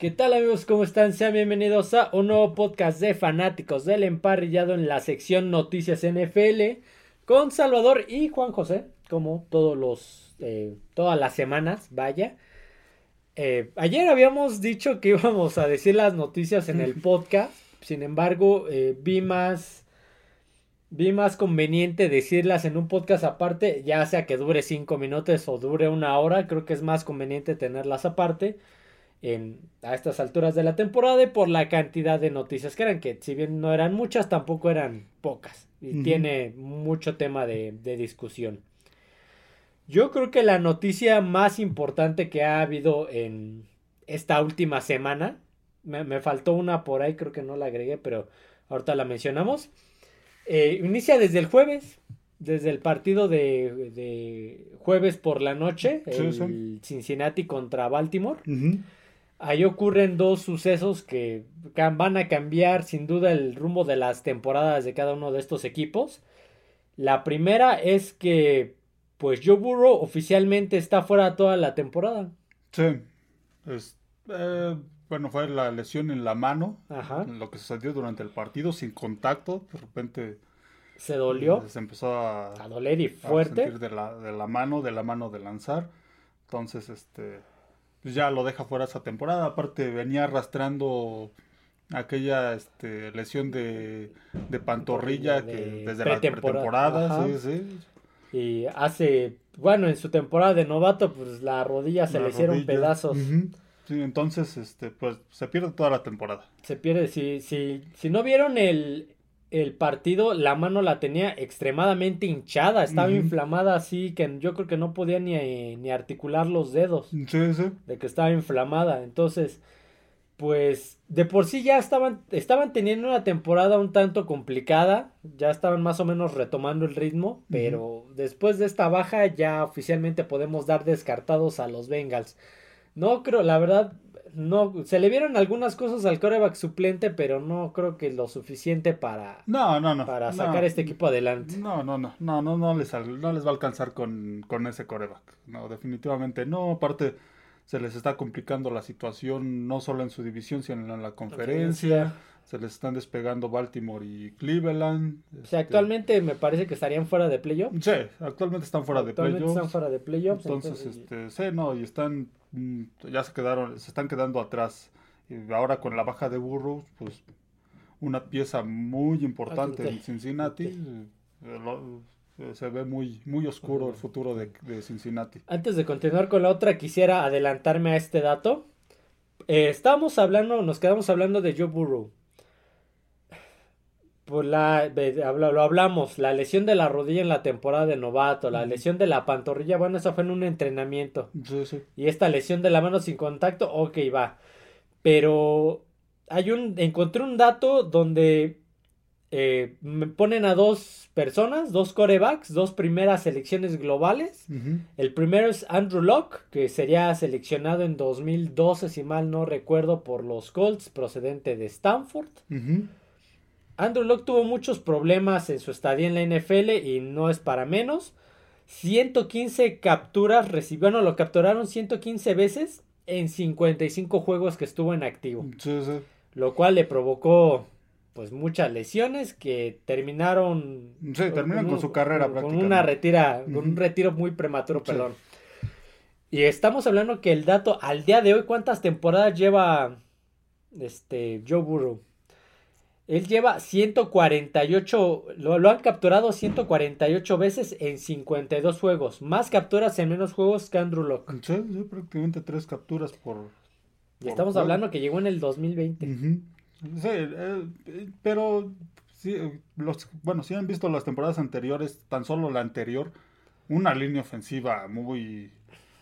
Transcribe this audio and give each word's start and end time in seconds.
¿Qué 0.00 0.10
tal 0.10 0.32
amigos? 0.32 0.64
¿Cómo 0.64 0.82
están? 0.82 1.12
Sean 1.12 1.34
bienvenidos 1.34 1.92
a 1.92 2.08
un 2.14 2.28
nuevo 2.28 2.54
podcast 2.54 3.02
de 3.02 3.12
fanáticos 3.12 3.84
del 3.84 4.02
emparrillado 4.02 4.72
en 4.72 4.88
la 4.88 5.00
sección 5.00 5.50
Noticias 5.50 6.06
NFL 6.06 6.80
con 7.26 7.50
Salvador 7.50 8.06
y 8.08 8.28
Juan 8.28 8.50
José, 8.52 8.86
como 9.10 9.46
todos 9.50 9.76
los, 9.76 10.34
eh, 10.38 10.74
todas 10.94 11.20
las 11.20 11.34
semanas, 11.34 11.88
vaya. 11.90 12.38
Eh, 13.36 13.72
ayer 13.76 14.08
habíamos 14.08 14.62
dicho 14.62 15.02
que 15.02 15.10
íbamos 15.10 15.58
a 15.58 15.68
decir 15.68 15.96
las 15.96 16.14
noticias 16.14 16.70
en 16.70 16.80
el 16.80 16.94
podcast, 17.02 17.52
sin 17.82 18.02
embargo, 18.02 18.68
eh, 18.70 18.96
vi 18.98 19.20
más 19.20 19.84
vi 20.88 21.12
más 21.12 21.36
conveniente 21.36 22.08
decirlas 22.08 22.64
en 22.64 22.78
un 22.78 22.88
podcast 22.88 23.22
aparte, 23.22 23.82
ya 23.84 24.06
sea 24.06 24.24
que 24.24 24.38
dure 24.38 24.62
cinco 24.62 24.96
minutos 24.96 25.46
o 25.46 25.58
dure 25.58 25.90
una 25.90 26.18
hora, 26.18 26.46
creo 26.46 26.64
que 26.64 26.72
es 26.72 26.82
más 26.82 27.04
conveniente 27.04 27.54
tenerlas 27.54 28.06
aparte 28.06 28.56
en, 29.22 29.58
a 29.82 29.94
estas 29.94 30.20
alturas 30.20 30.54
de 30.54 30.62
la 30.62 30.76
temporada 30.76 31.22
y 31.22 31.26
por 31.26 31.48
la 31.48 31.68
cantidad 31.68 32.18
de 32.18 32.30
noticias 32.30 32.76
que 32.76 32.82
eran, 32.84 33.00
que 33.00 33.18
si 33.20 33.34
bien 33.34 33.60
no 33.60 33.72
eran 33.72 33.94
muchas, 33.94 34.28
tampoco 34.28 34.70
eran 34.70 35.06
pocas 35.20 35.68
y 35.80 36.02
tiene 36.02 36.52
mucho 36.56 37.16
tema 37.16 37.46
de, 37.46 37.72
de 37.82 37.96
discusión. 37.96 38.60
Yo 39.88 40.10
creo 40.10 40.30
que 40.30 40.42
la 40.42 40.58
noticia 40.58 41.20
más 41.20 41.58
importante 41.58 42.28
que 42.28 42.44
ha 42.44 42.60
habido 42.60 43.08
en 43.10 43.64
esta 44.06 44.42
última 44.42 44.80
semana, 44.80 45.38
me, 45.82 46.04
me 46.04 46.20
faltó 46.20 46.52
una 46.52 46.84
por 46.84 47.02
ahí, 47.02 47.16
creo 47.16 47.32
que 47.32 47.42
no 47.42 47.56
la 47.56 47.66
agregué, 47.66 47.96
pero 47.96 48.28
ahorita 48.68 48.94
la 48.94 49.04
mencionamos 49.04 49.70
eh, 50.52 50.80
inicia 50.82 51.16
desde 51.16 51.38
el 51.38 51.46
jueves, 51.46 52.00
desde 52.40 52.70
el 52.70 52.80
partido 52.80 53.28
de, 53.28 54.66
jueves 54.80 55.16
por 55.16 55.42
la 55.42 55.54
noche, 55.54 56.02
el 56.06 56.80
Cincinnati 56.82 57.46
contra 57.46 57.88
Baltimore. 57.88 58.40
Ahí 59.42 59.64
ocurren 59.64 60.18
dos 60.18 60.42
sucesos 60.42 61.02
que 61.02 61.46
van 61.74 62.18
a 62.18 62.28
cambiar 62.28 62.82
sin 62.84 63.06
duda 63.06 63.32
el 63.32 63.56
rumbo 63.56 63.84
de 63.84 63.96
las 63.96 64.22
temporadas 64.22 64.84
de 64.84 64.92
cada 64.92 65.14
uno 65.14 65.32
de 65.32 65.40
estos 65.40 65.64
equipos. 65.64 66.22
La 66.98 67.24
primera 67.24 67.80
es 67.80 68.12
que, 68.12 68.76
pues 69.16 69.40
Joe 69.42 69.56
Burrow 69.56 69.94
oficialmente 69.94 70.76
está 70.76 71.00
fuera 71.02 71.36
toda 71.36 71.56
la 71.56 71.74
temporada. 71.74 72.30
Sí. 72.72 73.00
Eh, 74.28 74.76
bueno, 75.08 75.30
fue 75.30 75.48
la 75.48 75.70
lesión 75.70 76.10
en 76.10 76.22
la 76.22 76.34
mano, 76.34 76.76
lo 77.26 77.50
que 77.50 77.56
sucedió 77.56 77.94
durante 77.94 78.22
el 78.22 78.28
partido, 78.28 78.72
sin 78.72 78.90
contacto, 78.90 79.64
de 79.72 79.78
repente... 79.78 80.38
Se 80.98 81.16
dolió. 81.16 81.66
Se 81.66 81.78
empezó 81.78 82.12
a, 82.14 82.52
a 82.62 82.68
doler 82.68 83.00
y 83.00 83.08
fuerte. 83.08 83.62
A 83.62 83.64
sentir 83.64 83.80
de 83.80 83.88
la, 83.88 84.14
de 84.16 84.32
la 84.32 84.46
mano, 84.46 84.82
de 84.82 84.90
la 84.90 85.02
mano 85.02 85.30
de 85.30 85.38
lanzar. 85.38 85.88
Entonces, 86.44 86.90
este, 86.90 87.40
pues 88.02 88.14
ya 88.14 88.30
lo 88.30 88.44
deja 88.44 88.64
fuera 88.64 88.84
esa 88.84 89.02
temporada. 89.02 89.44
Aparte, 89.46 89.90
venía 89.90 90.24
arrastrando 90.24 91.30
aquella 91.92 92.54
este, 92.54 93.10
lesión 93.12 93.50
de, 93.50 94.12
de 94.48 94.60
pantorrilla 94.60 95.44
que 95.44 95.84
desde 95.86 96.04
la 96.04 96.20
pretemporada, 96.20 97.26
sí, 97.26 97.38
sí. 97.38 97.78
Y 98.32 98.66
hace, 98.74 99.36
bueno, 99.56 99.88
en 99.88 99.96
su 99.96 100.08
temporada 100.08 100.54
de 100.54 100.64
novato, 100.64 101.12
pues 101.12 101.42
la 101.42 101.64
rodilla 101.64 102.06
se 102.06 102.20
le 102.20 102.28
hicieron 102.28 102.64
pedazos 102.64 103.18
entonces, 103.98 104.56
este, 104.56 104.90
pues 104.90 105.18
se 105.30 105.48
pierde 105.48 105.72
toda 105.72 105.90
la 105.90 106.02
temporada. 106.02 106.48
Se 106.62 106.76
pierde, 106.76 107.08
si, 107.08 107.40
si, 107.40 107.82
si 107.94 108.10
no 108.10 108.22
vieron 108.22 108.58
el, 108.58 109.08
el 109.50 109.74
partido, 109.74 110.34
la 110.34 110.54
mano 110.54 110.80
la 110.82 111.00
tenía 111.00 111.30
extremadamente 111.36 112.26
hinchada, 112.26 112.84
estaba 112.84 113.10
inflamada 113.10 113.74
así 113.74 114.12
que 114.12 114.38
yo 114.38 114.54
creo 114.54 114.66
que 114.66 114.76
no 114.76 114.94
podía 114.94 115.18
ni, 115.18 115.76
ni 115.76 115.90
articular 115.90 116.46
los 116.46 116.72
dedos. 116.72 117.08
Sí, 117.10 117.26
sí. 117.26 117.72
De 117.86 117.98
que 117.98 118.06
estaba 118.06 118.30
inflamada. 118.30 119.02
Entonces, 119.02 119.60
pues 120.40 120.98
de 121.08 121.26
por 121.26 121.44
sí 121.44 121.62
ya 121.62 121.76
estaban, 121.76 122.22
estaban 122.30 122.72
teniendo 122.72 123.08
una 123.08 123.24
temporada 123.24 123.78
un 123.78 123.92
tanto 123.92 124.24
complicada, 124.24 125.12
ya 125.36 125.50
estaban 125.50 125.82
más 125.82 126.00
o 126.00 126.06
menos 126.06 126.32
retomando 126.32 126.86
el 126.86 126.94
ritmo, 126.94 127.42
pero 127.50 128.06
después 128.14 128.58
de 128.58 128.64
esta 128.64 128.88
baja 128.88 129.26
ya 129.26 129.62
oficialmente 129.64 130.24
podemos 130.24 130.66
dar 130.66 130.84
descartados 130.84 131.60
a 131.60 131.68
los 131.68 131.88
Bengals. 131.88 132.38
No 132.94 133.22
creo, 133.22 133.42
la 133.42 133.58
verdad, 133.58 133.92
no, 134.34 134.84
se 134.84 134.98
le 134.98 135.08
vieron 135.08 135.36
algunas 135.36 135.76
cosas 135.76 136.04
al 136.04 136.20
coreback 136.20 136.54
suplente, 136.54 137.10
pero 137.10 137.40
no 137.40 137.72
creo 137.72 137.96
que 137.96 138.12
lo 138.12 138.28
suficiente 138.28 138.92
para, 138.92 139.42
no, 139.46 139.80
no, 139.80 139.94
no, 139.94 140.06
para 140.06 140.32
sacar 140.32 140.64
este 140.64 140.82
equipo 140.82 141.06
adelante. 141.06 141.56
No, 141.56 141.82
no, 141.82 141.98
no, 141.98 142.14
no, 142.18 142.42
no, 142.42 142.56
no 142.56 142.74
les, 142.74 142.92
no 142.92 143.32
les 143.32 143.44
va 143.44 143.50
a 143.50 143.52
alcanzar 143.52 143.92
con, 143.92 144.44
con 144.46 144.66
ese 144.66 144.86
coreback. 144.86 145.22
No, 145.46 145.68
definitivamente 145.68 146.46
no. 146.46 146.72
Aparte, 146.72 147.16
se 147.64 147.80
les 147.80 147.94
está 147.94 148.16
complicando 148.16 148.70
la 148.70 148.82
situación 148.82 149.68
no 149.68 149.80
solo 149.80 150.02
en 150.02 150.10
su 150.10 150.22
división, 150.22 150.62
sino 150.62 150.94
en 150.94 151.02
la 151.02 151.12
conferencia. 151.12 152.14
Se 152.44 152.58
les 152.58 152.72
están 152.72 152.94
despegando 152.94 153.48
Baltimore 153.48 154.04
y 154.04 154.32
Cleveland. 154.32 155.22
O 155.32 155.36
sea, 155.36 155.42
este, 155.42 155.56
actualmente 155.58 156.20
me 156.20 156.34
parece 156.34 156.66
que 156.66 156.74
estarían 156.74 157.06
fuera 157.06 157.28
de 157.28 157.38
playoffs. 157.38 157.84
Sí, 157.84 157.92
actualmente 158.18 158.64
están 158.64 158.84
fuera 158.84 159.02
de 159.02 159.14
playoffs. 159.14 159.44
están 159.44 159.70
fuera 159.70 159.88
de 159.88 160.00
playoffs. 160.00 160.46
Entonces, 160.46 160.84
este, 160.84 161.30
sí, 161.30 161.44
no, 161.52 161.76
y 161.76 161.84
están, 161.84 162.28
mm, 162.52 162.82
ya 163.10 163.22
se 163.22 163.32
quedaron, 163.32 163.78
se 163.78 163.90
están 163.90 164.08
quedando 164.08 164.40
atrás. 164.40 164.90
Y 165.28 165.52
ahora 165.52 165.78
con 165.78 165.96
la 165.96 166.02
baja 166.02 166.28
de 166.28 166.38
Burrow, 166.38 166.84
pues 166.98 167.22
una 168.00 168.24
pieza 168.24 168.64
muy 168.64 169.24
importante 169.24 169.88
en 169.88 170.00
Cincinnati. 170.00 170.64
Eh, 171.44 171.58
eh, 172.38 172.54
se 172.54 172.68
ve 172.70 172.84
muy, 172.84 173.20
muy 173.26 173.46
oscuro 173.46 173.88
el 173.88 173.94
futuro 173.94 174.34
de, 174.34 174.82
Cincinnati. 174.82 175.40
Antes 175.46 175.76
de 175.76 175.84
continuar 175.84 176.28
con 176.28 176.42
la 176.42 176.48
otra, 176.48 176.78
quisiera 176.78 177.24
adelantarme 177.24 177.92
a 177.92 177.96
este 177.96 178.20
dato. 178.20 178.66
Eh, 179.46 179.68
estábamos 179.68 180.18
hablando, 180.18 180.62
nos 180.62 180.80
quedamos 180.80 181.10
hablando 181.10 181.42
de 181.42 181.54
Joe 181.56 181.66
Burrow 181.66 182.10
pues 184.30 184.46
la, 184.46 184.88
lo 184.88 185.62
hablamos, 185.62 186.18
la 186.18 186.32
lesión 186.32 186.64
de 186.64 186.76
la 186.76 186.88
rodilla 186.88 187.20
en 187.20 187.28
la 187.28 187.42
temporada 187.42 187.86
de 187.86 187.96
novato, 187.96 188.50
la 188.50 188.64
lesión 188.64 188.96
de 188.96 189.06
la 189.06 189.26
pantorrilla, 189.26 189.76
bueno, 189.76 189.98
eso 189.98 190.14
fue 190.14 190.24
en 190.24 190.30
un 190.30 190.44
entrenamiento. 190.44 191.30
Sí, 191.44 191.66
sí. 191.66 191.82
Y 191.96 192.06
esta 192.06 192.28
lesión 192.28 192.62
de 192.62 192.70
la 192.70 192.80
mano 192.80 193.00
sin 193.00 193.16
contacto, 193.16 193.72
ok, 193.72 193.98
va. 194.14 194.38
Pero 195.02 195.84
hay 196.28 196.52
un, 196.52 196.74
encontré 196.78 197.22
un 197.22 197.36
dato 197.36 197.82
donde 197.82 198.60
eh, 199.32 199.76
me 199.80 200.06
ponen 200.06 200.44
a 200.44 200.54
dos 200.54 201.08
personas, 201.14 201.70
dos 201.72 201.92
corebacks, 201.92 202.52
dos 202.52 202.72
primeras 202.72 203.24
selecciones 203.24 203.78
globales. 203.78 204.46
El 204.96 205.12
primero 205.14 205.48
es 205.48 205.66
Andrew 205.68 206.02
Locke, 206.02 206.40
que 206.50 206.68
sería 206.68 207.14
seleccionado 207.14 207.82
en 207.82 207.96
2012, 207.96 208.88
si 208.88 209.04
mal 209.04 209.30
no 209.30 209.44
recuerdo, 209.44 210.02
por 210.02 210.24
los 210.24 210.50
Colts, 210.50 210.88
procedente 210.88 211.56
de 211.56 211.66
Stanford. 211.66 212.28
Andrew 213.80 214.04
Locke 214.04 214.26
tuvo 214.26 214.44
muchos 214.44 214.78
problemas 214.78 215.48
en 215.48 215.58
su 215.58 215.70
estadía 215.70 216.06
en 216.06 216.14
la 216.14 216.22
NFL 216.22 216.70
y 216.86 217.00
no 217.00 217.30
es 217.30 217.38
para 217.38 217.64
menos. 217.64 218.12
115 218.66 219.80
capturas 219.80 220.50
recibió, 220.50 220.90
no, 220.90 221.00
lo 221.00 221.16
capturaron 221.16 221.66
115 221.66 222.34
veces 222.34 222.82
en 223.06 223.28
55 223.30 224.20
juegos 224.20 224.58
que 224.58 224.66
estuvo 224.66 224.92
en 224.92 225.02
activo. 225.02 225.46
Sí, 225.58 225.80
sí. 225.82 225.92
Lo 226.34 226.54
cual 226.54 226.74
le 226.74 226.84
provocó 226.84 227.66
pues 228.12 228.32
muchas 228.32 228.70
lesiones 228.70 229.32
que 229.32 229.80
terminaron 229.86 230.92
sí, 231.14 231.30
terminan 231.32 231.66
con, 231.66 231.80
su 231.80 231.90
carrera 231.90 232.28
con 232.28 232.54
una 232.54 232.82
retira, 232.82 233.42
con 233.44 233.56
un 233.56 233.76
retiro 233.76 234.12
muy 234.12 234.32
prematuro, 234.32 234.82
perdón. 234.82 235.14
Y 236.30 236.42
estamos 236.42 236.86
hablando 236.86 237.20
que 237.20 237.32
el 237.32 237.46
dato 237.46 237.78
al 237.80 238.04
día 238.04 238.20
de 238.20 238.34
hoy 238.34 238.42
cuántas 238.42 238.82
temporadas 238.82 239.38
lleva 239.38 239.96
este 240.78 241.42
Joe 241.48 241.62
Burrow? 241.62 242.02
Él 243.10 243.26
lleva 243.26 243.58
148, 243.58 245.24
lo, 245.38 245.58
lo, 245.58 245.70
han 245.70 245.80
capturado 245.80 246.30
148 246.30 247.38
veces 247.38 247.76
en 247.80 247.98
52 247.98 248.78
juegos. 248.78 249.20
Más 249.20 249.50
capturas 249.50 249.98
en 249.98 250.10
menos 250.10 250.32
juegos 250.32 250.70
que 250.70 250.78
Andrew 250.78 251.02
Locke. 251.02 251.34
Sí, 251.42 251.56
prácticamente 251.90 252.40
tres 252.40 252.68
capturas 252.68 253.12
por... 253.12 253.48
Y 254.20 254.28
estamos 254.28 254.54
hablando 254.54 254.92
que 254.92 255.00
llegó 255.00 255.18
en 255.18 255.26
el 255.26 255.40
2020. 255.40 256.06
Sí, 256.06 257.08
eh, 257.08 257.66
pero 258.22 258.70
sí, 259.16 259.36
los, 259.74 260.08
bueno, 260.22 260.44
si 260.44 260.54
han 260.54 260.68
visto 260.68 260.88
las 260.88 261.02
temporadas 261.02 261.40
anteriores, 261.40 262.04
tan 262.08 262.24
solo 262.24 262.48
la 262.52 262.60
anterior, 262.60 263.10
una 263.68 263.92
línea 263.92 264.22
ofensiva 264.22 264.86
muy 264.86 265.50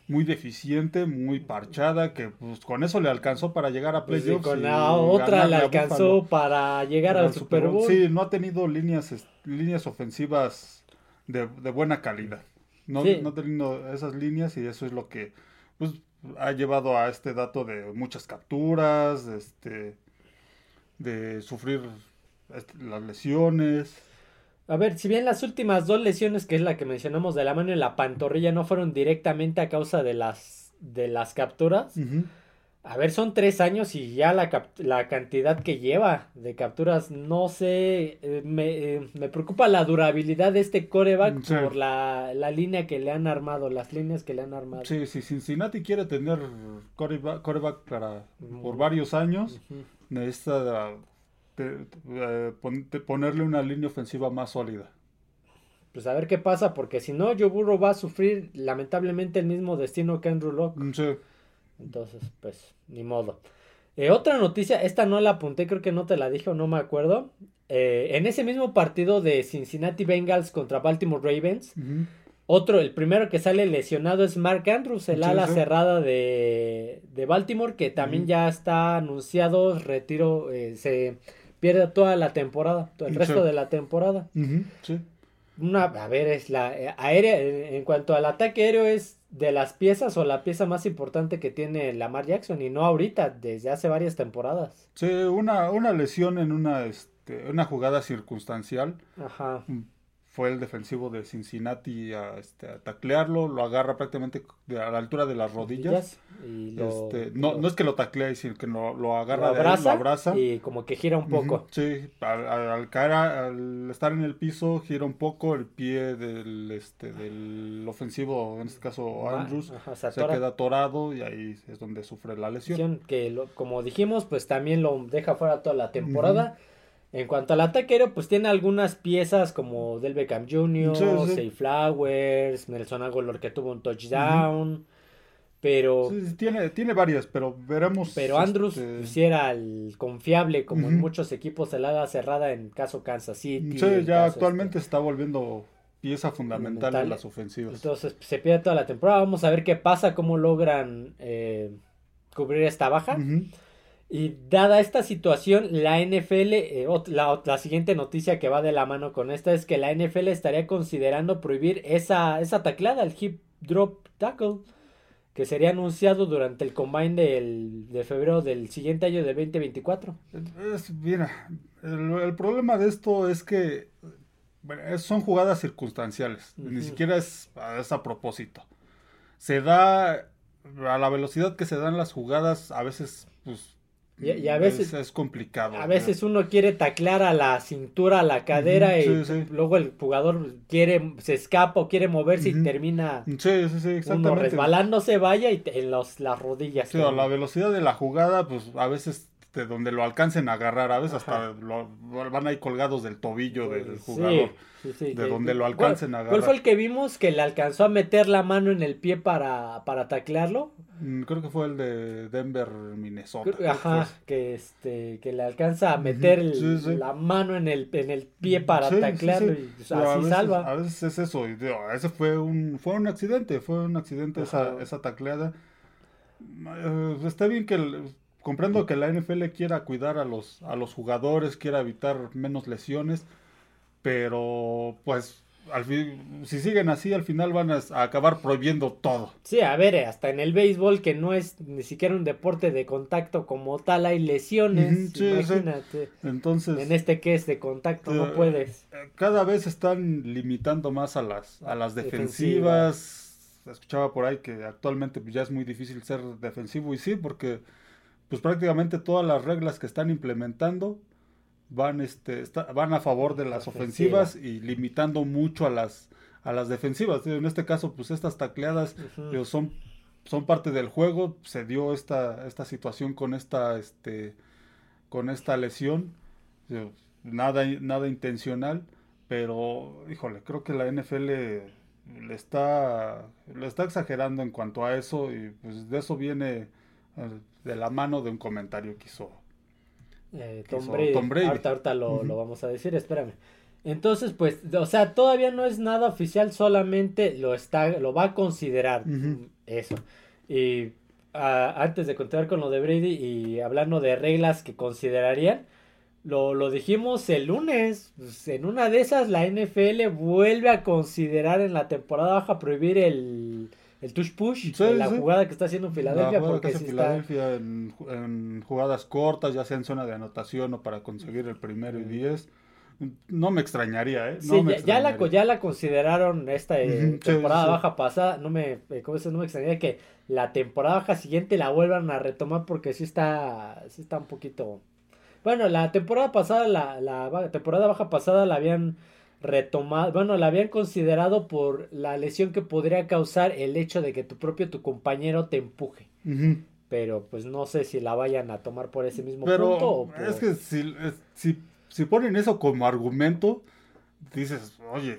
muy 0.09 0.25
deficiente, 0.25 1.05
muy 1.05 1.39
parchada, 1.39 2.15
que 2.15 2.31
pues 2.31 2.61
con 2.61 2.83
eso 2.83 2.99
le 3.01 3.11
alcanzó 3.11 3.53
para 3.53 3.69
llegar 3.69 3.95
a 3.95 4.07
pues 4.07 4.23
playoffs. 4.23 4.45
con 4.45 4.63
la 4.63 4.93
otra 4.93 5.47
le 5.47 5.57
alcanzó 5.57 6.25
para 6.25 6.83
llegar 6.85 7.19
al 7.19 7.33
Super 7.35 7.69
Bowl. 7.69 7.87
Sí, 7.87 8.09
no 8.11 8.23
ha 8.23 8.31
tenido 8.31 8.67
líneas, 8.67 9.15
líneas 9.45 9.87
ofensivas 9.87 10.83
de, 11.27 11.45
buena 11.45 12.01
calidad. 12.01 12.43
No, 12.87 13.05
no 13.05 13.29
ha 13.29 13.35
tenido 13.35 13.93
esas 13.93 14.15
líneas 14.15 14.57
y 14.57 14.67
eso 14.67 14.87
es 14.87 14.93
lo 14.93 15.11
que 15.11 15.35
pues, 15.77 15.93
ha 16.39 16.53
llevado 16.53 16.97
a 16.97 17.11
este 17.11 17.35
dato 17.35 17.65
de 17.65 17.93
muchas 17.93 18.27
capturas, 18.27 19.27
este, 19.27 19.95
de 20.99 21.43
sufrir 21.43 21.83
este, 22.55 22.79
las 22.83 23.03
lesiones. 23.03 24.08
A 24.69 24.77
ver, 24.77 24.99
si 24.99 25.09
bien 25.09 25.25
las 25.25 25.43
últimas 25.43 25.87
dos 25.87 25.99
lesiones, 26.01 26.45
que 26.45 26.55
es 26.55 26.61
la 26.61 26.77
que 26.77 26.85
mencionamos 26.85 27.35
de 27.35 27.43
la 27.43 27.55
mano 27.55 27.73
y 27.73 27.77
la 27.77 27.97
pantorrilla, 27.97 28.53
no 28.53 28.65
fueron 28.65 28.93
directamente 28.93 29.63
a 29.63 29.71
causa 29.71 30.03
de 30.03 30.13
las, 30.13 30.75
de 30.81 31.09
las 31.09 31.33
capturas, 31.33 31.95
A 32.85 32.97
ver, 32.97 33.11
son 33.11 33.35
tres 33.35 33.61
años 33.61 33.95
y 33.95 34.15
ya 34.15 34.33
la, 34.33 34.69
la 34.77 35.09
cantidad 35.09 35.63
que 35.63 35.79
lleva 35.79 36.29
de 36.35 36.55
capturas, 36.55 37.11
no 37.11 37.49
sé, 37.49 38.19
eh, 38.23 38.43
me, 38.45 38.95
eh, 38.95 39.09
me, 39.15 39.29
preocupa 39.29 39.69
la 39.69 39.85
durabilidad 39.85 40.53
de 40.53 40.61
este 40.61 40.89
coreback 40.89 41.63
por 41.63 41.75
la, 41.75 42.33
la, 42.35 42.51
línea 42.51 42.87
que 42.87 42.99
le 42.99 43.11
han 43.11 43.27
armado, 43.27 43.69
las 43.69 43.93
líneas 43.93 44.23
que 44.23 44.33
le 44.33 44.43
han 44.43 44.55
armado. 44.55 44.85
Sí, 44.85 45.07
si 45.07 45.23
Cincinnati 45.23 45.83
quiere 45.83 46.05
tener 46.05 46.39
coreback, 46.95 47.81
para, 47.89 48.25
por 48.63 48.77
varios 48.77 49.13
años, 49.13 49.61
necesita 50.09 50.95
eh, 51.65 52.53
ponerle 53.07 53.43
una 53.43 53.63
línea 53.63 53.89
ofensiva 53.89 54.31
más 54.31 54.51
sólida. 54.51 54.91
Pues 55.93 56.07
a 56.07 56.15
ver 56.15 56.27
qué 56.27 56.39
pasa, 56.39 56.75
porque 56.75 57.01
si 57.01 57.13
no, 57.13 57.29
Joe 57.39 57.47
Burrow 57.47 57.79
va 57.79 57.91
a 57.91 57.95
sufrir 57.95 58.51
lamentablemente 58.55 59.41
el 59.41 59.47
mismo 59.47 59.77
destino 59.77 60.21
que 60.21 60.29
Andrew 60.29 60.53
Locke. 60.53 60.81
Sí. 60.95 61.17
Entonces, 61.81 62.23
pues, 62.41 62.75
ni 62.89 63.05
modo. 63.05 63.41
Eh, 63.97 64.11
otra 64.11 64.39
noticia, 64.39 64.81
esta 64.83 65.07
no 65.07 65.21
la 65.21 65.31
apunté, 65.31 65.67
creo 65.67 65.83
que 65.83 65.91
no 65.91 66.07
te 66.07 66.17
la 66.17 66.31
dije 66.31 66.51
o 66.51 66.55
no 66.55 66.67
me 66.69 66.77
acuerdo. 66.77 67.31
Eh, 67.69 68.11
en 68.13 68.27
ese 68.27 68.45
mismo 68.45 68.73
partido 68.73 69.21
de 69.21 69.43
Cincinnati 69.43 70.05
Bengals 70.05 70.51
contra 70.51 70.79
Baltimore 70.79 71.21
Ravens, 71.23 71.75
otro, 72.47 72.81
el 72.81 72.93
primero 72.93 73.29
que 73.29 73.41
sale 73.41 73.67
lesionado 73.67 74.25
es 74.25 74.37
Mark 74.37 74.71
Andrews, 74.71 75.09
el 75.09 75.23
ala 75.23 75.49
cerrada 75.49 76.01
de, 76.01 77.03
de, 77.13 77.27
Baltimore, 77.27 77.75
que 77.75 77.91
también 77.91 78.27
ya 78.27 78.49
está 78.49 78.97
anunciado, 78.97 79.79
retiro, 79.79 80.51
eh, 80.51 80.77
se 80.77 81.19
pierde 81.61 81.87
toda 81.89 82.17
la 82.17 82.33
temporada, 82.33 82.91
todo 82.97 83.09
el 83.09 83.15
resto 83.15 83.45
de 83.45 83.53
la 83.53 83.69
temporada. 83.69 84.29
Una, 85.61 85.85
a 85.85 86.09
ver, 86.09 86.29
es 86.29 86.51
la 86.51 86.95
aérea, 86.99 87.41
en 87.41 87.85
cuanto 87.85 88.15
al 88.15 88.25
ataque 88.25 88.65
aéreo 88.65 88.87
es 88.87 89.19
de 89.31 89.53
las 89.53 89.73
piezas 89.73 90.17
o 90.17 90.25
la 90.25 90.45
pieza 90.45 90.67
más 90.67 90.87
importante 90.87 91.41
que 91.41 91.51
tiene 91.51 91.93
Lamar 91.93 92.27
Jackson 92.27 92.63
y 92.63 92.71
no 92.71 92.85
ahorita, 92.85 93.31
desde 93.31 93.71
hace 93.71 93.89
varias 93.89 94.17
temporadas. 94.17 94.89
Sí, 94.95 95.07
una, 95.07 95.71
una 95.71 95.93
lesión 95.93 96.39
en 96.39 96.53
una, 96.53 96.85
este, 96.87 97.51
una 97.51 97.65
jugada 97.65 98.03
circunstancial. 98.03 98.95
Ajá. 99.23 99.65
Fue 100.39 100.51
el 100.51 100.61
defensivo 100.61 101.11
de 101.11 101.25
Cincinnati 101.25 102.13
a, 102.13 102.39
este, 102.39 102.69
a 102.69 102.79
taclearlo, 102.79 103.49
lo 103.49 103.65
agarra 103.65 103.97
prácticamente 103.97 104.45
a 104.71 104.89
la 104.89 104.99
altura 104.99 105.27
de 105.27 105.35
las 105.35 105.53
rodillas. 105.53 106.21
Este, 106.45 107.33
no, 107.35 107.57
no 107.57 107.67
es 107.67 107.75
que 107.75 107.83
lo 107.83 107.97
taclea, 107.97 108.33
sino 108.37 108.55
que 108.55 108.69
lo, 108.69 108.95
lo 108.95 109.17
agarra, 109.17 109.51
lo 109.51 109.57
abraza, 109.57 109.91
abraza, 109.91 110.39
Y 110.39 110.61
como 110.61 110.87
que 110.87 110.95
gira 110.95 111.19
un 111.19 111.29
poco. 111.29 111.67
Sí, 111.73 112.09
al, 112.21 112.89
caer, 112.89 113.11
al 113.11 113.91
estar 113.91 114.13
en 114.13 114.23
el 114.23 114.37
piso, 114.37 114.79
gira 114.87 115.05
un 115.05 115.15
poco 115.15 115.57
el 115.57 115.67
pie 115.67 116.15
del, 116.15 116.71
este, 116.71 117.13
del 117.13 117.85
ofensivo, 117.89 118.61
en 118.61 118.69
este 118.69 118.79
caso 118.79 119.29
Andrews, 119.29 119.73
se, 119.97 120.11
queda 120.25 120.47
atorado 120.47 121.15
y 121.15 121.23
ahí 121.23 121.57
es 121.67 121.81
donde 121.81 122.05
sufre 122.05 122.37
la 122.37 122.53
lesión. 122.53 123.01
Que 123.09 123.37
como 123.57 123.83
dijimos, 123.83 124.25
pues 124.25 124.47
también 124.47 124.83
lo 124.83 125.05
deja 125.11 125.35
fuera 125.35 125.65
toda 125.65 125.75
la 125.75 125.91
temporada. 125.91 126.57
En 127.13 127.27
cuanto 127.27 127.55
al 127.55 127.61
ataque 127.63 128.11
pues 128.15 128.29
tiene 128.29 128.49
algunas 128.49 128.95
piezas 128.95 129.53
como 129.53 129.99
Del 129.99 130.15
Beckham 130.15 130.47
Jr., 130.49 131.29
sí, 131.35 131.51
Flowers, 131.51 132.69
Nelson 132.69 133.03
Aguilar 133.03 133.41
que 133.41 133.51
tuvo 133.51 133.73
un 133.73 133.83
touchdown. 133.83 134.85
Pero. 135.61 136.13
tiene, 136.37 136.69
tiene 136.71 136.93
varias, 136.93 137.27
pero 137.27 137.57
veremos. 137.67 138.13
Pero 138.15 138.39
Andrews 138.39 138.77
este... 138.77 139.07
si 139.07 139.23
era 139.23 139.51
el 139.51 139.95
confiable, 139.99 140.65
como 140.65 140.89
en 140.89 141.01
muchos 141.01 141.33
equipos, 141.33 141.73
el 141.75 141.85
ala 141.85 142.07
cerrada 142.07 142.53
en 142.53 142.69
caso 142.69 143.03
Kansas 143.03 143.39
City. 143.39 143.79
Sí, 143.79 144.05
ya 144.05 144.27
actualmente 144.27 144.79
este 144.79 144.87
está 144.87 144.99
volviendo 144.99 145.65
pieza 146.01 146.31
fundamental, 146.31 146.95
en 146.95 147.09
las 147.09 147.25
ofensivas. 147.25 147.75
Entonces 147.75 148.17
se 148.21 148.39
pierde 148.39 148.61
toda 148.61 148.77
la 148.77 148.87
temporada. 148.87 149.21
Vamos 149.21 149.43
a 149.43 149.51
ver 149.51 149.65
qué 149.65 149.75
pasa, 149.75 150.15
cómo 150.15 150.37
logran 150.37 151.15
eh, 151.19 151.71
cubrir 152.35 152.63
esta 152.63 152.89
baja. 152.89 153.19
Y 154.11 154.37
dada 154.49 154.81
esta 154.81 155.03
situación, 155.03 155.69
la 155.71 156.01
NFL, 156.01 156.55
eh, 156.55 156.87
la, 157.09 157.59
siguiente 157.59 157.95
noticia 157.95 158.39
que 158.39 158.49
va 158.49 158.63
de 158.63 158.73
la 158.73 158.87
mano 158.87 159.13
con 159.13 159.31
esta 159.31 159.53
es 159.53 159.67
que 159.67 159.77
la 159.77 159.93
NFL 159.95 160.29
estaría 160.29 160.67
considerando 160.67 161.43
prohibir 161.43 161.83
esa, 161.85 162.41
esa 162.41 162.63
taclada, 162.63 163.03
el 163.03 163.15
hip 163.19 163.43
drop 163.61 164.09
tackle, 164.17 164.61
que 165.35 165.45
sería 165.45 165.71
anunciado 165.71 166.25
durante 166.25 166.65
el 166.65 166.73
combine 166.73 167.23
del, 167.23 167.89
de 167.91 168.03
febrero 168.03 168.41
del 168.41 168.71
siguiente 168.71 169.05
año 169.05 169.23
de 169.23 169.35
2024. 169.35 170.17
Es, 170.75 170.91
mira, 170.91 171.51
el, 171.83 172.35
problema 172.35 172.79
de 172.79 172.89
esto 172.89 173.29
es 173.29 173.45
que 173.45 173.91
son 174.97 175.21
jugadas 175.21 175.61
circunstanciales, 175.61 176.55
ni 176.57 176.81
siquiera 176.81 177.17
es, 177.17 177.51
es 177.79 177.93
a 177.93 178.03
propósito. 178.03 178.65
Se 179.37 179.61
da 179.61 180.31
a 180.87 180.99
la 180.99 181.09
velocidad 181.11 181.57
que 181.57 181.67
se 181.67 181.77
dan 181.77 181.99
las 181.99 182.13
jugadas, 182.13 182.73
a 182.73 182.83
veces 182.83 183.29
pues 183.45 183.78
y, 184.21 184.49
a 184.49 184.59
veces 184.59 184.93
es, 184.93 185.13
complicado. 185.13 185.77
A 185.77 185.87
veces 185.87 186.23
uno 186.23 186.49
quiere 186.49 186.73
taclear 186.73 187.23
a 187.23 187.33
la 187.33 187.61
cintura, 187.61 188.21
a 188.21 188.23
la 188.23 188.45
cadera 188.45 188.99
y 188.99 189.25
luego 189.51 189.77
el 189.77 189.93
jugador 189.99 190.55
quiere 190.69 191.15
se 191.19 191.35
escapa 191.35 191.81
o 191.81 191.89
quiere 191.89 192.09
moverse 192.09 192.49
y 192.49 192.63
termina 192.63 193.25
sí, 193.39 193.67
uno 194.11 194.35
resbalándose 194.35 195.19
vaya 195.19 195.51
y 195.51 195.63
en 195.67 195.91
los, 195.91 196.21
las 196.21 196.39
rodillas. 196.39 196.93
La 196.95 197.27
velocidad 197.27 197.73
de 197.73 197.81
la 197.81 197.95
jugada 197.95 198.49
pues 198.49 198.73
a 198.77 198.89
veces 198.89 199.29
de 199.55 199.67
donde 199.67 199.93
lo 199.93 200.05
alcancen 200.05 200.49
a 200.49 200.55
agarrar, 200.55 200.93
a 200.93 200.99
veces 200.99 201.17
hasta 201.17 201.53
lo, 201.53 201.89
van 202.31 202.47
ahí 202.47 202.59
colgados 202.59 203.03
del 203.03 203.17
tobillo 203.17 203.71
del 203.71 203.99
jugador. 203.99 204.51
de 204.83 205.29
donde 205.29 205.55
lo 205.55 205.65
alcancen 205.65 206.15
a 206.15 206.19
agarrar. 206.19 206.39
¿Cuál 206.39 206.43
fue 206.43 206.55
el 206.55 206.63
que 206.63 206.75
vimos 206.75 207.19
que 207.19 207.31
le 207.31 207.41
alcanzó 207.41 207.85
a 207.85 207.89
meter 207.89 208.29
la 208.29 208.43
mano 208.43 208.71
en 208.71 208.83
el 208.83 208.95
pie 208.95 209.17
para, 209.17 209.85
para 209.85 210.07
taclearlo? 210.07 210.73
Mm, 211.01 211.23
creo 211.23 211.41
que 211.41 211.49
fue 211.49 211.67
el 211.67 211.77
de 211.77 212.29
Denver, 212.29 212.69
Minnesota. 212.69 213.51
Ajá, 213.71 214.09
que 214.27 214.55
este 214.55 215.19
que 215.23 215.33
le 215.33 215.45
alcanza 215.45 215.95
a 215.95 215.97
meter 215.97 216.43
la 216.43 217.15
mano 217.15 217.57
en 217.57 217.69
el, 217.69 217.89
en 217.93 218.11
el 218.11 218.27
pie 218.27 218.61
para 218.61 218.91
taclearlo 218.91 219.55
y 219.55 219.71
así 219.79 220.29
salva. 220.29 220.67
A 220.69 220.75
veces 220.75 221.03
es 221.05 221.19
eso, 221.19 221.47
ese 221.47 222.09
fue 222.11 222.37
un 222.37 222.79
fue 222.79 222.95
un 222.95 223.07
accidente, 223.07 223.61
fue 223.61 223.85
un 223.85 223.97
accidente 223.97 224.43
esa, 224.43 224.81
esa 224.83 225.01
tacleada. 225.01 225.55
Eh, 226.41 227.17
está 227.25 227.47
bien 227.47 227.67
que 227.67 227.77
comprendo 228.49 228.87
que 228.87 228.97
la 228.97 229.13
NFL 229.13 229.45
quiera 229.55 229.85
cuidar 229.85 230.17
a 230.17 230.25
los 230.25 230.63
a 230.63 230.75
los 230.75 230.95
jugadores, 230.95 231.59
quiera 231.59 231.81
evitar 231.81 232.35
menos 232.35 232.67
lesiones, 232.67 233.27
pero 234.01 234.97
pues 235.05 235.43
al 235.71 235.85
fin, 235.85 236.47
si 236.47 236.61
siguen 236.61 236.89
así, 236.89 237.13
al 237.13 237.25
final 237.25 237.53
van 237.53 237.71
a, 237.71 237.83
acabar 238.03 238.41
prohibiendo 238.41 238.91
todo. 238.91 239.35
Sí, 239.43 239.61
a 239.61 239.77
ver, 239.77 239.97
hasta 240.07 240.31
en 240.31 240.41
el 240.41 240.55
béisbol, 240.55 241.03
que 241.03 241.13
no 241.13 241.35
es 241.35 241.61
ni 241.61 241.83
siquiera 241.83 242.15
un 242.15 242.25
deporte 242.25 242.71
de 242.71 242.87
contacto 242.87 243.45
como 243.45 243.79
tal, 243.81 244.07
hay 244.07 244.19
lesiones. 244.19 245.15
imagínate. 245.15 246.09
Entonces. 246.23 246.79
En 246.79 246.91
este 246.91 247.21
que 247.21 247.35
es 247.35 247.45
de 247.45 247.59
contacto, 247.59 248.15
no 248.15 248.29
eh, 248.29 248.33
puedes. 248.35 248.87
Cada 249.15 249.45
vez 249.45 249.67
están 249.67 250.23
limitando 250.25 250.91
más 250.91 251.19
a 251.19 251.23
las, 251.23 251.61
a 251.65 251.75
las 251.75 251.95
defensivas. 251.95 253.61
Escuchaba 253.71 254.15
por 254.15 254.25
ahí 254.25 254.39
que 254.39 254.65
actualmente 254.65 255.21
pues, 255.21 255.35
ya 255.35 255.43
es 255.43 255.51
muy 255.51 255.65
difícil 255.65 256.03
ser 256.03 256.23
defensivo, 256.41 256.95
y 256.95 256.97
sí, 256.97 257.15
porque 257.15 257.61
pues 258.29 258.41
prácticamente 258.43 258.99
todas 258.99 259.27
las 259.27 259.45
reglas 259.45 259.79
que 259.79 259.87
están 259.87 260.11
implementando 260.11 260.99
van, 261.71 262.01
este, 262.01 262.45
van 262.75 262.93
a 262.93 263.01
favor 263.01 263.37
de 263.37 263.45
las 263.45 263.69
ofensivas 263.69 264.37
y 264.37 264.61
limitando 264.61 265.25
mucho 265.25 265.67
a 265.67 265.71
las, 265.71 266.09
a 266.43 266.53
las 266.53 266.69
defensivas. 266.69 267.27
En 267.27 267.47
este 267.47 267.65
caso, 267.65 267.93
pues 267.93 268.11
estas 268.11 268.37
tacleadas 268.37 268.97
son, 269.45 269.73
son 270.25 270.47
parte 270.47 270.71
del 270.71 270.89
juego. 270.89 271.37
Se 271.43 271.65
dio 271.65 271.93
esta, 271.93 272.47
esta 272.47 272.65
situación 272.65 273.15
con 273.15 273.35
esta, 273.35 273.79
este, 273.79 274.35
con 275.09 275.31
esta 275.31 275.57
lesión. 275.57 276.13
Nada, 277.25 277.65
nada 277.81 278.09
intencional, 278.09 278.85
pero 279.27 280.05
híjole, 280.11 280.43
creo 280.43 280.65
que 280.65 280.73
la 280.73 280.91
NFL 280.91 281.27
le 281.27 282.35
está, 282.35 283.27
le 283.55 283.67
está 283.67 283.85
exagerando 283.85 284.43
en 284.43 284.51
cuanto 284.51 284.85
a 284.85 284.97
eso 284.97 285.33
y 285.33 285.51
pues 285.63 285.91
de 285.91 285.99
eso 285.99 286.17
viene 286.17 286.69
de 287.65 287.77
la 287.77 287.91
mano 287.91 288.23
de 288.23 288.31
un 288.31 288.39
comentario 288.39 288.97
que 288.99 289.07
hizo 289.07 289.31
eh, 290.33 290.65
Tom, 290.69 290.87
Brady. 291.29 291.47
Ahorita, 291.47 291.95
lo, 291.95 292.23
vamos 292.25 292.63
a 292.65 292.69
decir, 292.69 292.95
espérame. 292.95 293.33
Entonces, 293.85 294.33
pues, 294.33 294.59
o 294.75 294.87
sea, 294.87 295.15
todavía 295.15 295.51
no 295.51 295.65
es 295.65 295.79
nada 295.79 296.09
oficial, 296.09 296.53
solamente 296.53 297.37
lo 297.39 297.55
está, 297.55 297.89
lo 297.99 298.13
va 298.13 298.25
a 298.25 298.35
considerar 298.35 299.05
eso. 299.67 299.95
Y 300.49 300.93
antes 301.33 302.07
de 302.07 302.15
continuar 302.15 302.49
con 302.49 302.61
lo 302.61 302.71
de 302.71 302.81
Brady 302.81 303.15
y 303.15 303.61
hablando 303.61 304.01
de 304.01 304.17
reglas 304.17 304.63
que 304.63 304.75
considerarían, 304.75 305.67
lo, 306.25 306.55
lo 306.55 306.71
dijimos 306.71 307.31
el 307.31 307.47
lunes. 307.47 308.13
Pues, 308.17 308.49
en 308.49 308.67
una 308.67 308.91
de 308.91 309.01
esas, 309.01 309.29
la 309.29 309.47
NFL 309.47 310.09
vuelve 310.09 310.69
a 310.69 310.83
considerar 310.83 311.61
en 311.61 311.73
la 311.73 311.89
temporada 311.89 312.35
baja 312.35 312.59
prohibir 312.59 312.99
el 312.99 313.71
el 314.01 314.15
touch 314.15 314.33
push, 314.35 314.79
la 314.79 315.07
jugada 315.07 315.47
que 315.47 315.53
está 315.53 315.65
haciendo 315.65 315.91
Filadelfia. 315.91 316.41
porque 316.41 316.73
si 316.73 316.87
Filadelfia 316.87 317.55
en, 317.55 318.63
jugadas 318.67 319.05
cortas, 319.05 319.55
ya 319.55 319.65
sea 319.65 319.77
en 319.77 319.85
zona 319.85 320.07
de 320.07 320.13
anotación 320.13 320.75
o 320.75 320.83
para 320.83 321.03
conseguir 321.03 321.49
el 321.49 321.57
primero 321.57 321.99
y 321.99 322.05
diez. 322.05 322.49
No 323.29 323.53
me 323.53 323.61
extrañaría, 323.61 324.31
¿eh? 324.31 324.39
sí, 324.41 324.61
ya, 324.85 324.99
la, 324.99 325.17
ya 325.29 325.45
la 325.45 325.61
consideraron 325.61 326.49
esta 326.49 326.81
eh, 326.81 327.21
temporada 327.23 327.67
baja 327.67 327.95
pasada. 327.95 328.39
No 328.39 328.51
me, 328.51 328.81
eh, 328.91 329.03
¿cómo 329.05 329.19
no 329.19 329.39
me 329.39 329.45
extrañaría 329.45 329.79
que 329.79 330.01
la 330.27 330.53
temporada 330.53 330.97
baja 330.97 331.15
siguiente 331.15 331.57
la 331.59 331.71
vuelvan 331.71 332.11
a 332.11 332.19
retomar 332.19 332.65
porque 332.65 332.95
sí 332.95 333.05
está, 333.05 333.85
sí 333.89 334.03
está 334.03 334.19
un 334.19 334.27
poquito... 334.27 334.81
Bueno, 335.45 335.69
la 335.69 335.93
temporada 335.93 336.33
pasada, 336.33 336.67
la, 336.67 337.01
la 337.01 337.51
temporada 337.53 337.87
baja 337.87 338.11
pasada 338.11 338.45
la 338.47 338.57
habían 338.57 338.97
retomado, 339.41 340.13
bueno, 340.13 340.37
la 340.37 340.47
habían 340.49 340.69
considerado 340.69 341.47
por 341.47 341.89
la 341.93 342.17
lesión 342.17 342.53
que 342.53 342.63
podría 342.63 343.07
causar 343.07 343.53
el 343.53 343.77
hecho 343.77 344.03
de 344.03 344.13
que 344.13 344.25
tu 344.25 344.37
propio 344.37 344.71
tu 344.71 344.83
compañero 344.83 345.47
te 345.47 345.59
empuje. 345.59 346.09
Pero 346.89 347.27
pues 347.31 347.45
no 347.45 347.67
sé 347.67 347.85
si 347.85 348.01
la 348.01 348.15
vayan 348.15 348.51
a 348.51 348.59
tomar 348.59 348.91
por 348.91 349.07
ese 349.07 349.23
mismo 349.23 349.47
punto. 349.47 350.09
Es 350.19 350.37
que 350.37 350.55
si, 350.55 350.95
si, 351.35 351.59
si 351.89 352.05
ponen 352.05 352.37
eso 352.37 352.59
como 352.59 352.87
argumento, 352.87 353.63
dices, 354.35 354.79
oye, 354.93 355.19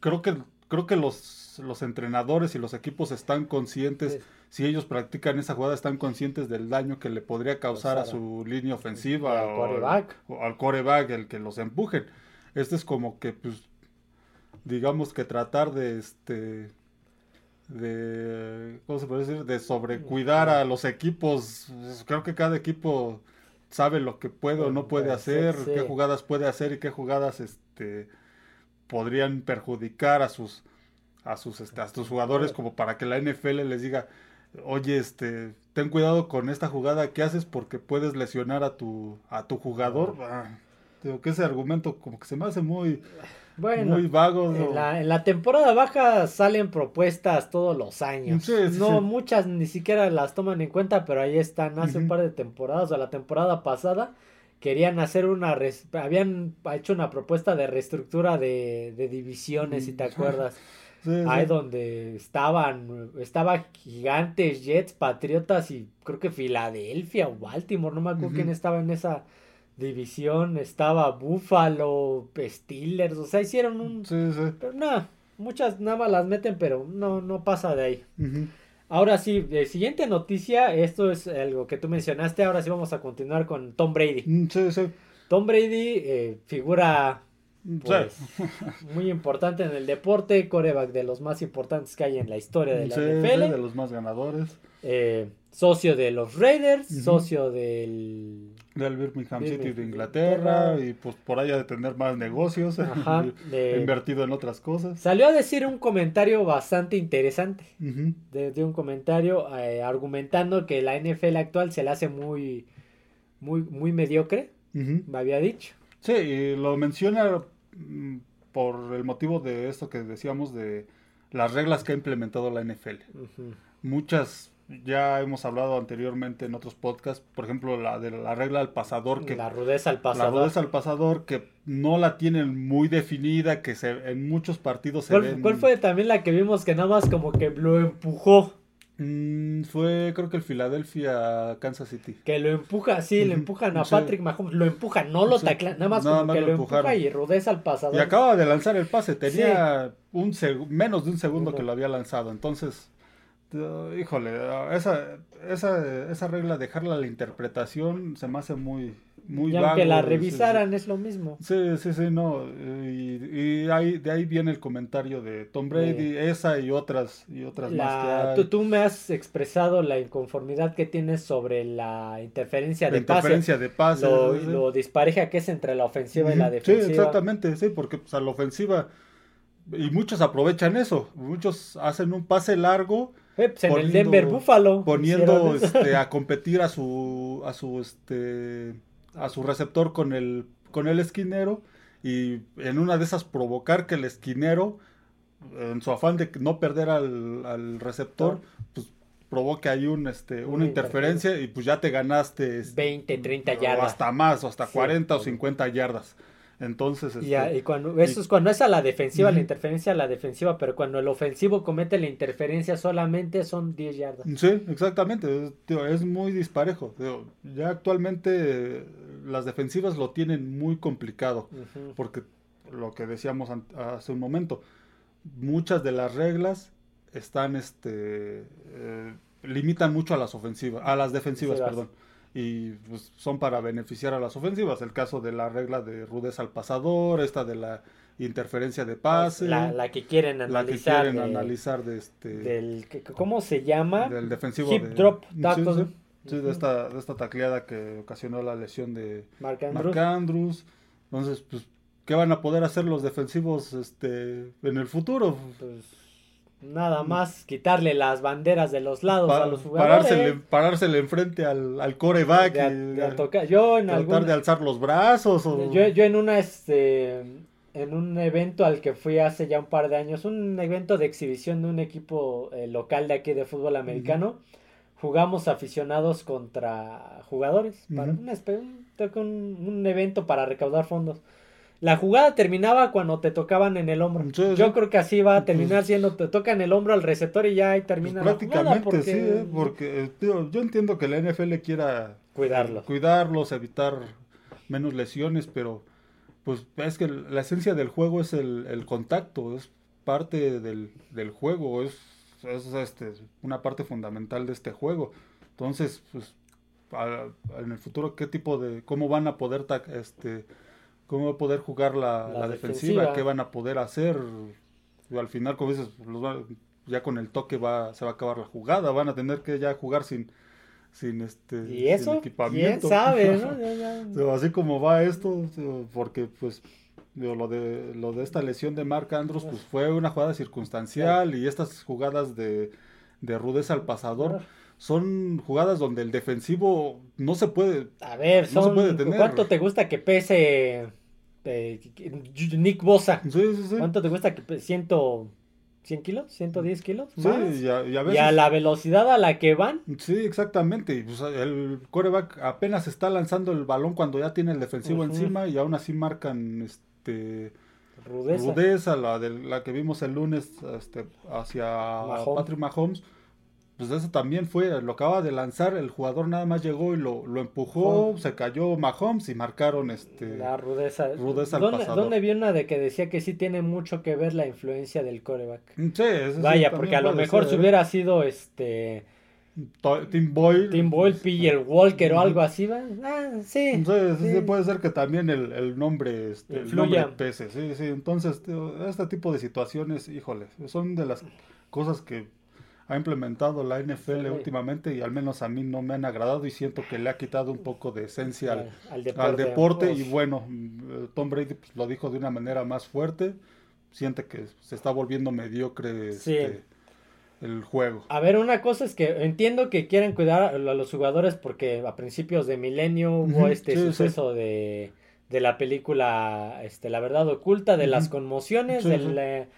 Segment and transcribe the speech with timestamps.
[0.00, 0.36] creo que,
[0.68, 4.20] creo que los, los entrenadores y los equipos están conscientes,
[4.50, 8.44] si ellos practican esa jugada, están conscientes del daño que le podría causar a su
[8.46, 10.16] línea ofensiva al coreback.
[10.28, 12.06] O, al coreback, el que los empujen.
[12.56, 13.62] Este es como que, pues,
[14.64, 16.72] digamos que tratar de, este,
[17.68, 19.44] de, ¿cómo se puede decir?
[19.44, 21.72] De sobrecuidar a los equipos.
[22.06, 23.20] Creo que cada equipo
[23.70, 27.40] sabe lo que puede o no puede hacer, qué jugadas puede hacer y qué jugadas,
[27.40, 28.08] este,
[28.86, 30.62] podrían perjudicar a sus
[31.24, 34.06] a sus este, a sus jugadores como para que la NFL les diga
[34.64, 39.48] oye este ten cuidado con esta jugada que haces porque puedes lesionar a tu a
[39.48, 40.58] tu jugador ah,
[41.06, 43.02] digo que ese argumento como que se me hace muy
[43.56, 48.48] muy vago en la, en la, temporada baja salen propuestas todos los años.
[48.78, 51.78] No muchas ni siquiera las toman en cuenta pero ahí están.
[51.78, 54.12] Hace un par de temporadas o la temporada pasada
[54.60, 55.56] querían hacer una
[55.92, 60.56] habían hecho una propuesta de reestructura de, divisiones si te acuerdas.
[61.28, 68.10] Ahí donde estaban estaba gigantes Jets Patriotas y creo que Filadelfia o Baltimore no me
[68.10, 69.22] acuerdo quién estaba en esa
[69.76, 74.52] división estaba Buffalo Steelers o sea hicieron un sí, sí.
[74.58, 78.04] pero nada muchas nada más las meten pero no no pasa de ahí
[78.88, 83.44] Ahora sí, siguiente noticia, esto es algo que tú mencionaste, ahora sí vamos a continuar
[83.44, 84.22] con Tom Brady.
[84.24, 84.82] Mm, sí, sí.
[85.28, 87.22] Tom Brady, eh, figura
[87.84, 88.16] pues,
[88.94, 92.74] muy importante en el deporte, coreback de los más importantes que hay en la historia
[92.74, 93.50] de la NFL.
[93.50, 94.56] de los más ganadores.
[94.84, 98.52] Eh, socio de los Raiders, socio del...
[98.76, 104.22] Del Birmingham City de Inglaterra, y pues por ahí de tener más negocios, Ajá, invertido
[104.22, 105.00] en otras cosas.
[105.00, 111.36] Salió a decir un comentario bastante interesante, de, un comentario eh, argumentando que la NFL
[111.36, 112.66] actual se le hace muy,
[113.40, 115.74] muy, muy mediocre, me había dicho.
[116.00, 117.42] Sí, y lo menciona
[117.76, 118.18] mm,
[118.52, 120.86] por el motivo de esto que decíamos de
[121.30, 122.96] las reglas que ha implementado la NFL.
[123.82, 124.52] Muchas
[124.84, 129.24] ya hemos hablado anteriormente en otros podcasts, por ejemplo, la de la regla al pasador
[129.24, 130.34] que la rudeza al pasador.
[130.34, 135.06] La rudeza al pasador que no la tienen muy definida, que se en muchos partidos
[135.06, 135.42] se ¿Cuál, ven...
[135.42, 138.54] ¿Cuál fue también la que vimos que nada más como que lo empujó?
[138.98, 142.16] Mm, fue creo que el Philadelphia Kansas City.
[142.24, 145.88] Que lo empuja, sí, le empujan a Patrick Mahomes, lo empuja, no lo tacla, nada
[145.88, 147.94] más como que lo, empuja y rudeza al pasador.
[147.94, 150.34] Y acaba de lanzar el pase, tenía un
[150.70, 152.90] menos de un segundo que lo había lanzado, entonces
[153.98, 154.30] híjole,
[154.72, 158.94] esa, esa, esa regla, dejarla a la interpretación, se me hace muy,
[159.28, 161.38] muy y aunque la revisaran es lo mismo.
[161.40, 162.44] Sí, sí, sí, no.
[162.84, 167.70] Y, ahí, de ahí viene el comentario de Tom Brady, esa y otras, y otras
[167.72, 173.58] más que Tú, me has expresado la inconformidad que tienes sobre la interferencia de interferencia
[173.58, 174.06] de pase.
[174.06, 176.86] Lo, dispareja que es entre la ofensiva y la defensiva.
[176.86, 178.88] Sí, exactamente, sí, porque pues, a la ofensiva...
[179.72, 181.10] Y muchos aprovechan eso.
[181.16, 184.84] Muchos hacen un pase largo eh, pues, en el Denver Buffalo.
[184.84, 188.74] Poniendo este, a competir a su, a su, este,
[189.14, 191.62] a su receptor con el, con el esquinero
[192.02, 194.78] y en una de esas provocar que el esquinero,
[195.58, 198.40] en su afán de no perder al, receptor,
[198.74, 198.88] pues
[199.28, 203.78] provoque ahí un, este, una, interferencia y pues ya te ganaste 20, este, 30 yardas.
[203.78, 206.16] O hasta más, o hasta 40 o 50 yardas.
[206.58, 210.08] Entonces, este, y, cuando eso es cuando es a la defensiva, la interferencia a la
[210.08, 214.26] defensiva, pero cuando el ofensivo comete la interferencia solamente son 10 yardas.
[214.36, 216.94] Sí, exactamente, es, muy disparejo.
[217.42, 218.86] ya actualmente
[219.26, 221.50] las defensivas lo tienen muy complicado,
[221.94, 222.22] porque
[222.72, 224.62] lo que decíamos hace un momento,
[225.38, 226.72] muchas de las reglas
[227.12, 231.90] están, este, eh, limitan mucho a las ofensivas, a las defensivas, perdón
[232.38, 234.82] y pues, son para beneficiar a las ofensivas.
[234.82, 237.82] El caso de la regla de rudeza al pasador, esta de la
[238.18, 239.48] interferencia de pase.
[239.48, 240.52] La, que quieren analizar.
[240.52, 242.28] La que quieren de, analizar de este...
[242.28, 244.10] Del, ¿Cómo se llama?
[244.10, 244.70] Del defensivo.
[244.70, 245.24] Hip drop
[246.26, 249.64] Sí, de esta, de esta tacleada que ocasionó la lesión de Mark
[249.98, 250.66] Andrews.
[251.04, 251.66] Entonces, pues,
[252.04, 255.38] ¿qué van a poder hacer los defensivos este, en el futuro?
[255.58, 255.86] Pues
[256.62, 260.06] Nada más quitarle las banderas de los lados a los jugadores.
[260.06, 262.54] Parársele, parársele enfrente al, al coreback.
[262.54, 263.46] De, tocar.
[263.46, 265.44] Yo en tratar de alzar los brazos.
[265.44, 267.24] Yo, yo en una este
[267.76, 271.04] en un evento al que fui hace ya un par de años, un evento de
[271.04, 274.38] exhibición de un equipo eh, local de aquí de fútbol americano.
[274.98, 281.20] Jugamos aficionados contra jugadores para un, un, evento para recaudar fondos.
[281.80, 284.24] La jugada terminaba cuando te tocaban en el hombro.
[284.30, 287.54] Yo creo que así va a terminar siendo, te tocan el hombro al receptor y
[287.54, 289.46] ya ahí termina pues prácticamente sí, ¿eh?
[289.52, 292.84] porque eh, yo entiendo que la NFL quiera cuidarlos.
[292.84, 294.00] cuidarlos, evitar
[294.68, 295.82] menos lesiones, pero
[296.44, 299.70] pues es que la esencia del juego es el, contacto, es
[300.04, 301.98] parte del, juego, es,
[302.44, 305.10] es este, una parte fundamental de este juego.
[305.50, 306.34] Entonces, pues
[307.58, 310.46] en el futuro, ¿qué tipo de, cómo van a poder este,
[311.06, 313.12] cómo va a poder jugar la, defensiva?
[313.12, 314.18] qué van a poder hacer.
[315.16, 315.88] Al final, como dices,
[316.86, 319.58] ya con el toque va, se va a acabar la jugada, van a tener que
[319.58, 320.30] ya jugar sin,
[320.92, 322.14] sin este ¿Y eso?
[322.14, 322.88] equipamiento.
[322.88, 323.40] ¿Quién sabe,
[324.08, 324.30] ¿no?
[324.32, 325.46] Así como va esto,
[325.92, 326.62] porque pues
[327.14, 331.46] lo de lo de esta lesión de Mark Andrews pues fue una jugada circunstancial y
[331.46, 332.72] estas jugadas de,
[333.22, 334.42] de rudeza al pasador
[334.78, 337.88] son jugadas donde el defensivo no se puede.
[338.00, 338.74] A ver, son,
[339.16, 340.88] ¿cuánto te gusta que pese
[341.44, 341.80] eh,
[342.56, 343.22] Nick Bosa?
[343.78, 344.60] ¿Cuánto te gusta que pese?
[344.60, 345.28] ¿Ciento,
[345.86, 346.40] ¿100 kilos?
[346.40, 347.10] ¿110 kilos?
[347.16, 348.14] Sí, y a, veces...
[348.14, 349.80] y a, la velocidad a la que van.
[349.98, 351.02] Sí, exactamente.
[351.04, 355.56] Pues, el coreback apenas está lanzando el balón cuando ya tiene el defensivo encima y
[355.56, 357.52] aún así marcan este
[358.04, 361.66] rudeza, la, de, la que vimos el lunes este, hacia
[362.36, 363.02] Patrick Mahomes
[363.76, 367.26] pues eso también fue, lo acaba de lanzar, el jugador nada más llegó y lo,
[367.26, 371.08] lo empujó, se cayó Mahomes y marcaron este la rudeza.
[371.14, 374.46] rudeza ¿Dónde, ¿Dónde vi una de que decía que sí tiene mucho que ver la
[374.46, 375.60] influencia del coreback?
[375.76, 379.04] Sí, eso Vaya, porque a lo mejor si hubiera sido este
[380.10, 380.68] Tim Boyle.
[380.70, 381.16] Tim Boyle,
[381.48, 382.82] el Walker o algo así, ¿va?
[383.02, 387.74] Ah, sí, sí, puede ser que también el, el nombre, este, el nombre pese, sí,
[387.74, 387.84] sí.
[387.84, 388.42] Entonces,
[388.86, 391.24] este tipo de situaciones, híjole, son de las
[391.70, 392.26] cosas que
[392.88, 396.50] ha implementado la NFL últimamente y al menos a mí no me han agradado y
[396.50, 399.02] siento que le ha quitado un poco de esencia al,
[399.36, 403.34] deporte, y bueno, mm, Tom Brady pues, lo dijo de una manera más fuerte,
[403.90, 406.62] siente que se está volviendo mediocre este,
[407.40, 408.04] el juego.
[408.08, 411.96] A ver, una cosa es que entiendo que quieren cuidar a los jugadores porque a
[411.96, 414.92] principios de milenio hubo este suceso de,
[415.28, 419.48] de la película este, La verdad oculta, de las conmociones, del...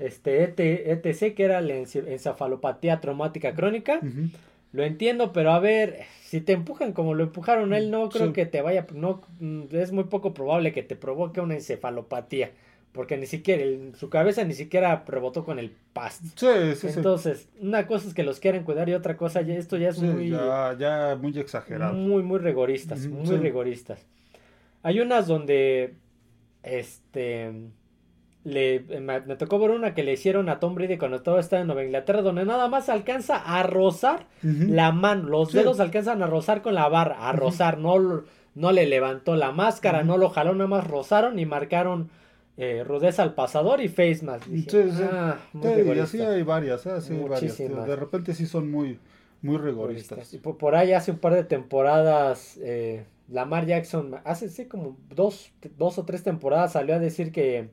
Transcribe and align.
Este 0.00 0.42
ETC, 0.44 1.34
que 1.34 1.44
era 1.44 1.60
la 1.60 1.74
encefalopatía 1.74 3.00
traumática 3.00 3.54
crónica. 3.54 4.00
Lo 4.72 4.84
entiendo, 4.84 5.32
pero 5.32 5.52
a 5.52 5.58
ver, 5.58 6.04
si 6.22 6.40
te 6.40 6.52
empujan 6.52 6.92
como 6.92 7.14
lo 7.14 7.24
empujaron 7.24 7.74
él, 7.74 7.90
no 7.90 8.08
creo 8.08 8.32
que 8.32 8.46
te 8.46 8.62
vaya, 8.62 8.86
no, 8.94 9.20
mm, 9.40 9.64
es 9.72 9.90
muy 9.90 10.04
poco 10.04 10.32
probable 10.32 10.72
que 10.72 10.84
te 10.84 10.94
provoque 10.94 11.40
una 11.40 11.54
encefalopatía, 11.54 12.52
porque 12.92 13.16
ni 13.16 13.26
siquiera, 13.26 13.64
su 13.96 14.10
cabeza 14.10 14.44
ni 14.44 14.54
siquiera 14.54 15.04
rebotó 15.08 15.44
con 15.44 15.58
el 15.58 15.72
pasto. 15.92 16.28
Sí, 16.36 16.76
sí, 16.76 16.86
Entonces, 16.96 17.48
una 17.60 17.88
cosa 17.88 18.06
es 18.06 18.14
que 18.14 18.22
los 18.22 18.38
quieren 18.38 18.62
cuidar 18.62 18.88
y 18.88 18.94
otra 18.94 19.16
cosa, 19.16 19.42
ya, 19.42 19.54
esto 19.54 19.76
ya 19.76 19.88
es 19.88 20.00
muy... 20.00 20.30
Ya, 20.30 21.18
muy 21.20 21.36
exagerado. 21.36 21.94
Muy, 21.94 22.22
muy 22.22 22.38
rigoristas, 22.38 23.08
muy 23.08 23.38
rigoristas. 23.38 24.06
Hay 24.84 25.00
unas 25.00 25.26
donde, 25.26 25.94
este 26.62 27.50
le, 28.44 28.80
me, 29.00 29.20
tocó 29.36 29.58
ver 29.58 29.70
una 29.70 29.94
que 29.94 30.02
le 30.02 30.14
hicieron 30.14 30.48
a 30.48 30.60
Tom 30.60 30.74
Brady 30.74 30.96
cuando 30.96 31.22
todo 31.22 31.38
está 31.38 31.60
en 31.60 31.66
Nueva 31.66 31.84
Inglaterra, 31.84 32.22
donde 32.22 32.44
nada 32.44 32.68
más 32.68 32.88
alcanza 32.88 33.36
a 33.36 33.62
rozar 33.62 34.26
la 34.42 34.92
mano, 34.92 35.28
los 35.28 35.52
dedos 35.52 35.78
alcanzan 35.80 36.22
a 36.22 36.26
rozar 36.26 36.62
con 36.62 36.74
la 36.74 36.88
barra, 36.88 37.28
a 37.28 37.32
rozar, 37.32 37.78
no, 37.78 38.22
no 38.54 38.72
le 38.72 38.86
levantó 38.86 39.36
la 39.36 39.52
máscara, 39.52 40.04
no 40.04 40.16
lo 40.16 40.30
jaló, 40.30 40.54
nada 40.54 40.68
más 40.68 40.86
rozaron 40.86 41.38
y 41.38 41.44
marcaron 41.44 42.08
eh, 42.56 42.82
rudeza 42.84 43.22
al 43.22 43.34
pasador 43.34 43.80
y 43.80 43.88
face 43.88 44.20
mask. 44.22 44.46
sí, 44.46 44.66
ah, 45.02 45.38
y 45.54 45.98
así 45.98 46.20
hay 46.20 46.42
varias, 46.42 46.84
¿eh? 46.86 46.92
varias. 47.28 47.58
De 47.58 47.96
repente 47.96 48.34
sí 48.34 48.46
son 48.46 48.70
muy, 48.70 48.98
muy 49.42 49.58
rigoristas. 49.58 50.32
Y 50.32 50.38
por, 50.38 50.74
ahí 50.74 50.92
hace 50.92 51.10
un 51.10 51.18
par 51.18 51.34
de 51.34 51.44
temporadas, 51.44 52.58
eh, 52.62 53.04
Lamar 53.28 53.66
Jackson, 53.66 54.16
hace 54.24 54.48
sí 54.48 54.66
como 54.66 54.96
dos, 55.14 55.52
dos 55.78 55.98
o 55.98 56.04
tres 56.04 56.22
temporadas 56.22 56.72
salió 56.72 56.94
a 56.94 56.98
decir 56.98 57.32
que 57.32 57.68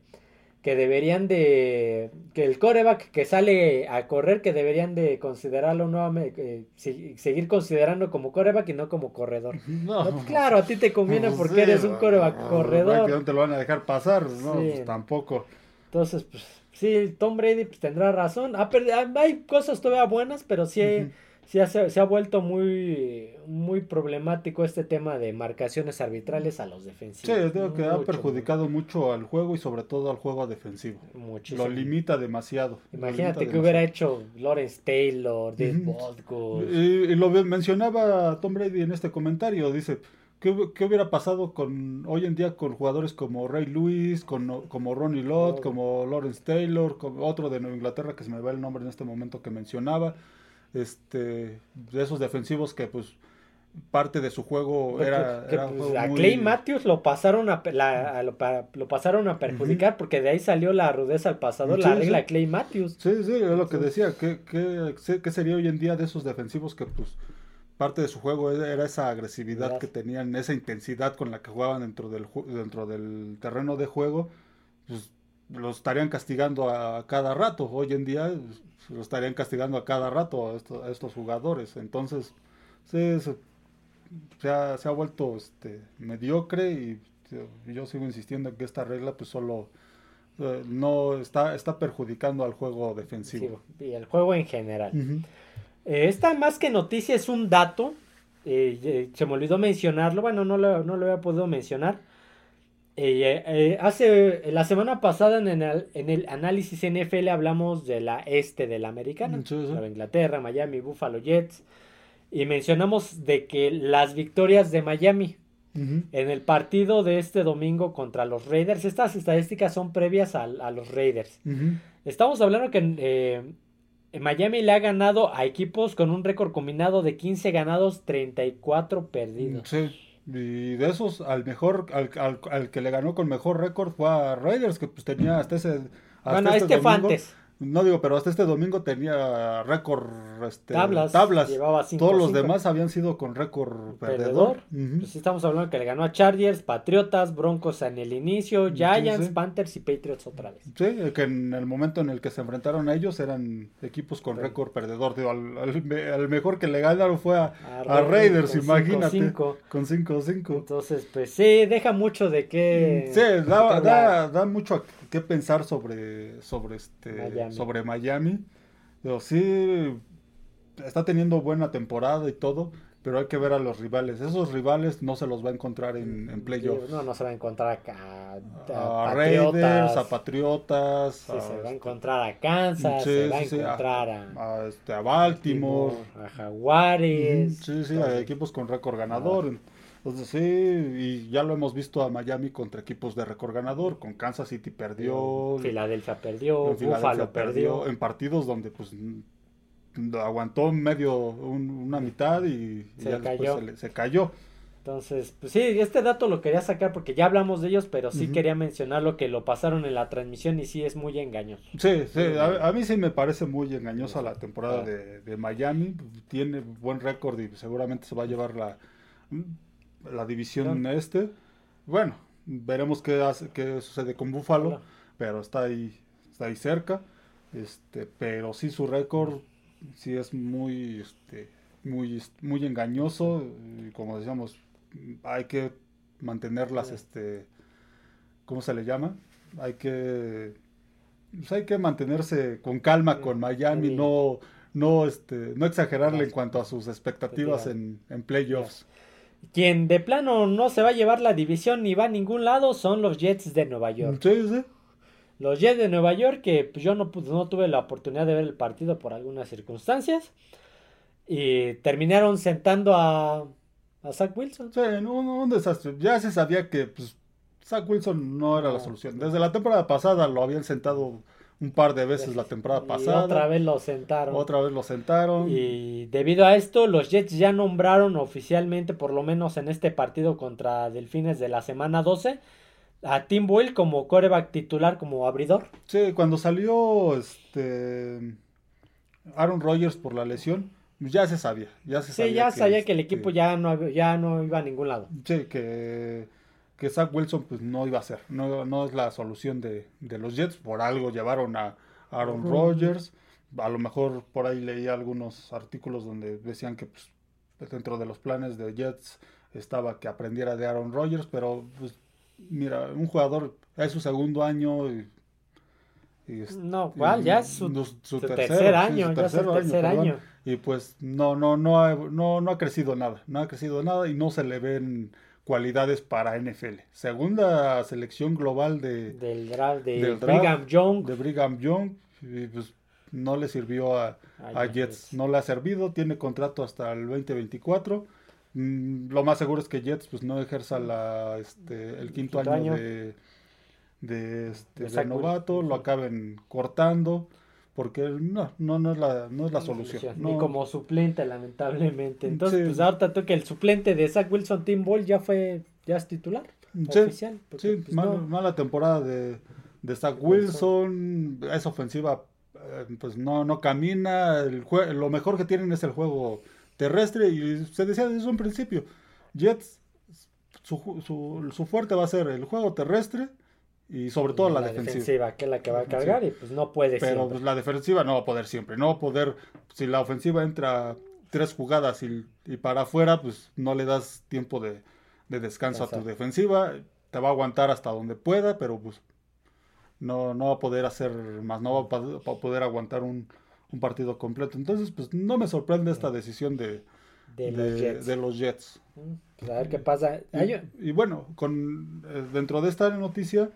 que 0.62 0.76
deberían 0.76 1.28
de, 1.28 2.12
que 2.34 2.44
el 2.44 2.60
coreback 2.60 3.12
que 3.12 3.26
sale 3.26 3.88
a 3.88 4.08
correr, 4.08 4.42
que 4.42 4.54
deberían 4.54 4.96
de 4.96 5.20
considerarlo 5.20 5.88
nuevamente, 5.88 6.66
eh, 6.86 7.14
seguir 7.18 7.48
considerando 7.48 8.12
como 8.12 8.32
coreback 8.32 8.70
y 8.70 8.74
no 8.74 8.90
como 8.90 9.14
corredor. 9.14 9.58
No. 9.68 10.26
claro, 10.26 10.58
a 10.58 10.66
ti 10.66 10.76
te 10.76 10.92
conviene 10.92 11.28
pues 11.28 11.38
porque 11.38 11.62
eres 11.62 11.84
un 11.84 11.96
coreback 11.96 12.50
corredor. 12.50 13.10
No 13.10 13.24
te 13.24 13.32
lo 13.32 13.42
van 13.42 13.54
a 13.54 13.58
dejar 13.58 13.86
pasar, 13.86 14.30
no, 14.30 14.54
pues 14.54 14.84
tampoco. 14.84 15.46
Entonces, 15.86 16.24
pues 16.24 16.44
sí, 16.74 17.16
Tom 17.18 17.38
Brady 17.38 17.66
pues, 17.66 17.80
tendrá 17.80 18.12
razón. 18.12 18.54
hay 18.56 19.44
cosas 19.48 19.80
todavía 19.80 20.06
buenas, 20.06 20.44
pero 20.44 20.66
sí 20.66 20.82
sí 21.48 21.60
se, 21.66 22.00
ha 22.00 22.04
vuelto 22.04 22.42
muy, 22.42 23.30
muy 23.48 23.82
problemático 23.82 24.66
este 24.66 24.84
tema 24.84 25.18
de 25.18 25.32
marcaciones 25.32 26.02
arbitrales 26.02 26.60
a 26.60 26.66
los 26.66 26.84
defensivos. 26.84 27.38
Sí, 27.38 27.52
creo 27.52 27.74
que 27.74 27.86
ha 27.86 27.98
perjudicado 28.00 28.68
mucho 28.68 29.14
al 29.14 29.24
juego 29.24 29.56
y 29.56 29.58
sobre 29.58 29.84
todo 29.84 30.12
al 30.12 30.18
juego 30.18 30.46
defensivo. 30.46 31.00
Muchísimo. 31.14 31.66
Lo 31.66 31.74
limita 31.74 32.18
demasiado. 32.18 32.80
Imagínate 32.92 33.48
que 33.48 33.58
hubiera 33.58 33.82
hecho 33.82 34.24
Lawrence 34.36 34.82
Taylor, 34.84 35.56
Dave 35.56 35.84
y, 36.70 37.16
lo 37.16 37.30
mencionaba 37.30 38.40
Tom 38.42 38.54
Brady 38.54 38.82
en 38.82 38.92
este 38.92 39.10
comentario, 39.10 39.72
dice... 39.72 40.00
¿Qué, 40.40 40.52
hubiera 40.52 41.10
pasado 41.10 41.56
con 41.56 42.04
hoy 42.06 42.28
en 42.28 42.36
día 42.36 42.56
con 42.56 42.74
jugadores 42.74 43.12
como 43.12 43.48
Ray 43.48 43.66
Lewis, 43.66 44.24
con, 44.24 44.68
como 44.68 44.94
Ronnie 44.94 45.24
Lott, 45.24 45.62
como 45.62 46.06
Lawrence 46.06 46.44
Taylor, 46.44 47.00
como 47.00 47.26
otro 47.26 47.50
de 47.50 47.60
Nueva 47.60 47.76
Inglaterra 47.76 48.16
que 48.16 48.24
se 48.24 48.30
me 48.30 48.40
va 48.40 48.52
el 48.52 48.62
nombre 48.62 48.84
en 48.84 48.90
este 48.90 49.04
momento 49.04 49.42
que 49.42 49.50
mencionaba? 49.50 50.14
Este 50.82 51.60
de 51.74 52.04
esos 52.04 52.20
defensivos 52.20 52.74
que 52.74 52.88
pues 52.88 53.16
parte 53.92 54.22
de 54.22 54.32
su 54.32 54.44
juego 54.44 55.02
era, 55.02 55.46
pues, 55.48 55.96
a 55.96 56.08
Clay 56.10 56.38
Matthews 56.38 56.86
lo 56.86 57.04
pasaron 57.04 57.50
a, 57.50 57.62
lo, 58.24 58.38
pasaron 58.88 59.28
a 59.28 59.40
perjudicar 59.40 59.98
porque 59.98 60.22
de 60.22 60.30
ahí 60.30 60.40
salió 60.40 60.74
la 60.74 60.92
rudeza 60.92 61.30
al 61.30 61.40
pasador, 61.40 61.80
la 61.80 61.96
regla 61.96 62.26
Clay 62.26 62.48
Matthews. 62.48 62.98
Sí, 63.00 63.24
sí, 63.24 63.34
es 63.36 63.42
lo 63.42 63.68
que 63.68 63.78
decía, 63.78 64.16
¿qué, 64.20 64.40
qué, 64.44 65.32
sería 65.32 65.56
hoy 65.56 65.68
en 65.68 65.80
día 65.80 65.96
de 65.96 66.06
esos 66.06 66.24
defensivos 66.24 66.76
que 66.76 66.86
pues 66.86 67.16
parte 67.78 68.02
de 68.02 68.08
su 68.08 68.20
juego 68.20 68.52
era 68.52 68.86
esa 68.86 69.10
agresividad 69.10 69.78
que 69.78 69.88
tenían, 69.88 70.36
esa 70.36 70.54
intensidad 70.54 71.16
con 71.16 71.30
la 71.30 71.42
que 71.42 71.52
jugaban 71.52 71.82
dentro 71.82 72.10
del, 72.10 72.28
dentro 72.48 72.88
del 72.88 73.38
terreno 73.40 73.78
de 73.78 73.86
juego, 73.86 74.30
pues 74.88 75.12
los 75.50 75.78
estarían 75.78 76.10
castigando 76.10 76.70
a 76.70 77.06
cada 77.08 77.34
rato. 77.34 77.70
Hoy 77.70 77.94
en 77.94 78.06
día 78.06 78.32
lo 78.90 79.02
estarían 79.02 79.34
castigando 79.34 79.78
a 79.78 79.86
cada 79.86 80.10
rato 80.10 80.58
a 80.84 80.90
estos, 80.90 81.14
jugadores. 81.14 81.78
Entonces, 81.78 82.34
sí, 82.86 83.18
se, 84.40 84.50
ha, 84.50 84.78
se 84.78 84.88
ha 84.88 84.92
vuelto 84.92 85.36
este, 85.38 85.82
mediocre 86.00 86.72
y 86.72 87.00
yo 87.66 87.86
sigo 87.86 88.06
insistiendo 88.06 88.50
en 88.50 88.56
que 88.56 88.64
esta 88.64 88.84
regla 88.84 89.14
pues 89.14 89.30
solo 89.30 89.68
eh, 90.40 90.64
no 90.68 91.18
está, 91.18 91.56
está 91.56 91.80
perjudicando 91.80 92.44
al 92.44 92.54
juego 92.54 92.94
defensivo. 92.94 93.62
y 93.80 93.92
el 93.92 94.06
juego 94.06 94.34
en 94.36 94.46
general. 94.46 94.92
Eh, 95.86 96.08
esta 96.08 96.34
más 96.36 96.60
que 96.60 96.70
noticia 96.70 97.16
es 97.16 97.28
un 97.28 97.50
dato. 97.50 97.94
Eh, 98.46 99.10
se 99.14 99.26
me 99.26 99.34
olvidó 99.34 99.58
mencionarlo. 99.58 100.22
Bueno, 100.22 100.46
no 100.46 100.58
lo, 100.58 100.84
no 100.84 100.96
lo 100.96 101.06
había 101.08 101.22
podido 101.22 101.48
mencionar. 101.48 102.00
Hace 103.80 104.52
la 104.52 104.64
semana 104.64 105.02
pasada 105.02 105.38
en 105.38 105.48
el, 105.48 105.88
en 105.94 106.10
el, 106.10 106.26
análisis 106.30 106.84
NFL 106.84 107.28
hablamos 107.28 107.86
de 107.86 108.02
la 108.02 108.20
este 108.20 108.68
de 108.68 108.80
la 108.80 108.90
americana. 108.90 109.42
Inglaterra, 109.88 110.40
Miami, 110.40 110.82
Buffalo 110.82 111.20
Jets. 111.20 111.64
Y 112.32 112.46
mencionamos 112.46 113.26
de 113.26 113.46
que 113.46 113.72
las 113.72 114.14
victorias 114.14 114.72
de 114.72 114.82
Miami 114.82 115.38
en 115.76 116.32
el 116.32 116.42
partido 116.42 117.04
de 117.04 117.20
este 117.20 117.44
domingo 117.44 117.94
contra 117.94 118.26
los 118.26 118.48
Raiders, 118.48 118.84
estas 118.84 119.16
estadísticas 119.16 119.76
son 119.76 119.94
previas 119.94 120.34
a, 120.34 120.48
los 120.48 120.92
Raiders. 120.92 121.40
Estamos 122.04 122.42
hablando 122.42 122.72
que 122.72 122.96
eh, 122.98 124.20
Miami 124.20 124.64
le 124.64 124.72
ha 124.72 124.80
ganado 124.80 125.34
a 125.36 125.46
equipos 125.46 125.96
con 125.96 126.10
un 126.10 126.24
récord 126.24 126.52
combinado 126.52 127.04
de 127.04 127.16
15 127.16 127.52
ganados, 127.52 128.06
34 128.06 129.08
perdidos. 129.08 129.70
Sí. 129.70 129.90
Y 130.28 130.76
de 130.76 130.90
esos, 130.90 131.22
al 131.22 131.46
mejor, 131.46 131.86
al, 131.94 132.70
que 132.70 132.82
le 132.82 132.92
ganó 132.92 133.16
con 133.16 133.30
mejor 133.30 133.62
récord 133.62 133.94
fue 133.94 134.10
a 134.10 134.36
Raiders, 134.36 134.78
que 134.78 134.88
pues 134.88 135.06
tenía 135.06 135.40
hasta 135.40 135.56
ese. 135.56 135.80
bueno, 136.24 136.50
este, 136.50 136.74
este 136.74 136.80
fue 136.80 136.92
antes. 136.92 137.36
No 137.60 137.84
digo, 137.84 138.02
pero 138.02 138.16
hasta 138.18 138.30
este 138.30 138.46
domingo 138.46 138.84
tenía 138.84 139.64
récord 139.64 140.08
este, 140.48 140.76
tablas. 140.76 141.12
tablas. 141.12 141.50
Llevaba 141.50 141.86
Todos 141.98 142.16
los 142.16 142.32
demás 142.32 142.66
habían 142.68 142.90
sido 142.90 143.18
con 143.18 143.34
récord 143.34 143.96
perdedor. 143.96 144.62
pues 144.70 145.16
estamos 145.16 145.44
hablando 145.44 145.70
que 145.70 145.80
le 145.80 145.86
ganó 145.86 146.04
a 146.04 146.12
Chargers, 146.12 146.62
Patriotas, 146.62 147.36
Broncos 147.36 147.82
en 147.82 147.98
el 147.98 148.14
inicio, 148.14 148.72
Giants, 148.74 149.30
Panthers 149.30 149.76
y 149.76 149.80
Patriots 149.80 150.28
otra 150.28 150.52
vez. 150.52 150.62
Sí, 150.76 151.12
que 151.14 151.24
en 151.24 151.54
el 151.54 151.66
momento 151.66 152.02
en 152.02 152.10
el 152.10 152.22
que 152.22 152.30
se 152.30 152.42
enfrentaron 152.42 152.90
a 152.90 152.94
ellos 152.94 153.20
eran 153.20 153.70
equipos 153.82 154.22
con 154.22 154.38
récord 154.38 154.72
perdedor. 154.72 155.16
Digo, 155.16 155.32
al, 155.32 156.28
mejor 156.30 156.60
que 156.60 156.68
le 156.68 156.80
ganaron 156.80 157.18
fue 157.18 157.38
a, 157.38 157.54
Raiders, 158.08 158.56
imagínate. 158.56 159.34
Con 159.34 159.86
5-5. 159.86 160.56
Entonces, 160.56 161.08
pues 161.12 161.32
sí, 161.32 161.66
deja 161.66 161.92
mucho 161.92 162.30
de 162.30 162.48
que... 162.48 163.10
Sí, 163.14 163.22
da, 163.50 163.82
da, 163.82 164.30
da 164.30 164.46
mucho 164.46 164.84
que 165.08 165.22
pensar 165.22 165.64
sobre, 165.64 166.42
sobre, 166.42 166.76
este, 166.76 167.12
Miami. 167.12 167.54
sobre 167.54 167.84
Miami. 167.84 168.40
Pero 169.04 169.20
sí, 169.20 170.00
está 170.84 171.06
teniendo 171.06 171.42
buena 171.42 171.72
temporada 171.72 172.28
y 172.30 172.34
todo, 172.34 172.72
pero 173.02 173.20
hay 173.20 173.28
que 173.28 173.38
ver 173.38 173.54
a 173.54 173.60
los 173.60 173.80
rivales. 173.80 174.20
Esos 174.20 174.52
rivales 174.52 175.02
no 175.02 175.16
se 175.16 175.28
los 175.28 175.46
va 175.46 175.50
a 175.50 175.54
encontrar 175.54 175.96
en, 175.98 176.30
en 176.30 176.42
playoffs. 176.42 176.90
No, 176.90 177.04
no 177.04 177.14
se 177.14 177.24
va 177.24 177.30
a 177.30 177.34
encontrar 177.34 177.70
acá. 177.70 178.40
A, 178.74 179.14
Raiders, 179.14 179.96
a 179.96 180.10
Patriotas. 180.10 181.16
Sí, 181.16 181.34
se 181.40 181.62
va 181.62 181.70
a 181.70 181.74
encontrar 181.74 182.30
a 182.30 182.40
Kansas, 182.40 183.04
se 183.04 183.30
va 183.30 183.38
a 183.38 183.42
encontrar 183.44 184.10
a, 184.10 184.66
este, 184.68 184.94
a, 184.94 185.02
Baltimore, 185.02 185.96
a 186.22 186.30
Jaguares. 186.30 187.58
Sí, 187.58 187.86
sí, 187.86 187.96
a 187.96 188.20
equipos 188.20 188.52
con 188.52 188.68
récord 188.68 188.98
ganador. 188.98 189.58
Entonces 189.98 190.28
sí, 190.28 190.38
y 190.40 191.30
ya 191.30 191.44
lo 191.44 191.54
hemos 191.54 191.74
visto 191.74 192.02
a 192.02 192.10
Miami 192.10 192.52
contra 192.52 192.82
equipos 192.82 193.16
de 193.16 193.26
récord 193.26 193.54
ganador, 193.54 194.00
con 194.00 194.14
Kansas 194.14 194.48
City 194.50 194.70
perdió, 194.72 195.58
Filadelfia 195.62 196.16
perdió, 196.22 196.74
Buffalo 196.74 197.32
perdió, 197.32 197.88
en 197.88 197.98
partidos 197.98 198.46
donde 198.46 198.72
pues 198.72 198.96
aguantó 200.20 200.72
medio 200.72 201.18
una 201.18 202.00
mitad 202.00 202.44
y, 202.44 202.86
se 202.98 203.10
ya 203.10 203.22
cayó. 203.22 203.60
Se, 203.76 203.90
cayó. 203.90 204.32
Entonces, 204.80 205.36
pues 205.38 205.52
sí, 205.52 205.60
este 205.60 206.02
dato 206.02 206.30
lo 206.30 206.40
quería 206.40 206.62
sacar 206.62 206.94
porque 206.94 207.14
ya 207.14 207.26
hablamos 207.26 207.62
de 207.62 207.68
ellos, 207.68 207.88
pero 207.88 208.10
sí 208.12 208.32
quería 208.32 208.56
mencionar 208.56 209.04
lo 209.04 209.18
que 209.18 209.28
lo 209.28 209.44
pasaron 209.44 209.84
en 209.84 209.94
la 209.94 210.08
transmisión 210.08 210.60
y 210.62 210.66
sí 210.66 210.84
es 210.84 210.96
muy 210.96 211.20
engañoso. 211.20 211.64
Sí, 211.78 212.04
sí, 212.14 212.22
a, 212.40 212.72
mí 212.72 212.84
sí 212.86 212.96
me 212.96 213.12
parece 213.12 213.46
muy 213.46 213.74
engañosa 213.76 214.22
la 214.22 214.36
temporada 214.36 214.84
de, 214.84 215.20
de 215.20 215.36
Miami, 215.36 215.94
tiene 216.30 216.62
buen 216.62 217.02
récord 217.02 217.38
y 217.38 217.50
seguramente 217.58 218.08
se 218.08 218.16
va 218.16 218.24
a 218.24 218.28
llevar 218.28 218.56
la 218.56 218.78
la 220.14 220.26
división 220.26 220.86
este. 220.88 221.30
Bueno, 221.86 222.16
veremos 222.46 223.02
qué, 223.02 223.22
hace, 223.22 223.50
qué 223.50 223.82
sucede 223.82 224.16
con 224.16 224.32
Buffalo, 224.32 224.82
pero 225.18 225.42
está 225.42 225.64
ahí, 225.64 225.98
está 226.32 226.46
ahí 226.46 226.56
cerca. 226.56 227.02
Este, 227.54 228.06
pero 228.06 228.54
sí 228.54 228.70
su 228.70 228.88
récord 228.88 229.40
sí 229.96 230.16
es 230.16 230.34
muy, 230.34 231.02
este, 231.02 231.50
muy, 231.84 232.22
muy 232.42 232.66
engañoso. 232.66 233.44
Y 233.86 233.92
como 233.92 234.18
decíamos, 234.18 234.58
hay 235.24 235.46
que 235.46 235.72
mantenerlas, 236.22 236.92
este, 236.92 237.46
¿cómo 238.46 238.62
se 238.62 238.74
le 238.74 238.86
llama? 238.86 239.16
Hay 239.60 239.74
que, 239.74 240.56
pues 241.38 241.52
hay 241.52 241.66
que 241.66 241.78
mantenerse 241.78 242.60
con 242.62 242.80
calma 242.80 243.22
con 243.22 243.40
Miami, 243.40 243.94
no, 243.94 244.40
no, 244.74 245.08
este, 245.08 245.54
no 245.56 245.66
exagerarle 245.66 246.24
en 246.24 246.32
cuanto 246.32 246.60
a 246.60 246.66
sus 246.66 246.88
expectativas 246.88 247.68
en, 247.68 248.00
en 248.10 248.24
playoffs. 248.24 248.86
Quien 249.54 249.88
de 249.88 250.00
plano 250.00 250.46
no 250.48 250.70
se 250.70 250.82
va 250.82 250.90
a 250.90 250.94
llevar 250.94 251.22
la 251.22 251.34
división 251.34 251.84
ni 251.84 251.96
va 251.96 252.06
a 252.06 252.10
ningún 252.10 252.46
lado 252.46 252.74
son 252.74 253.02
los 253.02 253.18
Jets 253.18 253.54
de 253.54 253.66
Nueva 253.66 253.92
York. 253.92 254.20
Sí, 254.22 254.48
sí. 254.48 254.64
Los 255.40 255.60
Jets 255.60 255.78
de 255.78 255.90
Nueva 255.90 256.14
York, 256.14 256.42
que 256.42 256.64
pues, 256.64 256.84
yo 256.84 256.96
no, 256.96 257.12
no 257.14 257.48
tuve 257.48 257.68
la 257.68 257.80
oportunidad 257.80 258.26
de 258.26 258.34
ver 258.34 258.44
el 258.44 258.54
partido 258.56 259.00
por 259.00 259.14
algunas 259.14 259.48
circunstancias. 259.50 260.32
Y 261.28 261.74
terminaron 261.76 262.38
sentando 262.38 262.96
a, 262.96 263.48
a 264.02 264.14
Zach 264.14 264.36
Wilson. 264.36 264.72
Sí, 264.74 264.80
un, 264.80 265.50
desastre. 265.50 265.96
Ya 266.00 266.20
se 266.20 266.32
sabía 266.32 266.70
que 266.70 266.88
pues, 266.88 267.16
Zach 267.64 267.88
Wilson 267.88 268.38
no 268.38 268.58
era 268.58 268.72
la 268.72 268.80
solución. 268.80 269.20
Desde 269.20 269.40
la 269.40 269.52
temporada 269.52 269.88
pasada 269.88 270.28
lo 270.28 270.42
habían 270.42 270.64
sentado 270.64 271.22
un 271.60 271.72
par 271.72 271.96
de 271.96 272.06
veces 272.06 272.36
la 272.36 272.44
temporada 272.44 272.86
pasada. 272.86 273.24
otra 273.24 273.48
vez 273.48 273.62
lo 273.62 273.80
sentaron. 273.80 274.36
Otra 274.36 274.62
vez 274.62 274.72
lo 274.72 274.84
sentaron. 274.84 275.50
Y 275.50 276.06
debido 276.08 276.46
a 276.46 276.56
esto, 276.56 276.86
los 276.86 277.10
Jets 277.10 277.38
ya 277.38 277.52
nombraron 277.52 278.16
oficialmente, 278.16 278.94
por 278.94 279.12
lo 279.12 279.24
menos 279.24 279.58
en 279.58 279.68
este 279.68 279.90
partido 279.90 280.38
contra 280.38 280.90
Delfines 280.92 281.40
de 281.40 281.50
la 281.50 281.62
semana 281.62 282.04
12, 282.04 282.40
a 283.04 283.24
Tim 283.26 283.48
Boyle 283.48 283.74
como 283.74 284.08
coreback 284.08 284.52
titular, 284.52 284.98
como 284.98 285.28
abridor. 285.28 285.68
Sí, 285.86 286.14
cuando 286.14 286.38
salió 286.38 287.18
este 287.18 288.36
Aaron 289.36 289.62
Rodgers 289.62 289.96
por 289.96 290.14
la 290.14 290.26
lesión, 290.26 290.70
ya 291.00 291.26
se 291.26 291.38
sabía. 291.38 291.70
Ya 291.86 292.04
se 292.04 292.14
sí, 292.14 292.34
ya 292.34 292.52
sabía 292.52 292.86
que 292.86 292.92
el 292.92 293.00
equipo 293.00 293.32
ya, 293.32 293.58
no, 293.58 293.88
ya 293.90 294.18
no 294.18 294.44
iba 294.44 294.60
a 294.60 294.64
ningún 294.64 294.90
lado. 294.90 295.10
Sí, 295.26 295.46
que 295.46 296.28
que 296.78 296.90
Zach 296.90 297.14
Wilson 297.14 297.44
pues 297.44 297.62
no 297.62 297.88
iba 297.88 298.00
a 298.00 298.04
ser, 298.04 298.20
no, 298.30 298.64
no 298.66 298.86
es 298.86 298.94
la 298.94 299.12
solución 299.12 299.62
de, 299.62 299.88
los 300.00 300.36
Jets, 300.36 300.58
por 300.58 300.82
algo 300.82 301.12
llevaron 301.12 301.56
a 301.56 301.76
Aaron 302.12 302.44
Rodgers, 302.44 303.14
a 303.58 303.70
lo 303.70 303.80
mejor 303.80 304.24
por 304.32 304.46
ahí 304.46 304.62
leí 304.62 304.88
algunos 304.88 305.52
artículos 305.52 306.06
donde 306.06 306.38
decían 306.38 306.76
que 306.76 306.86
pues, 306.86 307.12
dentro 307.72 307.98
de 307.98 308.06
los 308.06 308.20
planes 308.20 308.58
de 308.58 308.74
Jets 308.74 309.20
estaba 309.54 310.00
que 310.00 310.08
aprendiera 310.08 310.56
de 310.56 310.68
Aaron 310.68 310.94
Rodgers, 310.94 311.26
pero 311.26 311.66
pues 311.80 311.98
mira, 312.38 312.92
un 312.94 313.08
jugador 313.08 313.58
es 313.76 313.92
su 313.92 314.00
segundo 314.00 314.44
año 314.44 314.88
y, 314.92 315.10
no, 316.58 316.94
¿cuál? 316.96 317.24
Ya 317.24 317.40
es 317.40 317.48
su, 317.48 317.70
tercer, 318.20 318.76
año, 318.76 319.14
ya 319.14 319.30
su 319.30 319.54
tercer 319.54 319.86
año. 319.86 320.20
Y 320.44 320.58
pues 320.58 320.98
no, 321.00 321.38
no, 321.38 321.56
no, 321.56 321.80
ha, 321.82 321.96
no, 321.96 322.42
no 322.42 322.52
ha 322.52 322.58
crecido 322.58 322.98
nada, 322.98 323.24
no 323.28 323.40
ha 323.40 323.48
crecido 323.48 323.82
nada 323.82 324.10
y 324.10 324.14
no 324.14 324.30
se 324.30 324.44
le 324.44 324.60
ven 324.60 325.12
cualidades 325.48 326.02
para 326.02 326.38
NFL. 326.38 326.82
Segunda 326.92 327.82
selección 327.86 328.36
global 328.36 328.82
de, 328.82 329.14
del 329.14 329.48
draft 329.48 329.86
de 329.86 330.16
Brigham 330.16 330.66
Young. 330.66 331.06
De 331.06 331.16
Brigham 331.16 331.58
Young. 331.58 331.92
pues, 332.54 332.74
no 333.14 333.38
le 333.38 333.48
sirvió 333.48 333.98
a, 333.98 334.18
Jets. 334.74 335.14
No 335.14 335.30
le 335.30 335.38
ha 335.38 335.42
servido. 335.42 335.94
Tiene 335.94 336.18
contrato 336.18 336.64
hasta 336.64 336.92
el 336.92 337.08
2024. 337.08 338.06
Mm, 338.56 339.10
lo 339.10 339.24
más 339.24 339.38
seguro 339.38 339.62
es 339.62 339.70
que 339.70 339.82
Jets 339.82 340.10
pues, 340.10 340.22
no 340.22 340.42
ejerza 340.42 340.80
la, 340.80 341.38
este, 341.40 341.98
el 341.98 342.12
quinto, 342.12 342.40
año, 342.40 342.76
de, 342.76 343.16
de, 344.02 344.52
este, 344.52 345.06
novato. 345.06 345.62
Lo 345.62 345.76
acaben 345.76 346.42
cortando 346.50 347.30
porque 347.78 348.10
no, 348.10 348.50
no, 348.58 348.80
no 348.80 348.94
es 348.94 348.98
la, 348.98 349.28
no 349.30 349.46
es 349.46 349.52
la 349.52 349.62
solución. 349.62 350.16
Ni 350.18 350.36
como 350.40 350.66
suplente, 350.66 351.24
lamentablemente. 351.28 352.26
Entonces, 352.28 352.66
pues 352.66 352.80
ahorita 352.80 353.14
que 353.24 353.36
el 353.36 353.44
suplente 353.44 353.94
de 353.94 354.10
Zach 354.10 354.32
Wilson, 354.32 354.66
Tim 354.66 354.84
Ball, 354.84 355.06
ya 355.06 355.20
fue, 355.20 355.62
ya 355.86 355.98
es 355.98 356.08
titular. 356.08 356.42
oficial. 356.76 357.40
sí, 357.60 357.76
pues, 357.76 357.94
mala, 357.94 358.56
temporada 358.56 359.02
de, 359.02 359.38
de 359.84 359.96
Zach 359.96 360.18
Wilson, 360.20 361.40
es 361.54 361.68
ofensiva, 361.68 362.24
eh, 362.56 362.88
pues 363.00 363.16
no, 363.16 363.46
no 363.46 363.62
camina, 363.62 364.40
el 364.40 364.66
lo 364.96 365.12
mejor 365.12 365.38
que 365.38 365.46
tienen 365.46 365.72
es 365.72 365.84
el 365.84 365.92
juego 365.92 366.42
terrestre 366.78 367.30
y 367.30 367.64
se 367.68 367.86
decía 367.86 368.08
desde 368.08 368.28
un 368.28 368.38
principio, 368.38 368.86
Jets, 369.36 369.78
su, 370.64 371.04
su, 371.06 371.52
su 371.54 371.66
fuerte 371.68 371.94
va 371.94 372.06
a 372.06 372.08
ser 372.08 372.28
el 372.28 372.44
juego 372.46 372.74
terrestre 372.74 373.30
y 373.90 374.10
sobre 374.10 374.34
todo 374.34 374.50
la, 374.50 374.62
defensiva. 374.62 375.36
que 375.36 375.46
es 375.46 375.52
la 375.52 375.62
que 375.62 375.72
va 375.72 375.82
a 375.82 375.86
cargar 375.86 376.24
y 376.24 376.32
pues 376.32 376.52
no 376.52 376.74
puede 376.74 377.00
Pero 377.00 377.30
pues 377.30 377.42
la 377.42 377.56
defensiva 377.56 378.04
no 378.04 378.14
va 378.14 378.20
a 378.20 378.26
poder 378.26 378.46
siempre, 378.46 378.76
no 378.78 378.88
va 378.88 378.94
a 378.94 379.00
poder, 379.00 379.36
si 379.74 379.88
la 379.88 380.02
ofensiva 380.02 380.44
entra 380.44 380.96
tres 381.30 381.54
jugadas 381.54 382.04
y, 382.04 382.26
para 382.58 382.82
afuera, 382.82 383.22
pues 383.22 383.52
no 383.56 383.76
le 383.76 383.86
das 383.86 384.24
tiempo 384.28 384.60
de, 384.60 384.82
descanso 385.30 385.84
a 385.84 385.90
tu 385.90 386.04
defensiva, 386.04 386.74
te 387.12 387.20
va 387.20 387.30
a 387.30 387.32
aguantar 387.32 387.72
hasta 387.72 387.92
donde 387.92 388.16
pueda, 388.16 388.58
pero 388.58 388.80
pues 388.80 389.02
no, 390.00 390.34
no 390.34 390.48
va 390.48 390.54
a 390.56 390.60
poder 390.60 390.86
hacer 390.86 391.12
más, 391.12 391.62
no 391.62 391.88
va 391.88 391.98
a, 391.98 392.36
poder 392.40 392.64
aguantar 392.64 393.04
un, 393.04 393.28
un, 393.72 393.80
partido 393.80 394.18
completo. 394.18 394.58
Entonces, 394.58 394.92
pues 394.92 395.14
no 395.14 395.38
me 395.38 395.48
sorprende 395.48 395.92
esta 395.92 396.12
decisión 396.12 396.56
de, 396.58 396.84
de, 397.36 398.16
los, 398.16 398.38
Jets. 398.38 398.80
Pues, 399.38 399.52
a 399.52 399.56
ver 399.56 399.70
qué 399.70 399.80
pasa. 399.80 400.22
Y, 400.80 400.92
bueno, 400.92 401.28
con 401.36 402.04
eh, 402.08 402.26
dentro 402.34 402.62
de 402.62 402.70
esta 402.70 402.90
noticia 402.90 403.50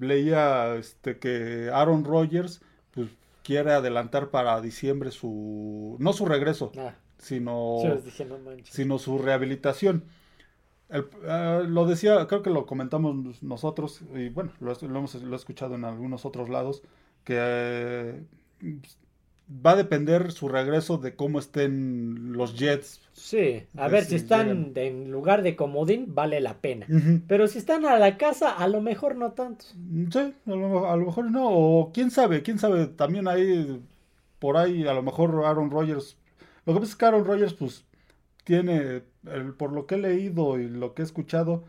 leía 0.00 0.74
este 0.76 1.18
que 1.18 1.70
Aaron 1.72 2.04
Rodgers 2.04 2.60
pues 2.92 3.08
quiere 3.42 3.72
adelantar 3.72 4.30
para 4.30 4.60
diciembre 4.60 5.10
su 5.10 5.96
no 5.98 6.12
su 6.12 6.26
regreso, 6.26 6.72
ah. 6.78 6.94
sino 7.18 7.78
sino 8.64 8.98
su 8.98 9.18
rehabilitación. 9.18 10.04
Eh, 10.88 11.02
lo 11.68 11.86
decía, 11.86 12.26
creo 12.28 12.42
que 12.42 12.50
lo 12.50 12.64
comentamos 12.64 13.42
nosotros, 13.42 14.02
y 14.14 14.28
bueno, 14.28 14.52
lo, 14.60 14.72
hemos 14.72 15.14
lo 15.14 15.32
he 15.32 15.36
escuchado 15.36 15.74
en 15.74 15.84
algunos 15.84 16.24
otros 16.24 16.48
lados, 16.48 16.82
que 17.24 17.36
eh, 17.38 18.22
va 19.48 19.72
a 19.72 19.76
depender 19.76 20.32
su 20.32 20.48
regreso 20.48 20.98
de 20.98 21.14
cómo 21.14 21.38
estén 21.38 22.32
los 22.32 22.58
Jets. 22.58 23.00
Sí, 23.12 23.64
a 23.76 23.88
ver, 23.88 24.04
si, 24.04 24.16
están 24.16 24.72
en 24.74 25.10
lugar 25.10 25.42
de 25.42 25.56
comodín, 25.56 26.14
vale 26.14 26.40
la 26.40 26.58
pena. 26.58 26.86
Pero 27.28 27.46
si 27.46 27.58
están 27.58 27.86
a 27.86 27.98
la 27.98 28.18
casa, 28.18 28.50
a 28.50 28.68
lo 28.68 28.80
mejor 28.80 29.16
no 29.16 29.32
tanto. 29.32 29.64
Sí, 29.64 30.34
a 30.46 30.50
lo, 30.50 30.90
a 30.90 30.96
lo, 30.96 31.06
mejor 31.06 31.30
no, 31.30 31.48
o 31.48 31.92
quién 31.92 32.10
sabe, 32.10 32.42
quién 32.42 32.58
sabe, 32.58 32.86
también 32.86 33.28
ahí, 33.28 33.80
por 34.38 34.56
ahí, 34.56 34.86
a 34.86 34.92
lo 34.92 35.02
mejor 35.02 35.44
Aaron 35.44 35.70
Rodgers. 35.70 36.18
Lo 36.66 36.74
que 36.74 36.80
pasa 36.80 36.92
es 36.92 36.96
que 36.96 37.04
Aaron 37.06 37.24
Rodgers, 37.24 37.54
pues, 37.54 37.84
tiene, 38.44 39.02
el, 39.30 39.54
por 39.56 39.72
lo 39.72 39.86
que 39.86 39.94
he 39.94 39.98
leído 39.98 40.58
y 40.58 40.68
lo 40.68 40.94
que 40.94 41.02
he 41.02 41.04
escuchado, 41.04 41.64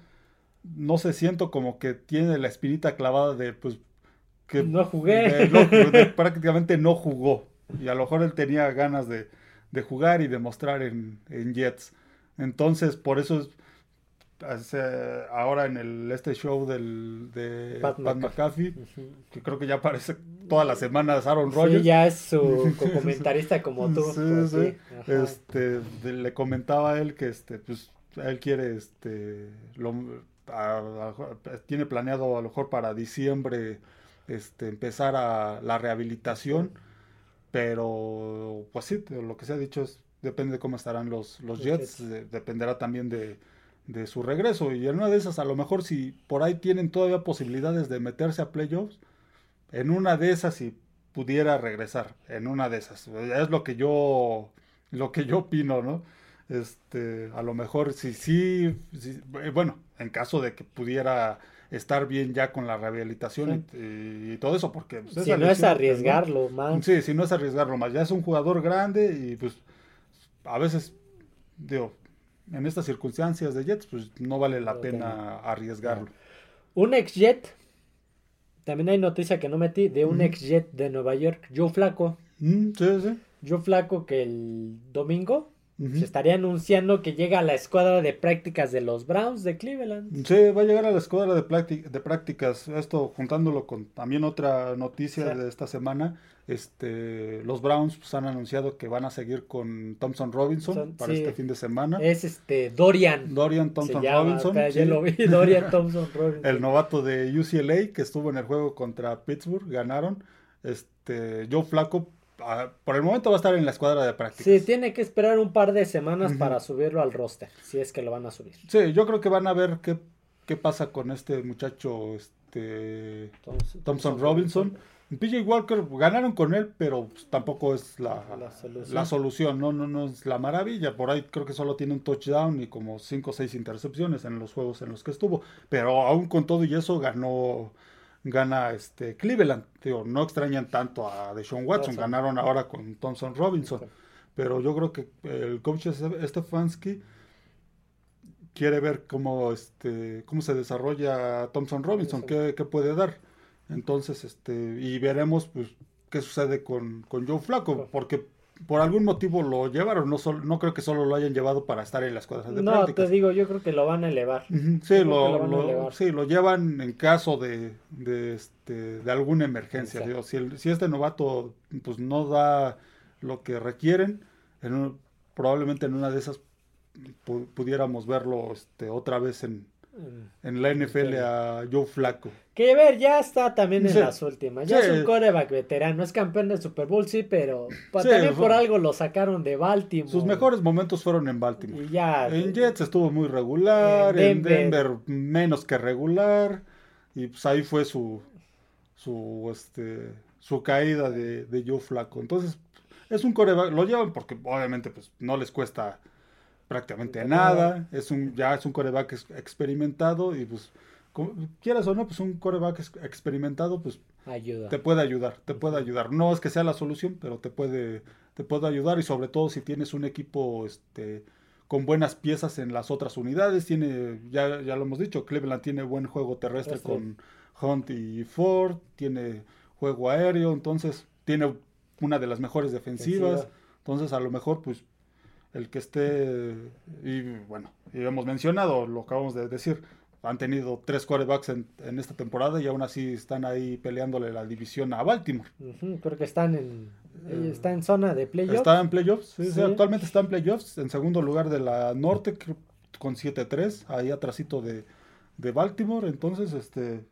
no 0.63 0.97
se 0.97 1.13
siento 1.13 1.51
como 1.51 1.79
que 1.79 1.93
tiene 1.93 2.37
la 2.39 2.47
espinita 2.47 2.95
clavada 2.95 3.35
de, 3.35 3.53
pues, 3.53 3.77
que... 4.47 4.63
No 4.63 4.83
jugué. 4.83 5.49
prácticamente 6.15 6.77
no 6.77 6.95
jugó. 6.95 7.47
Y 7.79 7.87
a 7.87 7.95
lo 7.95 8.01
mejor 8.01 8.23
él 8.23 8.33
tenía 8.33 8.71
ganas 8.71 9.07
de, 9.07 9.29
de 9.71 9.81
jugar 9.81 10.21
y 10.21 10.27
de 10.27 10.39
mostrar 10.39 10.81
en, 10.81 11.19
en 11.29 11.53
Jets. 11.53 11.93
Entonces, 12.37 12.95
por 12.95 13.19
eso 13.19 13.41
es 13.41 13.49
ahora 15.31 15.65
en 15.65 15.77
el 15.77 16.11
este 16.11 16.33
show 16.35 16.67
del 16.67 17.31
de 17.33 17.79
Pat, 17.81 17.97
McAfee, 17.99 18.73
que 19.31 19.41
creo 19.41 19.57
que 19.57 19.65
ya 19.65 19.75
aparece 19.75 20.15
todas 20.47 20.67
las 20.67 20.79
semanas 20.79 21.25
Aaron 21.25 21.51
Rodgers. 21.51 21.81
Sí, 21.81 21.87
ya 21.87 22.05
es 22.05 22.15
su 22.15 22.75
comentarista 22.93 23.61
como 23.61 23.91
tú. 23.93 24.03
Sí, 24.13 24.75
Este, 25.07 25.81
le 26.03 26.33
comentaba 26.33 26.93
a 26.93 26.99
él 26.99 27.15
que 27.15 27.29
este, 27.29 27.57
pues, 27.57 27.91
él 28.15 28.39
quiere, 28.39 28.75
este, 28.75 29.49
lo, 29.75 29.93
tiene 31.65 31.85
planeado 31.85 32.37
a 32.37 32.41
lo 32.41 32.49
mejor 32.49 32.69
para 32.69 32.93
diciembre, 32.93 33.79
este, 34.27 34.67
empezar 34.67 35.15
a 35.15 35.61
la 35.61 35.77
rehabilitación, 35.79 36.71
pero, 37.57 38.65
pues 38.71 38.85
sí, 38.85 39.03
lo 39.09 39.37
que 39.37 39.45
se 39.45 39.53
ha 39.53 39.57
dicho 39.57 39.81
es, 39.81 39.99
depende 40.21 40.53
de 40.53 40.59
cómo 40.59 40.75
estarán 40.75 41.09
los, 41.09 41.39
los 41.41 41.63
Jets, 41.63 42.03
dependerá 42.31 42.77
también 42.77 43.09
de 43.09 43.37
de 43.87 44.05
su 44.05 44.21
regreso. 44.21 44.71
Y 44.73 44.87
en 44.87 44.95
una 44.97 45.09
de 45.09 45.17
esas, 45.17 45.39
a 45.39 45.45
lo 45.45 45.55
mejor 45.55 45.83
si 45.83 46.11
por 46.27 46.43
ahí 46.43 46.55
tienen 46.55 46.91
todavía 46.91 47.23
posibilidades 47.23 47.89
de 47.89 47.99
meterse 47.99 48.41
a 48.41 48.51
playoffs, 48.51 48.99
en 49.71 49.89
una 49.89 50.17
de 50.17 50.31
esas 50.31 50.55
si 50.55 50.77
pudiera 51.13 51.57
regresar, 51.57 52.15
en 52.29 52.47
una 52.47 52.69
de 52.69 52.77
esas. 52.77 53.07
Es 53.07 53.49
lo 53.49 53.63
que 53.63 53.75
yo, 53.75 54.51
lo 54.91 55.11
que 55.11 55.25
yo 55.25 55.39
opino, 55.39 55.81
¿no? 55.81 56.03
Este, 56.49 57.31
a 57.35 57.41
lo 57.43 57.53
mejor 57.53 57.93
si 57.93 58.13
sí, 58.13 58.77
eh, 59.43 59.51
bueno, 59.53 59.79
en 59.99 60.09
caso 60.09 60.41
de 60.41 60.55
que 60.55 60.63
pudiera 60.63 61.39
estar 61.71 62.07
bien 62.07 62.33
ya 62.33 62.51
con 62.51 62.67
la 62.67 62.77
rehabilitación 62.77 63.65
y, 63.73 64.37
todo 64.37 64.55
eso, 64.55 64.71
porque 64.71 65.01
pues, 65.01 65.25
si 65.25 65.31
no 65.31 65.49
es 65.49 65.63
arriesgarlo 65.63 66.49
más. 66.49 66.85
Sí, 66.85 67.01
si 67.01 67.13
no 67.13 67.23
es 67.23 67.31
arriesgarlo 67.31 67.77
más, 67.77 67.93
ya 67.93 68.01
es 68.01 68.11
un 68.11 68.21
jugador 68.21 68.61
grande 68.61 69.13
y 69.31 69.35
pues 69.35 69.57
a 70.43 70.57
veces 70.57 70.93
digo, 71.57 71.93
en 72.51 72.65
estas 72.65 72.85
circunstancias 72.85 73.53
de 73.53 73.65
Jets, 73.65 73.87
pues 73.87 74.09
no 74.19 74.39
vale 74.39 74.61
la 74.61 74.79
pena 74.79 75.37
arriesgarlo. 75.39 76.07
Un 76.75 76.93
ex 76.93 77.13
Jet, 77.15 77.55
también 78.63 78.89
hay 78.89 78.97
noticia 78.97 79.39
que 79.39 79.49
no 79.49 79.57
metí, 79.57 79.89
de 79.89 80.05
un 80.05 80.21
ex 80.21 80.41
Jet 80.41 80.71
de 80.71 80.89
Nueva 80.89 81.15
York, 81.15 81.49
Joe 81.55 81.69
Flaco. 81.69 82.17
sí, 82.39 82.73
sí. 82.77 83.19
Joe 83.47 83.59
Flaco 83.59 84.05
que 84.05 84.23
el 84.23 84.79
domingo 84.91 85.51
se 85.77 86.03
estaría 86.03 86.33
anunciando 86.35 87.03
que 87.03 87.13
llega 87.13 87.39
a 87.39 87.43
la 87.43 87.53
escuadra 87.53 88.01
de 88.01 88.11
prácticas 88.13 88.71
de 88.71 88.81
los 88.81 89.05
Browns 89.05 89.43
de 89.43 89.57
Cleveland. 89.57 90.25
Sí, 90.25 90.49
va 90.49 90.63
a 90.63 90.65
llegar 90.65 90.85
a 90.85 90.91
la 90.91 90.97
escuadra 90.97 91.35
de, 91.35 91.41
de 91.41 91.99
prácticas. 91.99 92.67
Esto 92.67 93.13
juntándolo 93.15 93.67
con 93.67 93.85
también 93.85 94.23
otra 94.23 94.75
noticia 94.75 95.35
de 95.35 95.47
esta 95.47 95.67
semana. 95.67 96.19
Este, 96.47 97.43
los 97.43 97.61
Browns 97.61 97.97
pues, 97.97 98.13
han 98.13 98.25
anunciado 98.25 98.77
que 98.77 98.87
van 98.87 99.03
a 99.03 99.11
seguir 99.11 99.47
con 99.47 99.97
Thompson 99.99 100.31
Robinson 100.31 100.93
para 100.93 101.13
este 101.13 101.33
fin 101.33 101.45
de 101.45 101.55
semana. 101.55 101.99
Es 102.01 102.23
este 102.23 102.69
Dorian. 102.69 103.35
Dorian 103.35 103.73
Thompson 103.73 104.01
Robinson. 104.01 104.55
Dorian 105.29 105.69
Thompson 105.71 106.09
Robinson. 106.15 106.45
el 106.45 106.61
novato 106.61 107.01
de 107.03 107.37
UCLA 107.37 107.91
que 107.93 108.01
estuvo 108.01 108.29
en 108.29 108.37
el 108.37 108.45
juego 108.45 108.73
contra 108.73 109.25
Pittsburgh, 109.25 109.69
ganaron. 109.69 110.23
Este, 110.63 111.47
Joe 111.51 111.63
Flaco 111.63 112.09
por 112.83 112.95
el 112.95 113.01
momento 113.01 113.29
va 113.29 113.35
a 113.35 113.37
estar 113.37 113.55
en 113.55 113.65
la 113.65 113.71
escuadra 113.71 114.05
de 114.05 114.13
prácticas. 114.13 114.45
Sí, 114.45 114.65
tiene 114.65 114.93
que 114.93 115.01
esperar 115.01 115.39
un 115.39 115.51
par 115.51 115.73
de 115.73 115.85
semanas 115.85 116.33
para 116.33 116.59
subirlo 116.59 117.01
al 117.01 117.11
roster, 117.11 117.49
si 117.63 117.79
es 117.79 117.91
que 117.91 118.01
lo 118.01 118.11
van 118.11 118.25
a 118.25 118.31
subir. 118.31 118.53
Sí, 118.67 118.93
yo 118.93 119.05
creo 119.07 119.19
que 119.19 119.29
van 119.29 119.47
a 119.47 119.53
ver 119.53 119.79
qué, 119.81 119.97
qué 120.45 120.55
pasa 120.55 120.91
con 120.91 121.11
este 121.11 121.41
muchacho, 121.43 122.15
este 122.15 123.31
Thompson, 123.83 124.19
Robinson. 124.19 124.77
PJ 125.09 125.41
Walker 125.43 125.85
ganaron 125.91 126.33
con 126.33 126.53
él, 126.53 126.73
pero 126.77 127.07
pues, 127.07 127.27
tampoco 127.29 127.73
es 127.73 127.97
la, 127.97 128.25
la, 128.91 129.05
solución. 129.05 129.57
no, 129.57 129.71
no, 129.71 129.87
no 129.87 130.05
es 130.07 130.25
la 130.25 130.37
maravilla. 130.37 130.97
Por 130.97 131.09
ahí 131.09 131.23
creo 131.31 131.45
que 131.45 131.53
solo 131.53 131.77
tiene 131.77 131.93
un 131.93 132.01
touchdown 132.01 132.61
y 132.61 132.67
como 132.67 132.99
5 132.99 133.29
o 133.29 133.33
6 133.33 133.55
intercepciones 133.55 134.25
en 134.25 134.37
los 134.37 134.51
juegos 134.51 134.81
en 134.81 134.89
los 134.89 135.05
que 135.05 135.11
estuvo. 135.11 135.43
Pero 135.69 136.01
aún 136.05 136.27
con 136.27 136.45
todo 136.45 136.65
y 136.65 136.73
eso 136.73 136.99
ganó 136.99 137.71
gana 138.29 138.71
este 138.71 139.15
Cleveland. 139.15 139.65
Digo, 139.83 140.03
no 140.05 140.23
extrañan 140.23 140.69
tanto 140.69 141.09
a 141.09 141.33
Deshaun 141.33 141.65
Watson, 141.65 141.95
ganaron 141.95 142.37
ahora 142.37 142.67
con 142.67 142.95
Thompson 142.95 143.35
Robinson. 143.35 143.81
Pero 144.35 144.61
yo 144.61 144.75
creo 144.75 144.93
que 144.93 145.09
el 145.23 145.61
coach 145.61 145.87
Stefanski 145.87 147.01
quiere 148.53 148.79
ver 148.79 149.05
cómo 149.07 149.51
este 149.51 150.23
cómo 150.25 150.41
se 150.41 150.53
desarrolla 150.53 151.47
Thompson 151.53 151.83
Robinson, 151.83 152.23
qué, 152.23 152.53
qué, 152.55 152.65
puede 152.65 152.95
dar. 152.95 153.19
Entonces, 153.69 154.23
este, 154.23 154.53
y 154.53 154.99
veremos 154.99 155.47
pues 155.47 155.69
qué 156.09 156.21
sucede 156.21 156.63
con, 156.63 157.03
con 157.07 157.27
Joe 157.27 157.39
Flaco, 157.39 157.87
porque 157.91 158.27
por 158.65 158.81
algún 158.81 159.03
motivo 159.03 159.43
lo 159.43 159.71
llevaron, 159.71 160.09
no, 160.09 160.17
no 160.43 160.59
creo 160.59 160.73
que 160.73 160.81
solo 160.81 161.05
lo 161.05 161.15
hayan 161.15 161.33
llevado 161.33 161.65
para 161.65 161.83
estar 161.83 162.03
en 162.03 162.13
la 162.13 162.19
escuadra 162.19 162.51
de 162.51 162.63
no, 162.63 162.85
te 162.85 163.07
digo, 163.07 163.31
yo 163.31 163.47
creo 163.47 163.61
que 163.61 163.71
lo 163.71 163.85
van 163.85 164.03
a 164.03 164.09
elevar. 164.09 164.45
sí, 164.83 165.03
lo, 165.03 165.91
sí, 165.91 166.11
lo 166.11 166.23
llevan 166.23 166.81
en 166.81 166.93
caso 166.93 167.37
de, 167.37 167.73
de, 167.91 168.33
este, 168.33 168.99
de 168.99 169.11
alguna 169.11 169.45
emergencia. 169.45 170.01
si, 170.23 170.57
si 170.57 170.69
este 170.69 170.87
novato 170.87 171.53
pues 171.83 171.99
no 171.99 172.27
da 172.27 172.77
lo 173.21 173.43
que 173.43 173.59
requieren, 173.59 174.21
probablemente 175.33 175.85
en 175.85 175.93
una 175.93 176.09
de 176.09 176.19
esas 176.19 176.39
pudiéramos 177.53 178.07
verlo 178.07 178.51
este, 178.53 178.89
otra 178.89 179.19
vez 179.19 179.43
en, 179.43 179.67
en 180.43 180.61
la 180.61 180.73
NFL 180.73 181.15
a 181.15 181.65
Joe 181.71 181.85
Flaco. 181.85 182.29
Que 182.53 182.75
ver, 182.75 182.97
ya 182.97 183.19
está 183.19 183.53
también 183.53 183.85
en 183.85 183.99
las 183.99 184.21
últimas. 184.21 184.67
Ya 184.67 184.79
es 184.79 184.89
un 184.89 185.03
coreback 185.03 185.49
veterano, 185.49 186.03
es 186.03 186.11
campeón 186.11 186.47
del 186.47 186.61
Super 186.61 186.87
Bowl, 186.87 187.07
sí, 187.07 187.23
pero 187.23 187.67
también 187.91 188.33
por 188.35 188.51
algo 188.51 188.77
lo 188.77 188.93
sacaron 188.93 189.43
de 189.43 189.55
Baltimore. 189.55 190.11
Sus 190.11 190.25
mejores 190.25 190.61
momentos 190.61 191.03
fueron 191.03 191.27
en 191.27 191.39
Baltimore. 191.39 191.87
en 192.31 192.53
Jets 192.53 192.81
estuvo 192.81 193.11
muy 193.11 193.27
regular, 193.27 194.17
en 194.17 194.41
Denver. 194.41 194.97
menos 195.05 195.65
que 195.65 195.77
regular. 195.77 196.63
Y 197.13 197.27
pues 197.27 197.45
ahí 197.45 197.63
fue 197.63 197.85
su 197.85 198.21
su 198.95 199.49
este 199.51 200.13
su 200.39 200.63
caída 200.63 201.09
de, 201.09 201.45
de 201.45 201.63
Joe 201.65 201.79
Flaco. 201.79 202.21
Entonces, 202.21 202.57
es 203.09 203.23
un 203.23 203.33
coreback, 203.33 203.71
lo 203.71 203.85
llevan 203.85 204.13
porque 204.13 204.37
obviamente 204.43 204.89
pues 204.89 205.11
no 205.19 205.37
les 205.37 205.51
cuesta 205.51 205.99
prácticamente 206.67 207.23
nada. 207.25 207.87
Es 207.91 208.11
un, 208.11 208.35
ya 208.35 208.55
es 208.55 208.65
un 208.65 208.71
coreback 208.71 209.13
experimentado 209.35 210.35
y 210.35 210.45
pues, 210.45 210.71
quieras 211.61 211.87
o 211.87 211.95
no, 211.95 212.07
pues 212.07 212.19
un 212.19 212.33
coreback 212.33 212.79
experimentado, 213.03 213.81
pues 213.81 213.99
Ayuda. 214.25 214.69
te 214.69 214.79
puede 214.79 215.01
ayudar, 215.01 215.37
te 215.45 215.53
puede 215.53 215.77
ayudar. 215.77 216.11
No 216.11 216.33
es 216.33 216.39
que 216.39 216.49
sea 216.49 216.63
la 216.63 216.73
solución, 216.73 217.17
pero 217.19 217.37
te 217.39 217.49
puede, 217.49 218.03
te 218.33 218.43
puede 218.43 218.67
ayudar 218.67 218.99
y 218.99 219.03
sobre 219.03 219.27
todo 219.27 219.49
si 219.49 219.61
tienes 219.61 219.93
un 219.93 220.05
equipo 220.05 220.65
este, 220.65 221.23
con 221.67 221.85
buenas 221.85 222.15
piezas 222.15 222.59
en 222.59 222.73
las 222.73 222.91
otras 222.91 223.17
unidades. 223.17 223.65
Tiene, 223.65 224.19
ya, 224.29 224.61
ya 224.61 224.75
lo 224.75 224.83
hemos 224.83 224.99
dicho, 224.99 225.25
Cleveland 225.25 225.61
tiene 225.61 225.83
buen 225.83 226.05
juego 226.05 226.37
terrestre 226.37 226.79
con 226.79 227.17
Hunt 227.61 227.89
y 227.89 228.23
Ford, 228.23 228.77
tiene 228.95 229.43
juego 229.79 230.09
aéreo, 230.09 230.53
entonces 230.53 231.05
tiene 231.25 231.55
una 232.01 232.19
de 232.19 232.27
las 232.27 232.39
mejores 232.39 232.71
defensivas. 232.71 233.47
Entonces 233.79 234.11
a 234.11 234.19
lo 234.19 234.29
mejor 234.29 234.61
pues 234.61 234.83
el 235.57 235.69
que 235.69 235.79
esté, 235.79 236.53
y 237.03 237.21
bueno, 237.47 237.71
y 237.93 238.03
hemos 238.03 238.25
mencionado, 238.25 238.85
lo 238.85 239.01
acabamos 239.01 239.33
de 239.33 239.47
decir, 239.47 239.81
han 240.21 240.37
tenido 240.37 240.81
tres 240.85 241.05
quarterbacks 241.05 241.49
en, 241.49 241.67
en, 241.83 241.99
esta 241.99 242.13
temporada 242.13 242.61
y 242.61 242.67
aún 242.67 242.81
así 242.81 243.13
están 243.13 243.45
ahí 243.45 243.77
peleándole 243.77 244.31
la 244.31 244.45
división 244.45 244.93
a 244.93 245.03
Baltimore. 245.03 245.49
creo 246.01 246.17
que 246.17 246.23
están 246.23 246.55
en, 246.55 246.89
eh, 247.27 247.49
está 247.51 247.71
en 247.71 247.83
zona 247.83 248.13
de 248.13 248.27
playoffs. 248.27 248.57
Está 248.57 248.79
en 248.79 248.89
playoffs, 248.89 249.35
sí, 249.37 249.61
actualmente 249.61 250.05
está 250.05 250.19
en 250.19 250.27
playoffs, 250.27 250.77
en 250.77 250.89
segundo 250.89 251.21
lugar 251.21 251.49
de 251.49 251.59
la 251.59 251.93
norte 251.93 252.37
con 252.99 253.15
7-3, 253.15 253.85
ahí 253.87 254.11
atrásito 254.11 254.61
de, 254.61 254.85
de 255.37 255.51
Baltimore, 255.51 256.07
entonces 256.07 256.53
este 256.53 257.03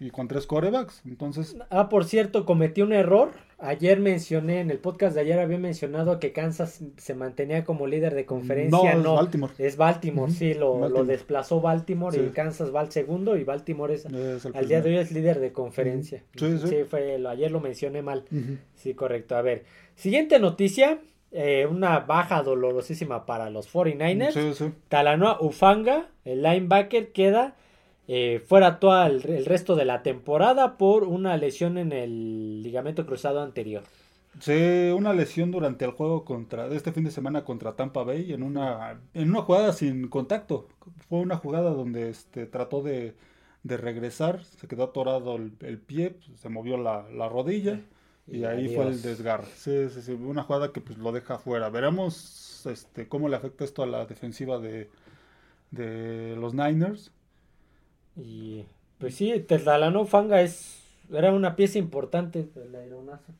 y 0.00 0.10
con 0.10 0.26
tres 0.26 0.46
corebacks. 0.46 1.02
Entonces. 1.04 1.56
Ah, 1.68 1.90
por 1.90 2.06
cierto, 2.06 2.46
cometí 2.46 2.80
un 2.80 2.92
error. 2.92 3.32
Ayer 3.58 4.00
mencioné, 4.00 4.60
en 4.60 4.70
el 4.70 4.78
podcast 4.78 5.14
de 5.14 5.20
ayer 5.20 5.38
había 5.38 5.58
mencionado 5.58 6.18
que 6.18 6.32
Kansas 6.32 6.82
se 6.96 7.14
mantenía 7.14 7.64
como 7.66 7.86
líder 7.86 8.14
de 8.14 8.24
conferencia. 8.24 8.94
No, 8.94 9.12
es 9.12 9.16
Baltimore. 9.16 9.52
Es 9.58 9.76
Baltimore, 9.76 10.32
sí, 10.32 10.54
lo, 10.54 10.88
lo, 10.88 11.04
desplazó 11.04 11.60
Baltimore 11.60 12.18
y 12.18 12.30
Kansas 12.30 12.74
va 12.74 12.80
al 12.80 12.90
segundo 12.90 13.36
y 13.36 13.44
Baltimore 13.44 13.92
es, 13.92 14.06
al 14.06 14.66
día 14.66 14.80
de 14.80 14.88
hoy 14.88 14.96
es 14.96 15.12
líder 15.12 15.40
de 15.40 15.52
conferencia. 15.52 16.24
Sí, 16.36 16.58
sí. 16.58 16.84
fue, 16.88 17.22
ayer 17.28 17.50
lo 17.50 17.60
mencioné 17.60 18.00
mal. 18.00 18.24
Sí, 18.74 18.94
correcto. 18.94 19.36
A 19.36 19.42
ver, 19.42 19.64
siguiente 19.94 20.38
noticia. 20.40 20.98
Eh, 21.32 21.64
una 21.64 22.00
baja 22.00 22.42
dolorosísima 22.42 23.24
para 23.24 23.50
los 23.50 23.72
49ers. 23.72 24.72
Talanoa 24.88 25.40
Ufanga, 25.40 26.08
el 26.24 26.42
linebacker, 26.42 27.12
queda 27.12 27.54
eh, 28.12 28.42
fuera 28.44 28.80
todo 28.80 29.06
el, 29.06 29.44
resto 29.44 29.76
de 29.76 29.84
la 29.84 30.02
temporada 30.02 30.76
por 30.76 31.04
una 31.04 31.36
lesión 31.36 31.78
en 31.78 31.92
el 31.92 32.60
ligamento 32.60 33.06
cruzado 33.06 33.40
anterior. 33.40 33.84
Sí, 34.40 34.90
una 34.92 35.12
lesión 35.12 35.52
durante 35.52 35.84
el 35.84 35.92
juego 35.92 36.24
contra 36.24 36.66
este 36.74 36.90
fin 36.90 37.04
de 37.04 37.12
semana 37.12 37.44
contra 37.44 37.76
Tampa 37.76 38.02
Bay 38.02 38.32
en 38.32 38.42
una 38.42 39.00
en 39.14 39.30
una 39.30 39.42
jugada 39.42 39.72
sin 39.72 40.08
contacto. 40.08 40.66
Fue 41.08 41.20
una 41.20 41.36
jugada 41.36 41.70
donde 41.70 42.10
este 42.10 42.46
trató 42.46 42.82
de, 42.82 43.14
regresar, 43.62 44.42
se 44.42 44.66
quedó 44.66 44.82
atorado 44.86 45.36
el, 45.36 45.78
pie, 45.78 46.10
pues, 46.10 46.40
se 46.40 46.48
movió 46.48 46.78
la, 46.78 47.28
rodilla 47.28 47.80
y, 48.26 48.42
ahí 48.42 48.74
fue 48.74 48.88
el 48.88 49.02
desgarre. 49.02 49.46
Sí, 49.54 49.88
sí, 49.88 50.02
sí, 50.02 50.12
una 50.14 50.42
jugada 50.42 50.72
que 50.72 50.80
pues 50.80 50.98
lo 50.98 51.12
deja 51.12 51.38
fuera. 51.38 51.70
Veremos 51.70 52.66
este 52.66 53.06
cómo 53.06 53.28
le 53.28 53.36
afecta 53.36 53.62
esto 53.62 53.84
a 53.84 53.86
la 53.86 54.04
defensiva 54.06 54.58
de, 54.58 54.90
de 55.70 56.34
los 56.34 56.54
Niners 56.54 57.12
y 58.16 58.64
pues 58.98 59.14
sí, 59.14 59.44
Teslalano 59.46 60.04
Fanga 60.04 60.42
es 60.42 60.80
era 61.12 61.32
una 61.32 61.56
pieza 61.56 61.78
importante 61.78 62.48
el 62.54 62.74
aeronazo. 62.74 63.32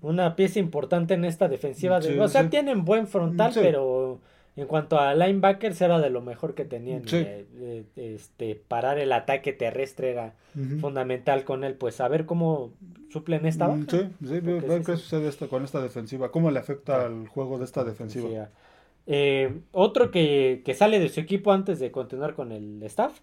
Una 0.00 0.36
pieza 0.36 0.58
importante 0.58 1.14
en 1.14 1.24
esta 1.24 1.48
defensiva. 1.48 2.00
De, 2.00 2.18
o 2.20 2.28
sea, 2.28 2.48
tienen 2.48 2.84
buen 2.84 3.06
frontal, 3.06 3.52
pero 3.54 4.20
en 4.56 4.66
cuanto 4.66 4.98
a 4.98 5.14
linebackers 5.14 5.80
era 5.80 6.00
de 6.00 6.10
lo 6.10 6.22
mejor 6.22 6.54
que 6.54 6.64
tenían. 6.64 7.02
Eh, 7.12 7.84
este, 7.96 8.54
parar 8.54 8.98
el 8.98 9.12
ataque 9.12 9.52
terrestre 9.52 10.12
era 10.12 10.34
fundamental 10.80 11.44
con 11.44 11.64
él. 11.64 11.74
Pues 11.74 12.00
a 12.00 12.08
ver 12.08 12.26
cómo 12.26 12.72
suplen 13.10 13.44
esta 13.46 13.66
baja. 13.68 13.84
Sí, 13.88 14.08
sí, 14.26 14.40
ver 14.40 14.82
qué 14.84 14.96
sucede 14.96 15.28
esto 15.28 15.48
con 15.48 15.64
esta 15.64 15.82
defensiva. 15.82 16.30
¿Cómo 16.30 16.50
le 16.50 16.58
afecta 16.58 17.04
al 17.04 17.28
juego 17.28 17.58
de 17.58 17.64
esta 17.64 17.84
defensiva? 17.84 18.48
Eh, 19.06 19.60
otro 19.72 20.10
que, 20.10 20.62
que 20.64 20.74
sale 20.74 21.00
de 21.00 21.08
su 21.08 21.20
equipo 21.20 21.52
antes 21.52 21.80
de 21.80 21.90
continuar 21.90 22.34
con 22.34 22.52
el 22.52 22.82
staff 22.84 23.20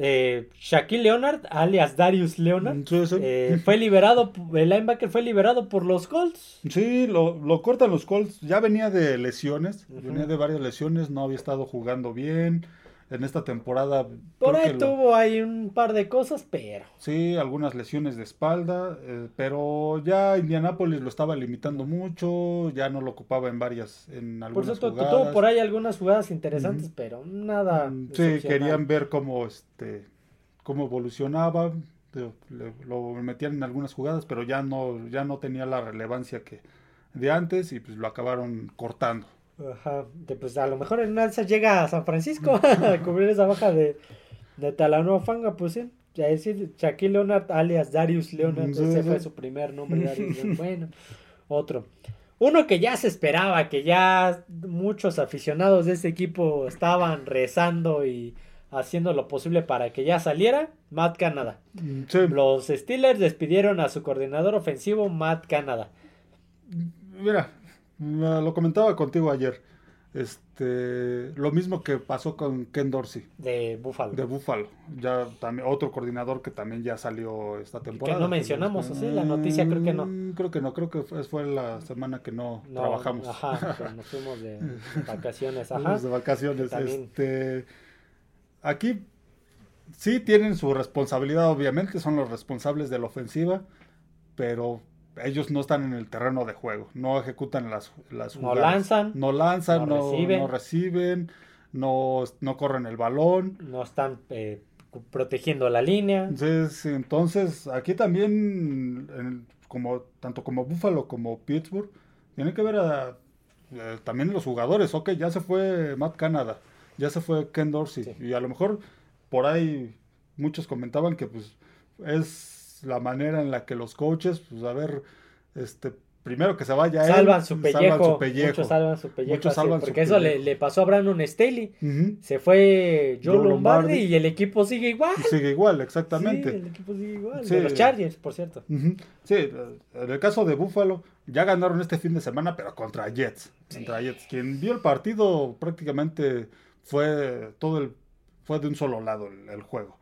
eh, 0.00 0.48
Shaquille 0.60 1.02
Leonard, 1.02 1.40
alias 1.50 1.96
Darius 1.96 2.38
Leonard, 2.38 2.84
eh, 3.20 3.60
fue 3.64 3.76
liberado, 3.76 4.32
el 4.54 4.68
linebacker 4.68 5.08
fue 5.08 5.22
liberado 5.22 5.68
por 5.68 5.84
los 5.84 6.06
Colts. 6.06 6.60
Sí, 6.68 7.06
lo, 7.06 7.38
lo 7.38 7.62
cortan 7.62 7.90
los 7.90 8.06
Colts. 8.06 8.40
Ya 8.40 8.60
venía 8.60 8.90
de 8.90 9.18
lesiones, 9.18 9.86
venía 9.88 10.26
de 10.26 10.36
varias 10.36 10.60
lesiones, 10.60 11.10
no 11.10 11.24
había 11.24 11.36
estado 11.36 11.66
jugando 11.66 12.14
bien 12.14 12.64
en 13.10 13.24
esta 13.24 13.44
temporada. 13.44 14.06
Por 14.38 14.56
ahí 14.56 14.76
tuvo 14.76 15.14
ahí 15.14 15.40
un 15.40 15.70
par 15.70 15.92
de 15.92 16.08
cosas, 16.08 16.46
pero. 16.48 16.84
Sí, 16.98 17.36
algunas 17.36 17.74
lesiones 17.74 18.16
de 18.16 18.22
espalda, 18.22 18.98
eh, 19.02 19.28
pero 19.36 20.02
ya 20.04 20.36
Indianapolis 20.36 21.00
lo 21.00 21.08
estaba 21.08 21.36
limitando 21.36 21.84
mucho, 21.84 22.70
ya 22.70 22.88
no 22.90 23.00
lo 23.00 23.12
ocupaba 23.12 23.48
en 23.48 23.58
varias, 23.58 24.08
en 24.10 24.42
algunas 24.42 24.78
por 24.78 24.90
jugadas. 24.90 25.10
tuvo 25.10 25.32
por 25.32 25.44
ahí 25.44 25.58
algunas 25.58 25.98
jugadas 25.98 26.30
interesantes, 26.30 26.90
pero 26.94 27.24
nada. 27.24 27.92
Sí, 28.12 28.38
querían 28.42 28.86
ver 28.86 29.08
cómo 29.08 29.46
este, 29.46 30.06
cómo 30.62 30.84
evolucionaba, 30.84 31.72
lo 32.86 33.12
metían 33.14 33.54
en 33.54 33.62
algunas 33.62 33.94
jugadas, 33.94 34.26
pero 34.26 34.42
ya 34.42 34.62
no, 34.62 35.08
ya 35.08 35.24
no 35.24 35.38
tenía 35.38 35.66
la 35.66 35.80
relevancia 35.80 36.44
que 36.44 36.60
de 37.14 37.30
antes 37.30 37.72
y 37.72 37.80
pues 37.80 37.96
lo 37.96 38.06
acabaron 38.06 38.72
cortando. 38.76 39.26
Ajá, 39.72 40.06
pues 40.40 40.56
a 40.56 40.66
lo 40.66 40.76
mejor 40.76 41.00
en 41.00 41.12
una 41.12 41.22
de 41.22 41.28
esas 41.28 41.46
llega 41.46 41.82
a 41.82 41.88
San 41.88 42.04
Francisco 42.04 42.54
a 42.62 42.98
cubrir 43.04 43.28
esa 43.28 43.46
baja 43.46 43.72
de, 43.72 43.96
de 44.56 44.72
Talanoa 44.72 45.20
Fanga, 45.20 45.56
pues 45.56 45.72
sí. 45.72 45.90
Ya 46.14 46.26
decir, 46.26 46.74
Shaquille 46.76 47.12
Leonard 47.12 47.50
alias 47.50 47.92
Darius 47.92 48.32
Leonard, 48.32 48.70
ese 48.70 49.02
fue 49.04 49.20
su 49.20 49.34
primer 49.34 49.72
nombre, 49.72 50.00
Darius 50.04 50.56
Bueno, 50.56 50.88
otro. 51.46 51.86
Uno 52.40 52.66
que 52.66 52.78
ya 52.78 52.96
se 52.96 53.08
esperaba, 53.08 53.68
que 53.68 53.82
ya 53.82 54.44
muchos 54.48 55.18
aficionados 55.18 55.86
de 55.86 55.92
este 55.92 56.08
equipo 56.08 56.68
estaban 56.68 57.26
rezando 57.26 58.06
y 58.06 58.34
haciendo 58.70 59.12
lo 59.12 59.28
posible 59.28 59.62
para 59.62 59.92
que 59.92 60.04
ya 60.04 60.20
saliera, 60.20 60.70
Matt 60.90 61.16
Canada. 61.18 61.58
Los 62.30 62.66
Steelers 62.66 63.18
despidieron 63.18 63.80
a 63.80 63.88
su 63.88 64.02
coordinador 64.02 64.54
ofensivo, 64.54 65.08
Matt 65.08 65.46
Canada. 65.46 65.90
Mira, 67.20 67.50
lo 67.98 68.54
comentaba 68.54 68.94
contigo 68.96 69.30
ayer. 69.30 69.62
Este, 70.14 71.32
lo 71.36 71.52
mismo 71.52 71.82
que 71.82 71.98
pasó 71.98 72.36
con 72.36 72.66
Ken 72.66 72.90
Dorsey. 72.90 73.26
De 73.36 73.78
Buffalo. 73.80 74.14
De 74.14 74.24
Buffalo. 74.24 74.68
Ya 74.98 75.28
también, 75.38 75.68
otro 75.68 75.92
coordinador 75.92 76.40
que 76.40 76.50
también 76.50 76.82
ya 76.82 76.96
salió 76.96 77.58
esta 77.60 77.80
temporada. 77.80 78.18
Que 78.18 78.22
no 78.22 78.28
mencionamos, 78.28 78.90
así 78.90 79.10
La 79.10 79.24
noticia 79.24 79.68
creo 79.68 79.82
que 79.82 79.92
no. 79.92 80.06
Mm, 80.06 80.32
creo 80.32 80.50
que 80.50 80.60
no, 80.60 80.72
creo 80.72 80.88
que 80.88 81.02
fue, 81.02 81.44
la 81.44 81.80
semana 81.82 82.22
que 82.22 82.32
no, 82.32 82.62
trabajamos. 82.72 83.28
Ajá, 83.28 83.92
nos 83.96 84.06
fuimos 84.06 84.40
de 84.40 84.58
vacaciones, 85.06 85.70
ajá. 85.70 85.98
de 85.98 86.08
vacaciones. 86.08 86.72
Este, 86.72 87.66
aquí 88.62 89.04
sí 89.96 90.20
tienen 90.20 90.56
su 90.56 90.72
responsabilidad, 90.72 91.50
obviamente, 91.50 92.00
son 92.00 92.16
los 92.16 92.30
responsables 92.30 92.88
de 92.88 92.98
la 92.98 93.06
ofensiva, 93.06 93.62
pero 94.36 94.80
ellos 95.24 95.50
no 95.50 95.60
están 95.60 95.84
en 95.84 95.92
el 95.92 96.08
terreno 96.08 96.44
de 96.44 96.52
juego, 96.52 96.88
no 96.94 97.20
ejecutan 97.20 97.70
las, 97.70 97.92
las 98.10 98.36
No 98.36 98.54
lanzan. 98.54 99.12
No 99.14 99.32
lanzan, 99.32 99.88
no, 99.88 100.46
reciben, 100.46 101.30
no, 101.72 102.24
no, 102.40 102.56
corren 102.56 102.86
el 102.86 102.96
balón. 102.96 103.58
No 103.60 103.82
están 103.82 104.18
eh, 104.30 104.62
protegiendo 105.10 105.68
la 105.68 105.82
línea. 105.82 106.24
Entonces, 106.24 106.86
entonces 106.86 107.66
aquí 107.68 107.94
también, 107.94 109.46
como, 109.68 110.02
tanto 110.20 110.44
como 110.44 110.64
Buffalo 110.64 111.08
como 111.08 111.38
Pittsburgh, 111.40 111.90
tienen 112.34 112.54
que 112.54 112.62
ver 112.62 112.76
a, 112.76 113.16
eh, 113.72 113.98
también 114.04 114.32
los 114.32 114.44
jugadores. 114.44 114.94
Ok, 114.94 115.10
ya 115.10 115.30
se 115.30 115.40
fue 115.40 115.96
Matt 115.96 116.16
Canada, 116.16 116.58
ya 116.96 117.10
se 117.10 117.20
fue 117.20 117.50
Ken 117.50 117.70
Dorsey. 117.70 118.16
Y 118.20 118.32
a 118.32 118.40
lo 118.40 118.48
mejor 118.48 118.80
por 119.28 119.46
ahí 119.46 119.94
muchos 120.36 120.66
comentaban 120.66 121.16
que 121.16 121.26
pues 121.26 121.56
es 122.06 122.57
la 122.84 123.00
manera 123.00 123.40
en 123.40 123.50
la 123.50 123.64
que 123.64 123.74
los 123.74 123.94
coaches, 123.94 124.40
pues 124.40 124.62
a 124.62 124.72
ver, 124.72 125.02
este, 125.54 125.92
primero 126.22 126.56
que 126.56 126.64
se 126.64 126.72
vaya 126.72 127.04
salvan 127.04 127.44
su 127.44 127.60
pellejo, 127.60 128.18
Muchos 128.20 128.68
salvan 128.68 128.98
su 128.98 129.08
pellejo. 129.08 129.80
porque 129.80 130.02
eso 130.02 130.18
le, 130.18 130.56
pasó 130.56 130.82
a 130.82 130.84
Brandon 130.84 131.26
Staley. 131.26 131.72
Se 132.20 132.38
fue 132.38 133.20
Joe, 133.24 133.48
Lombardi, 133.48 133.98
y 134.00 134.14
el 134.14 134.26
equipo 134.26 134.64
sigue 134.64 134.90
igual. 134.90 135.16
Sigue 135.30 135.50
igual, 135.50 135.80
exactamente. 135.80 136.50
Sí, 136.50 136.56
el 136.56 136.66
equipo 136.66 136.92
sigue 136.92 137.14
igual. 137.14 137.48
De 137.48 137.60
los 137.62 137.74
Chargers, 137.74 138.16
por 138.16 138.34
cierto. 138.34 138.62
Sí, 139.24 139.50
en 139.94 140.10
el 140.10 140.18
caso 140.18 140.44
de 140.44 140.54
Buffalo, 140.54 141.02
ya 141.26 141.44
ganaron 141.44 141.80
este 141.80 141.98
fin 141.98 142.14
de 142.14 142.20
semana, 142.20 142.56
pero 142.56 142.74
contra 142.74 143.08
Jets. 143.08 143.50
Contra 143.72 144.00
Jets. 144.00 144.26
Quien 144.28 144.60
vio 144.60 144.72
el 144.72 144.80
partido 144.80 145.56
prácticamente 145.58 146.48
fue 146.82 147.52
todo 147.58 147.78
el 147.78 147.92
fue 148.44 148.58
de 148.60 148.66
un 148.66 148.74
solo 148.74 149.02
lado 149.02 149.28
el 149.28 149.62
juego. 149.62 149.98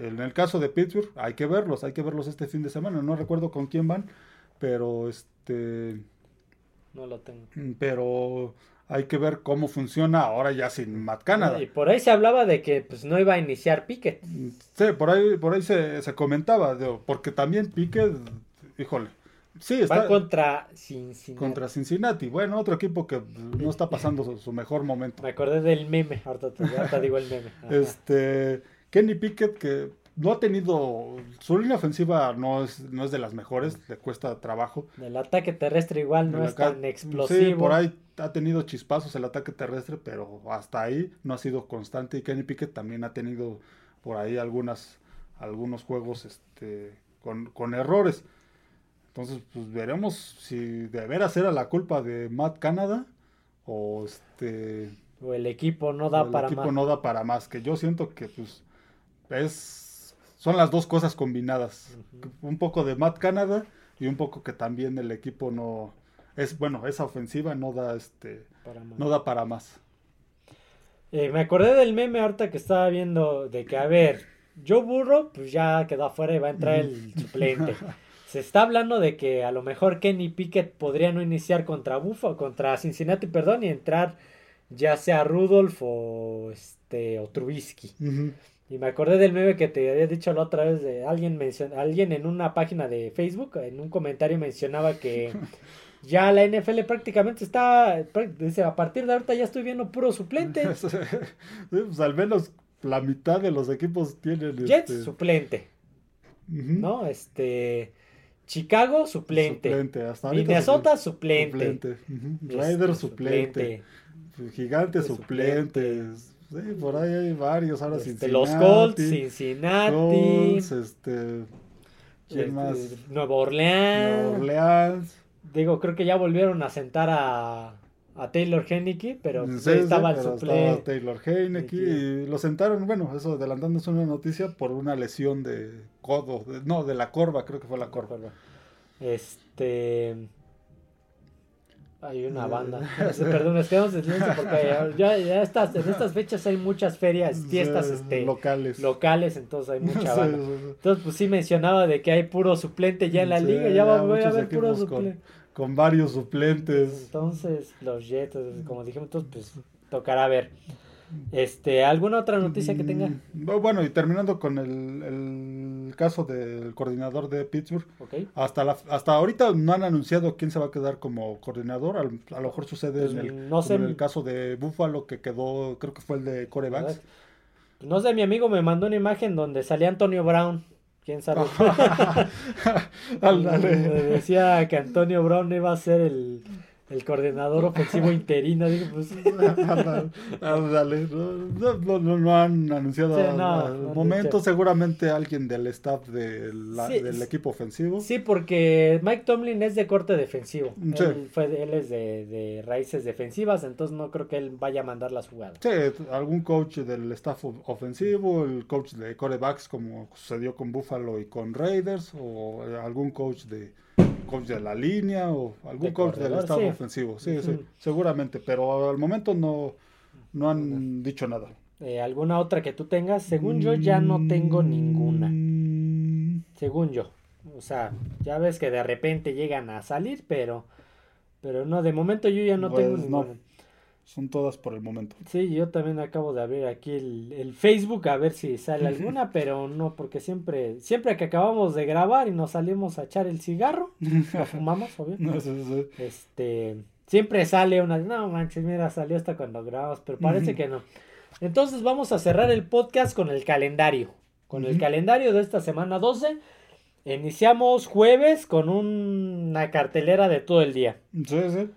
En 0.00 0.18
el 0.18 0.32
caso 0.32 0.58
de 0.58 0.70
Pittsburgh, 0.70 1.10
hay 1.14 1.34
que 1.34 1.46
verlos, 1.46 1.84
hay 1.84 1.92
que 1.92 2.02
verlos 2.02 2.26
este 2.26 2.46
fin 2.46 2.62
de 2.62 2.70
semana. 2.70 3.02
No 3.02 3.16
recuerdo 3.16 3.50
con 3.50 3.66
quién 3.66 3.86
van, 3.86 4.06
pero 4.58 5.08
este. 5.08 6.00
No 6.94 7.06
lo 7.06 7.20
tengo. 7.20 7.46
Pero 7.78 8.54
hay 8.88 9.04
que 9.04 9.18
ver 9.18 9.40
cómo 9.42 9.68
funciona 9.68 10.20
ahora 10.20 10.52
ya 10.52 10.70
sin 10.70 11.04
Matt 11.04 11.22
Canada. 11.22 11.62
Y 11.62 11.66
por 11.66 11.90
ahí 11.90 12.00
se 12.00 12.10
hablaba 12.10 12.46
de 12.46 12.62
que 12.62 12.80
pues 12.80 13.04
no 13.04 13.20
iba 13.20 13.34
a 13.34 13.38
iniciar. 13.38 13.86
Mm, 13.88 14.48
sí, 14.74 14.84
por 14.98 15.10
ahí, 15.10 15.36
por 15.36 15.54
ahí 15.54 15.62
se, 15.62 16.02
comentaba, 16.14 16.76
porque 17.04 17.30
también 17.30 17.70
Pickett, 17.70 18.16
híjole. 18.78 19.10
Sí, 19.58 19.82
está 19.82 20.06
contra 20.06 20.68
Cincinnati. 20.74 21.38
Contra 21.38 21.68
Cincinnati. 21.68 22.28
Bueno, 22.28 22.58
otro 22.58 22.74
equipo 22.74 23.06
que 23.06 23.20
no 23.58 23.68
está 23.68 23.90
pasando 23.90 24.38
su, 24.38 24.52
mejor 24.52 24.82
momento. 24.84 25.22
Me 25.22 25.28
acordé 25.28 25.60
del 25.60 25.86
meme, 25.90 26.22
ahorita, 26.24 27.00
digo 27.00 27.18
el 27.18 27.28
meme. 27.28 27.52
Este 27.68 28.62
Kenny 28.90 29.14
Pickett, 29.14 29.56
que 29.56 29.90
no 30.16 30.32
ha 30.32 30.40
tenido. 30.40 31.16
Su 31.38 31.58
línea 31.58 31.76
ofensiva 31.76 32.32
no 32.34 32.64
es, 32.64 32.80
no 32.80 33.04
es 33.04 33.10
de 33.10 33.18
las 33.18 33.34
mejores, 33.34 33.78
le 33.88 33.96
cuesta 33.96 34.40
trabajo. 34.40 34.86
El 35.00 35.16
ataque 35.16 35.52
terrestre 35.52 36.00
igual 36.00 36.30
no 36.30 36.44
es 36.44 36.54
tan 36.54 36.84
explosivo. 36.84 37.40
Sí, 37.40 37.54
por 37.54 37.72
ahí 37.72 37.98
ha 38.16 38.32
tenido 38.32 38.62
chispazos 38.62 39.14
el 39.16 39.24
ataque 39.24 39.52
terrestre, 39.52 39.96
pero 39.96 40.40
hasta 40.50 40.82
ahí 40.82 41.12
no 41.22 41.34
ha 41.34 41.38
sido 41.38 41.66
constante. 41.66 42.18
Y 42.18 42.22
Kenny 42.22 42.42
Pickett 42.42 42.72
también 42.72 43.04
ha 43.04 43.12
tenido 43.12 43.60
por 44.02 44.16
ahí 44.16 44.36
algunas, 44.36 44.98
algunos 45.38 45.84
juegos 45.84 46.24
este, 46.24 46.92
con, 47.22 47.46
con 47.46 47.74
errores. 47.74 48.24
Entonces, 49.08 49.40
pues 49.52 49.72
veremos 49.72 50.14
si 50.40 50.56
de 50.56 51.06
veras 51.06 51.36
era 51.36 51.50
la 51.50 51.68
culpa 51.68 52.02
de 52.02 52.28
Matt 52.28 52.58
Canada 52.58 53.06
o 53.66 54.04
este 54.04 54.90
o 55.22 55.34
el 55.34 55.46
equipo 55.46 55.92
no 55.92 56.08
da 56.10 56.30
para 56.30 56.48
más. 56.48 56.52
El 56.52 56.58
equipo 56.58 56.72
no 56.72 56.86
da 56.86 57.02
para 57.02 57.24
más, 57.24 57.48
que 57.48 57.60
yo 57.62 57.76
siento 57.76 58.14
que 58.14 58.28
pues 58.28 58.62
es 59.28 59.89
son 60.40 60.56
las 60.56 60.70
dos 60.70 60.86
cosas 60.86 61.14
combinadas. 61.14 61.98
Un 62.40 62.56
poco 62.56 62.82
de 62.82 62.96
Matt 62.96 63.18
Canada 63.18 63.66
y 63.98 64.06
un 64.06 64.16
poco 64.16 64.42
que 64.42 64.54
también 64.54 64.96
el 64.96 65.12
equipo 65.12 65.50
no 65.50 65.92
es 66.34 66.58
bueno, 66.58 66.86
esa 66.86 67.04
ofensiva 67.04 67.54
no 67.54 67.74
da 67.74 67.94
este 67.94 68.46
no 68.96 69.10
da 69.10 69.22
para 69.22 69.44
más. 69.44 69.78
Eh, 71.12 71.28
me 71.28 71.40
acordé 71.40 71.74
del 71.74 71.92
meme 71.92 72.20
ahorita 72.20 72.50
que 72.50 72.56
estaba 72.56 72.88
viendo 72.88 73.50
de 73.50 73.66
que 73.66 73.76
a 73.76 73.86
ver, 73.86 74.22
Joe 74.66 74.82
Burro 74.82 75.30
pues 75.30 75.52
ya 75.52 75.86
quedó 75.86 76.06
afuera 76.06 76.34
y 76.34 76.38
va 76.38 76.48
a 76.48 76.52
entrar 76.52 76.76
el 76.76 77.12
suplente. 77.14 77.76
Se 78.26 78.38
está 78.38 78.62
hablando 78.62 78.98
de 78.98 79.18
que 79.18 79.44
a 79.44 79.52
lo 79.52 79.60
mejor 79.62 80.00
Kenny 80.00 80.30
Pickett 80.30 80.72
podría 80.72 81.12
no 81.12 81.20
iniciar 81.20 81.66
contra 81.66 81.98
Buffalo, 81.98 82.38
contra 82.38 82.78
Cincinnati, 82.78 83.26
perdón, 83.26 83.62
y 83.64 83.68
entrar 83.68 84.16
ya 84.70 84.96
sea 84.96 85.22
Rudolph 85.24 85.82
o 85.82 86.50
este 86.50 87.18
o 87.18 87.28
Trubisky. 87.28 87.92
Y 88.70 88.78
me 88.78 88.86
acordé 88.86 89.18
del 89.18 89.32
meme 89.32 89.56
que 89.56 89.66
te 89.66 89.90
había 89.90 90.06
dicho 90.06 90.32
la 90.32 90.42
otra 90.42 90.64
vez 90.64 90.80
de 90.80 91.04
alguien 91.04 91.36
mencion, 91.36 91.72
alguien 91.72 92.12
en 92.12 92.24
una 92.24 92.54
página 92.54 92.86
de 92.86 93.10
Facebook, 93.10 93.56
en 93.56 93.80
un 93.80 93.90
comentario 93.90 94.38
mencionaba 94.38 94.94
que 94.94 95.32
ya 96.04 96.30
la 96.30 96.46
NFL 96.46 96.82
prácticamente 96.86 97.42
está, 97.42 98.06
dice, 98.38 98.62
a 98.62 98.76
partir 98.76 99.06
de 99.06 99.14
ahorita 99.14 99.34
ya 99.34 99.42
estoy 99.42 99.64
viendo 99.64 99.90
puro 99.90 100.12
suplente. 100.12 100.62
pues 101.70 101.98
al 101.98 102.14
menos 102.14 102.52
la 102.82 103.00
mitad 103.00 103.40
de 103.40 103.50
los 103.50 103.68
equipos 103.68 104.20
tienen 104.20 104.56
Jets 104.56 104.90
este, 104.90 105.02
suplente. 105.02 105.68
¿No? 106.46 107.06
Este 107.06 107.92
Chicago, 108.46 109.06
suplente. 109.06 109.90
Minnesota, 110.32 110.96
suplente. 110.96 111.70
Este, 111.70 111.96
Raiders, 112.56 112.98
suplente. 112.98 113.82
Gigantes, 114.54 115.06
suplentes. 115.06 116.36
Sí, 116.50 116.76
por 116.80 116.96
ahí 116.96 117.12
hay 117.12 117.32
varios. 117.32 117.80
Ahora 117.80 117.96
este, 117.96 118.10
Cincinnati. 118.10 118.32
Los 118.32 118.50
Colts, 118.50 119.08
Cincinnati. 119.08 119.94
Colts, 119.94 120.72
este. 120.72 121.44
¿Quién 122.28 122.40
este, 122.40 122.50
más? 122.50 122.76
Nueva 123.08 123.34
Orleans. 123.34 124.38
Nueva 124.38 124.38
Orleans. 124.38 125.16
Digo, 125.54 125.80
creo 125.80 125.94
que 125.94 126.04
ya 126.04 126.16
volvieron 126.16 126.62
a 126.62 126.70
sentar 126.70 127.08
a, 127.10 127.74
a 128.16 128.32
Taylor 128.32 128.64
Heineke, 128.68 129.18
pero 129.22 129.44
estaba 129.44 130.10
el. 130.10 130.18
Estaba 130.18 130.76
Taylor 130.84 131.20
Heineke 131.24 131.76
y 131.76 132.26
lo 132.26 132.38
sentaron, 132.38 132.86
bueno, 132.86 133.12
eso 133.16 133.32
adelantándose 133.34 133.90
una 133.90 134.04
noticia 134.04 134.48
por 134.48 134.72
una 134.72 134.96
lesión 134.96 135.42
de 135.42 135.70
codo, 136.02 136.44
no, 136.64 136.84
de 136.84 136.94
la 136.94 137.10
corva, 137.12 137.44
creo 137.44 137.60
que 137.60 137.68
fue 137.68 137.78
la 137.78 137.90
corva. 137.90 138.16
Este. 139.00 140.16
Hay 142.02 142.24
una 142.24 142.46
banda. 142.46 142.80
Perdón, 143.18 143.54
nos 143.54 143.68
quedamos 143.68 143.94
en 143.94 144.04
silencio 144.04 144.32
porque 144.36 144.76
ya, 144.96 145.18
ya 145.18 145.42
estas, 145.42 145.74
en 145.74 145.88
estas 145.88 146.12
fechas 146.12 146.46
hay 146.46 146.56
muchas 146.56 146.98
ferias, 146.98 147.44
fiestas 147.48 147.90
este, 147.90 148.24
locales. 148.24 148.78
locales, 148.78 149.36
entonces 149.36 149.70
hay 149.70 149.80
mucha 149.94 150.14
banda. 150.14 150.38
Entonces, 150.38 151.04
pues 151.04 151.16
sí 151.16 151.28
mencionaba 151.28 151.86
de 151.86 152.00
que 152.00 152.12
hay 152.12 152.22
puro 152.24 152.56
suplente 152.56 153.10
ya 153.10 153.22
en 153.22 153.28
la 153.28 153.40
liga, 153.40 153.68
ya, 153.68 153.84
va, 153.84 154.02
voy 154.02 154.22
a 154.22 154.30
ver 154.30 154.48
puro 154.48 154.74
suplente 154.74 155.18
con 155.52 155.74
varios 155.74 156.12
suplentes. 156.12 157.02
Entonces, 157.04 157.74
los 157.82 158.08
Jets, 158.08 158.38
como 158.66 158.82
dijimos, 158.84 159.08
pues 159.30 159.52
tocará 159.90 160.26
ver. 160.26 160.50
Este, 161.32 161.84
¿Alguna 161.84 162.18
otra 162.18 162.38
noticia 162.38 162.76
que 162.76 162.84
tenga? 162.84 163.08
Mm, 163.08 163.60
bueno, 163.60 163.82
y 163.82 163.90
terminando 163.90 164.38
con 164.38 164.58
el, 164.58 165.94
caso 165.96 166.24
del 166.24 166.74
coordinador 166.74 167.28
de 167.28 167.44
Pittsburgh. 167.44 167.86
Hasta, 168.34 168.64
la, 168.64 168.76
hasta 168.88 169.14
ahorita 169.14 169.52
no 169.52 169.72
han 169.72 169.82
anunciado 169.82 170.36
quién 170.36 170.50
se 170.50 170.58
va 170.58 170.66
a 170.66 170.70
quedar 170.70 170.98
como 170.98 171.40
coordinador. 171.40 171.96
A, 171.98 172.04
lo 172.40 172.48
mejor 172.48 172.66
sucede 172.66 173.00
pues 173.06 173.12
en, 173.12 173.18
el, 173.18 173.48
no 173.48 173.62
sé, 173.62 173.74
en 173.74 173.84
el 173.84 173.96
caso 173.96 174.22
de 174.22 174.56
Buffalo, 174.56 175.06
que 175.06 175.20
quedó, 175.20 175.78
creo 175.78 175.92
que 175.94 176.00
fue 176.00 176.18
el 176.18 176.24
de 176.24 176.48
corebacks. 176.48 177.00
No 177.80 178.00
sé, 178.00 178.14
mi 178.14 178.22
amigo 178.22 178.48
me 178.48 178.62
mandó 178.62 178.86
una 178.86 178.96
imagen 178.96 179.36
donde 179.36 179.62
salía 179.62 179.88
Antonio 179.88 180.22
Brown 180.24 180.64
quién 181.04 181.22
sabe. 181.22 181.42
decía 184.10 184.68
que 184.68 184.76
Antonio 184.76 185.22
Brown 185.22 185.52
iba 185.52 185.72
a 185.72 185.76
ser 185.76 186.00
el, 186.00 186.42
el 186.90 187.04
coordinador 187.04 187.64
ofensivo 187.64 188.10
interino. 188.12 188.68
Digo, 188.68 188.86
pues. 188.92 189.10
Dale, 190.40 191.06
no, 191.10 191.98
no, 191.98 192.18
no, 192.18 192.36
han 192.36 192.70
anunciado 192.72 193.16
al 193.16 193.94
momento. 193.94 194.40
Seguramente 194.40 195.10
alguien 195.10 195.48
del 195.48 195.66
staff 195.68 196.08
del 196.08 197.22
equipo 197.22 197.50
ofensivo. 197.50 198.00
Sí, 198.00 198.18
porque 198.18 199.00
Mike 199.02 199.22
Tomlin 199.24 199.62
es 199.62 199.74
de 199.74 199.86
corte 199.86 200.16
defensivo. 200.16 200.74
Él, 200.82 201.28
fue, 201.32 201.62
él 201.62 201.74
es 201.74 201.88
de, 201.88 202.26
de, 202.26 202.62
raíces 202.62 203.04
defensivas, 203.04 203.64
entonces 203.64 203.96
no 203.96 204.10
creo 204.10 204.28
que 204.28 204.36
él 204.36 204.50
vaya 204.58 204.80
a 204.80 204.84
mandar 204.84 205.12
las 205.12 205.28
jugadas. 205.28 205.58
Sí, 205.60 205.70
algún 206.10 206.40
coach 206.40 206.78
del 206.78 207.10
staff 207.12 207.44
ofensivo, 207.66 208.44
el 208.44 208.66
coach 208.66 208.92
de 208.94 209.16
corebacks, 209.16 209.68
como 209.68 210.08
sucedió 210.14 210.54
con 210.54 210.72
Buffalo 210.72 211.18
y 211.20 211.26
con 211.26 211.54
Raiders, 211.54 212.12
o 212.18 212.62
algún 212.82 213.10
coach 213.10 213.44
de 213.44 213.72
coach 214.22 214.46
de 214.46 214.60
la 214.60 214.74
línea 214.74 215.30
o 215.30 215.54
algún 215.64 215.92
coach 215.92 216.16
del 216.16 216.34
estado 216.34 216.66
ofensivo. 216.68 217.18
Sí, 217.18 217.40
sí, 217.42 217.58
seguramente, 217.78 218.40
pero 218.40 218.88
al 218.88 218.98
momento 218.98 219.34
no, 219.34 219.74
no 220.32 220.50
han 220.50 221.02
dicho 221.02 221.26
nada. 221.26 221.48
Eh, 221.80 222.00
¿Alguna 222.00 222.38
otra 222.38 222.62
que 222.62 222.72
tú 222.72 222.84
tengas? 222.84 223.22
Según 223.22 223.60
yo 223.60 223.74
ya 223.74 224.00
no 224.00 224.26
tengo 224.28 224.62
ninguna. 224.62 225.28
Según 226.56 226.90
yo. 226.90 227.10
O 227.56 227.62
sea, 227.62 227.92
ya 228.22 228.38
ves 228.38 228.58
que 228.58 228.70
de 228.70 228.82
repente 228.82 229.32
llegan 229.34 229.70
a 229.70 229.82
salir, 229.82 230.24
pero 230.28 230.64
pero 231.40 231.64
no, 231.64 231.82
de 231.82 231.92
momento 231.92 232.28
yo 232.28 232.44
ya 232.44 232.56
no 232.56 232.70
tengo 232.72 232.96
pues 232.96 233.02
ninguna. 233.02 233.34
Son 234.04 234.28
todas 234.28 234.58
por 234.58 234.74
el 234.74 234.80
momento. 234.80 235.14
Sí, 235.26 235.54
yo 235.54 235.68
también 235.68 236.00
acabo 236.00 236.32
de 236.32 236.42
abrir 236.42 236.66
aquí 236.66 236.90
el, 236.90 237.54
Facebook 237.56 238.08
a 238.08 238.16
ver 238.16 238.32
si 238.32 238.58
sale 238.58 238.88
alguna, 238.88 239.30
pero 239.30 239.68
no, 239.68 239.94
porque 239.94 240.18
siempre, 240.18 240.80
siempre 240.80 241.16
que 241.16 241.24
acabamos 241.24 241.74
de 241.74 241.86
grabar 241.86 242.26
y 242.26 242.32
nos 242.32 242.52
salimos 242.52 242.98
a 242.98 243.04
echar 243.04 243.26
el 243.28 243.40
cigarro, 243.40 243.90
lo 244.00 244.46
fumamos, 244.46 244.98
obvio. 244.98 245.16
Este, 245.98 246.76
siempre 247.06 247.46
sale 247.46 247.82
una, 247.82 247.98
no 247.98 248.28
manches, 248.28 248.64
mira, 248.64 248.90
salió 248.90 249.16
hasta 249.16 249.36
cuando 249.36 249.62
grabamos, 249.64 250.00
pero 250.00 250.18
parece 250.18 250.54
que 250.56 250.66
no. 250.66 250.82
Entonces 251.40 251.82
vamos 251.82 252.12
a 252.12 252.18
cerrar 252.18 252.50
el 252.50 252.64
podcast 252.64 253.14
con 253.14 253.30
el 253.30 253.44
calendario. 253.44 254.10
Con 254.46 254.64
el 254.64 254.78
calendario 254.78 255.32
de 255.32 255.40
esta 255.40 255.60
semana 255.60 256.00
12. 256.00 256.38
Iniciamos 257.04 257.86
jueves 257.86 258.46
con 258.46 258.68
una 258.68 259.70
cartelera 259.70 260.28
de 260.28 260.40
todo 260.40 260.62
el 260.62 260.74
día. 260.74 260.96
Sí, 261.12 261.40
sí. 261.48 261.70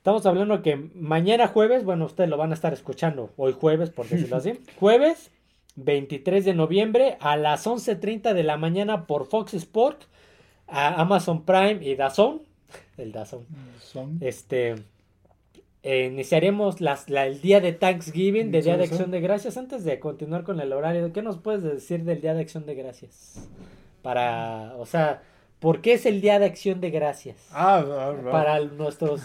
Estamos 0.00 0.24
hablando 0.24 0.62
que 0.62 0.76
mañana 0.94 1.46
jueves, 1.46 1.84
bueno, 1.84 2.06
ustedes 2.06 2.30
lo 2.30 2.38
van 2.38 2.52
a 2.52 2.54
estar 2.54 2.72
escuchando 2.72 3.34
hoy 3.36 3.52
jueves, 3.52 3.90
por 3.90 4.08
decirlo 4.08 4.36
así. 4.36 4.58
Jueves 4.80 5.30
23 5.76 6.42
de 6.46 6.54
noviembre 6.54 7.18
a 7.20 7.36
las 7.36 7.66
11.30 7.66 8.32
de 8.32 8.42
la 8.42 8.56
mañana 8.56 9.06
por 9.06 9.26
Fox 9.26 9.52
Sport, 9.52 10.04
a 10.66 11.02
Amazon 11.02 11.44
Prime 11.44 11.80
y 11.82 11.96
DAZN. 11.96 12.40
El 12.96 13.12
DAZN. 13.12 13.44
Este. 14.22 14.76
Eh, 15.82 16.08
iniciaremos 16.10 16.80
las, 16.80 17.06
el 17.10 17.42
día 17.42 17.60
de 17.60 17.74
Thanksgiving, 17.74 18.50
de 18.50 18.62
Día 18.62 18.78
de 18.78 18.84
Acción 18.84 19.10
de 19.10 19.20
Gracias. 19.20 19.58
Antes 19.58 19.84
de 19.84 20.00
continuar 20.00 20.44
con 20.44 20.60
el 20.60 20.72
horario, 20.72 21.12
¿qué 21.12 21.20
nos 21.20 21.36
puedes 21.36 21.62
decir 21.62 22.04
del 22.04 22.22
Día 22.22 22.32
de 22.32 22.40
Acción 22.40 22.64
de 22.64 22.74
Gracias? 22.74 23.50
Para, 24.00 24.76
o 24.78 24.86
sea, 24.86 25.20
¿Por 25.60 25.82
qué 25.82 25.92
es 25.92 26.06
el 26.06 26.20
Día 26.20 26.38
de 26.38 26.46
Acción 26.46 26.80
de 26.80 26.90
Gracias? 26.90 27.36
Ah, 27.52 27.84
ah, 27.86 28.14
ah. 28.16 28.30
Para 28.30 28.60
nuestros 28.60 29.22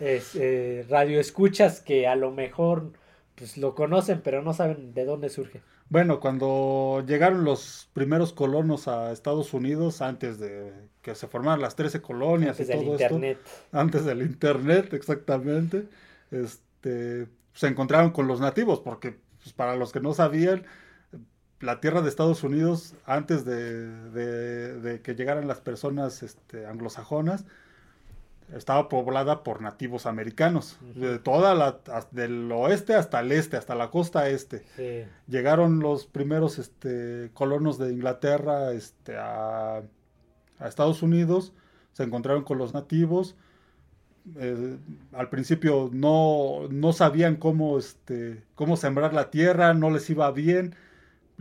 eh, 0.00 0.86
radioescuchas 0.88 1.80
que 1.80 2.06
a 2.06 2.14
lo 2.14 2.30
mejor 2.30 2.92
pues, 3.34 3.56
lo 3.56 3.74
conocen, 3.74 4.20
pero 4.22 4.42
no 4.42 4.52
saben 4.52 4.92
de 4.92 5.04
dónde 5.04 5.30
surge. 5.30 5.62
Bueno, 5.88 6.20
cuando 6.20 7.02
llegaron 7.06 7.44
los 7.44 7.90
primeros 7.92 8.32
colonos 8.32 8.88
a 8.88 9.12
Estados 9.12 9.52
Unidos, 9.52 10.00
antes 10.00 10.38
de 10.38 10.72
que 11.02 11.14
se 11.14 11.26
formaran 11.26 11.60
las 11.60 11.76
13 11.76 12.00
colonias 12.00 12.58
antes 12.58 12.74
y 12.74 12.78
del 12.78 12.88
Internet. 12.88 13.38
antes 13.72 14.04
del 14.04 14.22
Internet, 14.22 14.94
exactamente, 14.94 15.88
este, 16.30 17.26
se 17.52 17.66
encontraron 17.66 18.10
con 18.10 18.26
los 18.26 18.40
nativos, 18.40 18.80
porque 18.80 19.16
pues, 19.42 19.52
para 19.52 19.76
los 19.76 19.92
que 19.92 20.00
no 20.00 20.14
sabían, 20.14 20.64
la 21.62 21.80
tierra 21.80 22.02
de 22.02 22.08
Estados 22.08 22.42
Unidos, 22.42 22.94
antes 23.06 23.44
de, 23.44 25.00
que 25.02 25.14
llegaran 25.14 25.46
las 25.46 25.60
personas 25.60 26.22
este, 26.22 26.66
anglosajonas, 26.66 27.44
estaba 28.52 28.88
poblada 28.88 29.44
por 29.44 29.62
nativos 29.62 30.04
americanos, 30.04 30.76
de 30.94 31.18
toda 31.18 31.54
la, 31.54 31.78
del 32.10 32.50
oeste 32.52 32.94
hasta 32.94 33.20
el 33.20 33.32
este, 33.32 33.56
hasta 33.56 33.74
la 33.74 33.90
costa 33.90 34.28
este. 34.28 34.64
Llegaron 35.28 35.78
los 35.78 36.06
primeros 36.06 36.58
este, 36.58 37.30
colonos 37.32 37.78
de 37.78 37.92
Inglaterra 37.92 38.72
este, 38.72 39.16
a, 39.16 39.82
Estados 40.60 41.02
Unidos, 41.02 41.52
se 41.92 42.02
encontraron 42.02 42.44
con 42.44 42.58
los 42.58 42.74
nativos. 42.74 43.36
Eh, 44.36 44.76
al 45.12 45.28
principio 45.30 45.90
no, 45.92 46.68
no 46.70 46.92
sabían 46.92 47.36
cómo, 47.36 47.78
este, 47.78 48.42
cómo 48.54 48.76
sembrar 48.76 49.14
la 49.14 49.30
tierra, 49.30 49.74
no 49.74 49.90
les 49.90 50.08
iba 50.10 50.30
bien, 50.30 50.76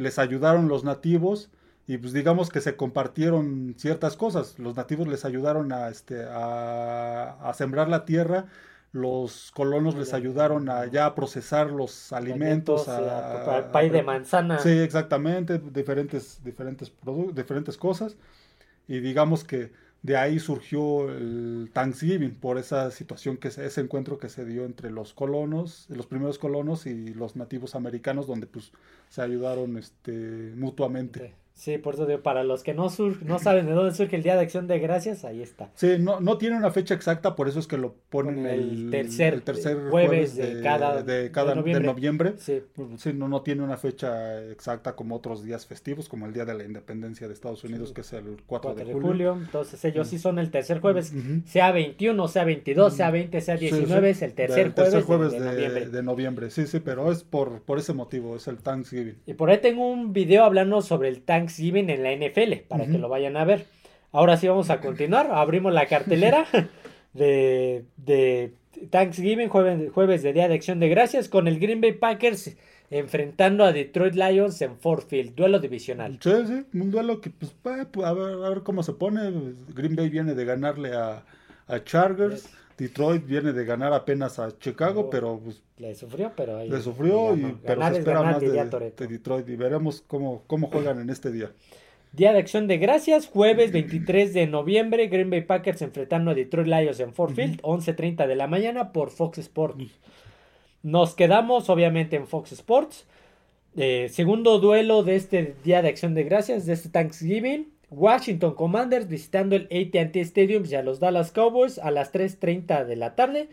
les 0.02 0.20
ayudaron 0.20 0.68
los 0.68 0.84
nativos 0.84 1.50
y 1.88 1.98
pues 1.98 2.14
digamos 2.14 2.50
que 2.50 2.62
se 2.62 2.76
compartieron 2.76 3.76
ciertas 3.78 4.16
cosas. 4.18 4.58
Los 4.60 4.76
nativos 4.76 5.08
les 5.08 5.26
ayudaron 5.26 5.72
a, 5.72 5.90
este, 5.90 6.26
a, 6.28 7.52
sembrar 7.54 7.90
la 7.90 8.06
tierra, 8.06 8.46
los 8.92 9.52
colonos 9.52 9.96
les 9.96 10.14
ayudaron 10.14 10.70
a 10.70 10.86
ya 10.86 11.14
procesar 11.16 11.72
los 11.72 12.14
alimentos, 12.14 12.88
a, 12.88 13.58
a, 13.58 13.72
pay 13.72 13.90
de 13.90 14.04
manzana. 14.04 14.60
Sí, 14.60 14.70
exactamente, 14.70 15.60
diferentes, 15.60 16.44
diferentes, 16.44 16.94
diferentes 17.34 17.78
cosas. 17.78 18.16
Y 18.88 19.00
digamos 19.00 19.44
que 19.44 19.72
de 20.02 20.18
ahí 20.18 20.40
surgió 20.40 21.10
el 21.12 21.70
Thanksgiving, 21.74 22.36
por 22.36 22.58
esa 22.58 22.90
situación, 22.92 23.38
que 23.38 23.50
ese 23.50 23.82
encuentro 23.82 24.18
que 24.18 24.30
se 24.30 24.46
dio 24.46 24.66
entre 24.66 24.90
los 24.92 25.14
colonos, 25.14 25.86
los 25.90 26.08
primeros 26.08 26.40
colonos 26.40 26.88
y 26.88 27.14
los 27.14 27.36
nativos 27.36 27.76
americanos, 27.76 28.28
donde 28.28 28.48
pues 28.48 28.72
se 29.10 29.22
ayudaron 29.22 29.78
este, 29.78 30.54
mutuamente. 30.56 31.41
Sí, 31.54 31.78
por 31.78 31.94
eso 31.94 32.06
digo, 32.06 32.22
para 32.22 32.44
los 32.44 32.64
que 32.64 32.74
no, 32.74 32.88
no 33.26 33.40
saben 33.40 33.68
de 33.68 33.74
dónde 33.74 33.94
surge 33.94 34.16
el 34.16 34.24
Día 34.24 34.36
de 34.36 34.42
Acción 34.42 34.68
de 34.68 34.80
Gracias, 34.80 35.26
ahí 35.26 35.42
está. 35.42 35.70
Sí, 35.76 35.98
no, 36.00 36.20
no 36.20 36.38
tiene 36.38 36.58
una 36.58 36.72
fecha 36.72 36.96
exacta, 36.96 37.36
por 37.36 37.48
eso 37.48 37.60
es 37.60 37.68
que 37.68 37.78
lo 37.78 37.94
ponen 38.10 38.48
el, 38.48 38.90
tercer, 38.90 39.44
jueves, 39.90 40.36
de, 40.36 40.62
cada, 40.62 41.04
de, 41.04 41.30
cada 41.32 41.54
noviembre. 41.54 42.34
Sí. 42.38 42.64
sí. 42.98 43.14
no, 43.14 43.28
no 43.28 43.42
tiene 43.42 43.62
una 43.64 43.78
fecha 43.78 44.44
exacta 44.46 44.96
como 44.96 45.16
otros 45.16 45.44
días 45.44 45.68
festivos, 45.68 46.10
como 46.10 46.26
el 46.26 46.34
Día 46.34 46.46
de 46.46 46.56
la 46.56 46.64
Independencia 46.64 47.28
de 47.28 47.34
Estados 47.34 47.64
Unidos, 47.64 47.92
que 47.92 48.02
es 48.02 48.14
el 48.14 48.38
4, 48.48 48.74
de, 48.74 48.94
julio. 48.94 49.38
Entonces 49.40 49.84
ellos 49.86 50.08
sí 50.08 50.18
son 50.18 50.40
el 50.40 50.50
tercer 50.50 50.80
jueves, 50.80 51.14
sea 51.46 51.72
21, 51.72 52.28
sea 52.28 52.44
22, 52.44 52.94
sea 52.94 53.12
20, 53.12 53.42
sea 53.42 53.58
19, 53.58 54.10
es 54.10 54.22
el 54.22 54.34
tercer 54.34 54.72
jueves, 55.04 55.32
de, 55.32 55.40
noviembre. 55.40 55.86
de, 55.90 56.04
noviembre. 56.04 56.50
Sí, 56.50 56.66
sí, 56.66 56.80
pero 56.80 57.12
es 57.12 57.24
por, 57.24 57.62
por 57.62 57.78
ese 57.78 57.94
motivo, 57.94 58.36
es 58.36 58.48
el 58.48 58.58
Thanksgiving. 58.58 59.18
Y 59.28 59.34
por 59.36 59.52
ahí 59.52 59.60
tengo 59.60 59.88
un 59.88 60.14
video 60.14 60.44
hablando 60.44 60.82
sobre 60.82 61.10
el 61.10 61.22
Thanksgiving 61.22 61.41
Thanksgiving 61.42 61.90
en 61.90 62.04
la 62.04 62.14
NFL, 62.14 62.68
para 62.68 62.86
que 62.86 62.98
lo 62.98 63.10
vayan 63.10 63.38
a 63.38 63.46
ver. 63.46 63.66
Ahora 64.12 64.38
sí 64.38 64.48
vamos 64.48 64.70
a 64.70 64.82
continuar, 64.82 65.30
abrimos 65.32 65.74
la 65.74 65.88
cartelera 65.88 66.46
de, 67.14 67.86
de 67.98 68.54
Thanksgiving, 68.90 69.50
jueves, 69.50 69.92
jueves 69.92 70.24
de 70.24 70.34
Día 70.34 70.48
de 70.48 70.56
Acción 70.56 70.80
de 70.80 70.90
Gracias, 70.90 71.30
con 71.30 71.48
el 71.48 71.60
Green 71.60 71.82
Bay 71.82 71.94
Packers 71.94 72.56
enfrentando 72.90 73.64
a 73.64 73.72
Detroit 73.72 74.16
Lions 74.16 74.62
en 74.62 74.78
Ford 74.78 75.06
Field, 75.08 75.34
duelo 75.34 75.60
divisional. 75.60 76.20
Sí, 76.22 76.32
sí, 76.46 76.66
un 76.78 76.92
duelo 76.92 77.22
que 77.22 77.30
pues, 77.30 77.56
pues 77.62 78.06
a, 78.06 78.14
ver, 78.14 78.34
a 78.34 78.50
ver 78.50 78.64
cómo 78.64 78.84
se 78.84 78.94
pone. 78.94 79.32
Green 79.70 79.96
Bay 79.96 80.10
viene 80.10 80.36
de 80.36 80.46
ganarle 80.46 80.94
a, 80.94 81.24
a 81.68 81.84
Chargers. 81.84 82.50
Detroit 82.78 83.26
viene 83.26 83.54
de 83.54 83.66
ganar 83.66 83.94
apenas 83.94 84.40
a 84.40 84.58
Chicago, 84.58 85.10
pero 85.10 85.40
pues, 85.40 85.62
le 85.78 85.94
sufrió, 85.96 86.32
pero 86.36 86.58
ahí, 86.58 86.70
le 86.70 86.82
sufrió 86.82 87.36
y 87.36 87.58
pero 87.66 87.82
se 87.88 88.00
espera 88.00 88.22
más 88.22 88.40
de, 88.40 89.08
Detroit 89.08 89.48
y 89.50 89.56
veremos 89.56 90.04
cómo, 90.08 90.44
cómo 90.48 90.68
juegan 90.68 91.00
en 91.00 91.10
este 91.10 91.32
día. 91.32 91.52
Día 92.14 92.34
de 92.34 92.40
Acción 92.40 92.68
de 92.68 92.78
Gracias, 92.78 93.28
jueves 93.28 93.72
23 93.72 94.34
de 94.34 94.46
noviembre, 94.46 95.08
Green 95.08 95.30
Bay 95.30 95.42
Packers 95.42 95.82
enfrentando 95.82 96.32
a 96.32 96.34
Detroit 96.34 96.68
Lions 96.68 97.00
en 97.00 97.14
Ford 97.14 97.34
Field, 97.34 97.62
11.30 97.62 98.28
de 98.28 98.36
la 98.36 98.48
mañana 98.48 98.92
por 98.92 99.12
Fox 99.12 99.38
Sports. 99.38 99.98
Nos 100.84 101.16
quedamos 101.16 101.70
obviamente 101.70 102.18
en 102.18 102.28
Fox 102.28 102.52
Sports. 102.52 103.06
Eh, 103.78 104.10
segundo 104.12 104.60
duelo 104.60 105.04
de 105.04 105.16
este 105.16 105.56
Día 105.64 105.82
de 105.82 105.88
Acción 105.88 106.14
de 106.14 106.24
Gracias, 106.24 106.66
de 106.66 106.74
este 106.74 106.90
Thanksgiving. 106.90 107.72
Washington 107.92 108.56
Commanders 108.56 109.08
visitando 109.08 109.56
el 109.56 109.64
ATT 109.66 110.16
Stadium 110.16 110.64
y 110.66 110.76
a 110.76 110.82
los 110.82 111.00
Dallas 111.00 111.32
Cowboys 111.32 111.78
a 111.78 111.92
las 111.92 112.12
3.30 112.14 112.86
de 112.86 112.96
la 112.96 113.16
tarde 113.16 113.50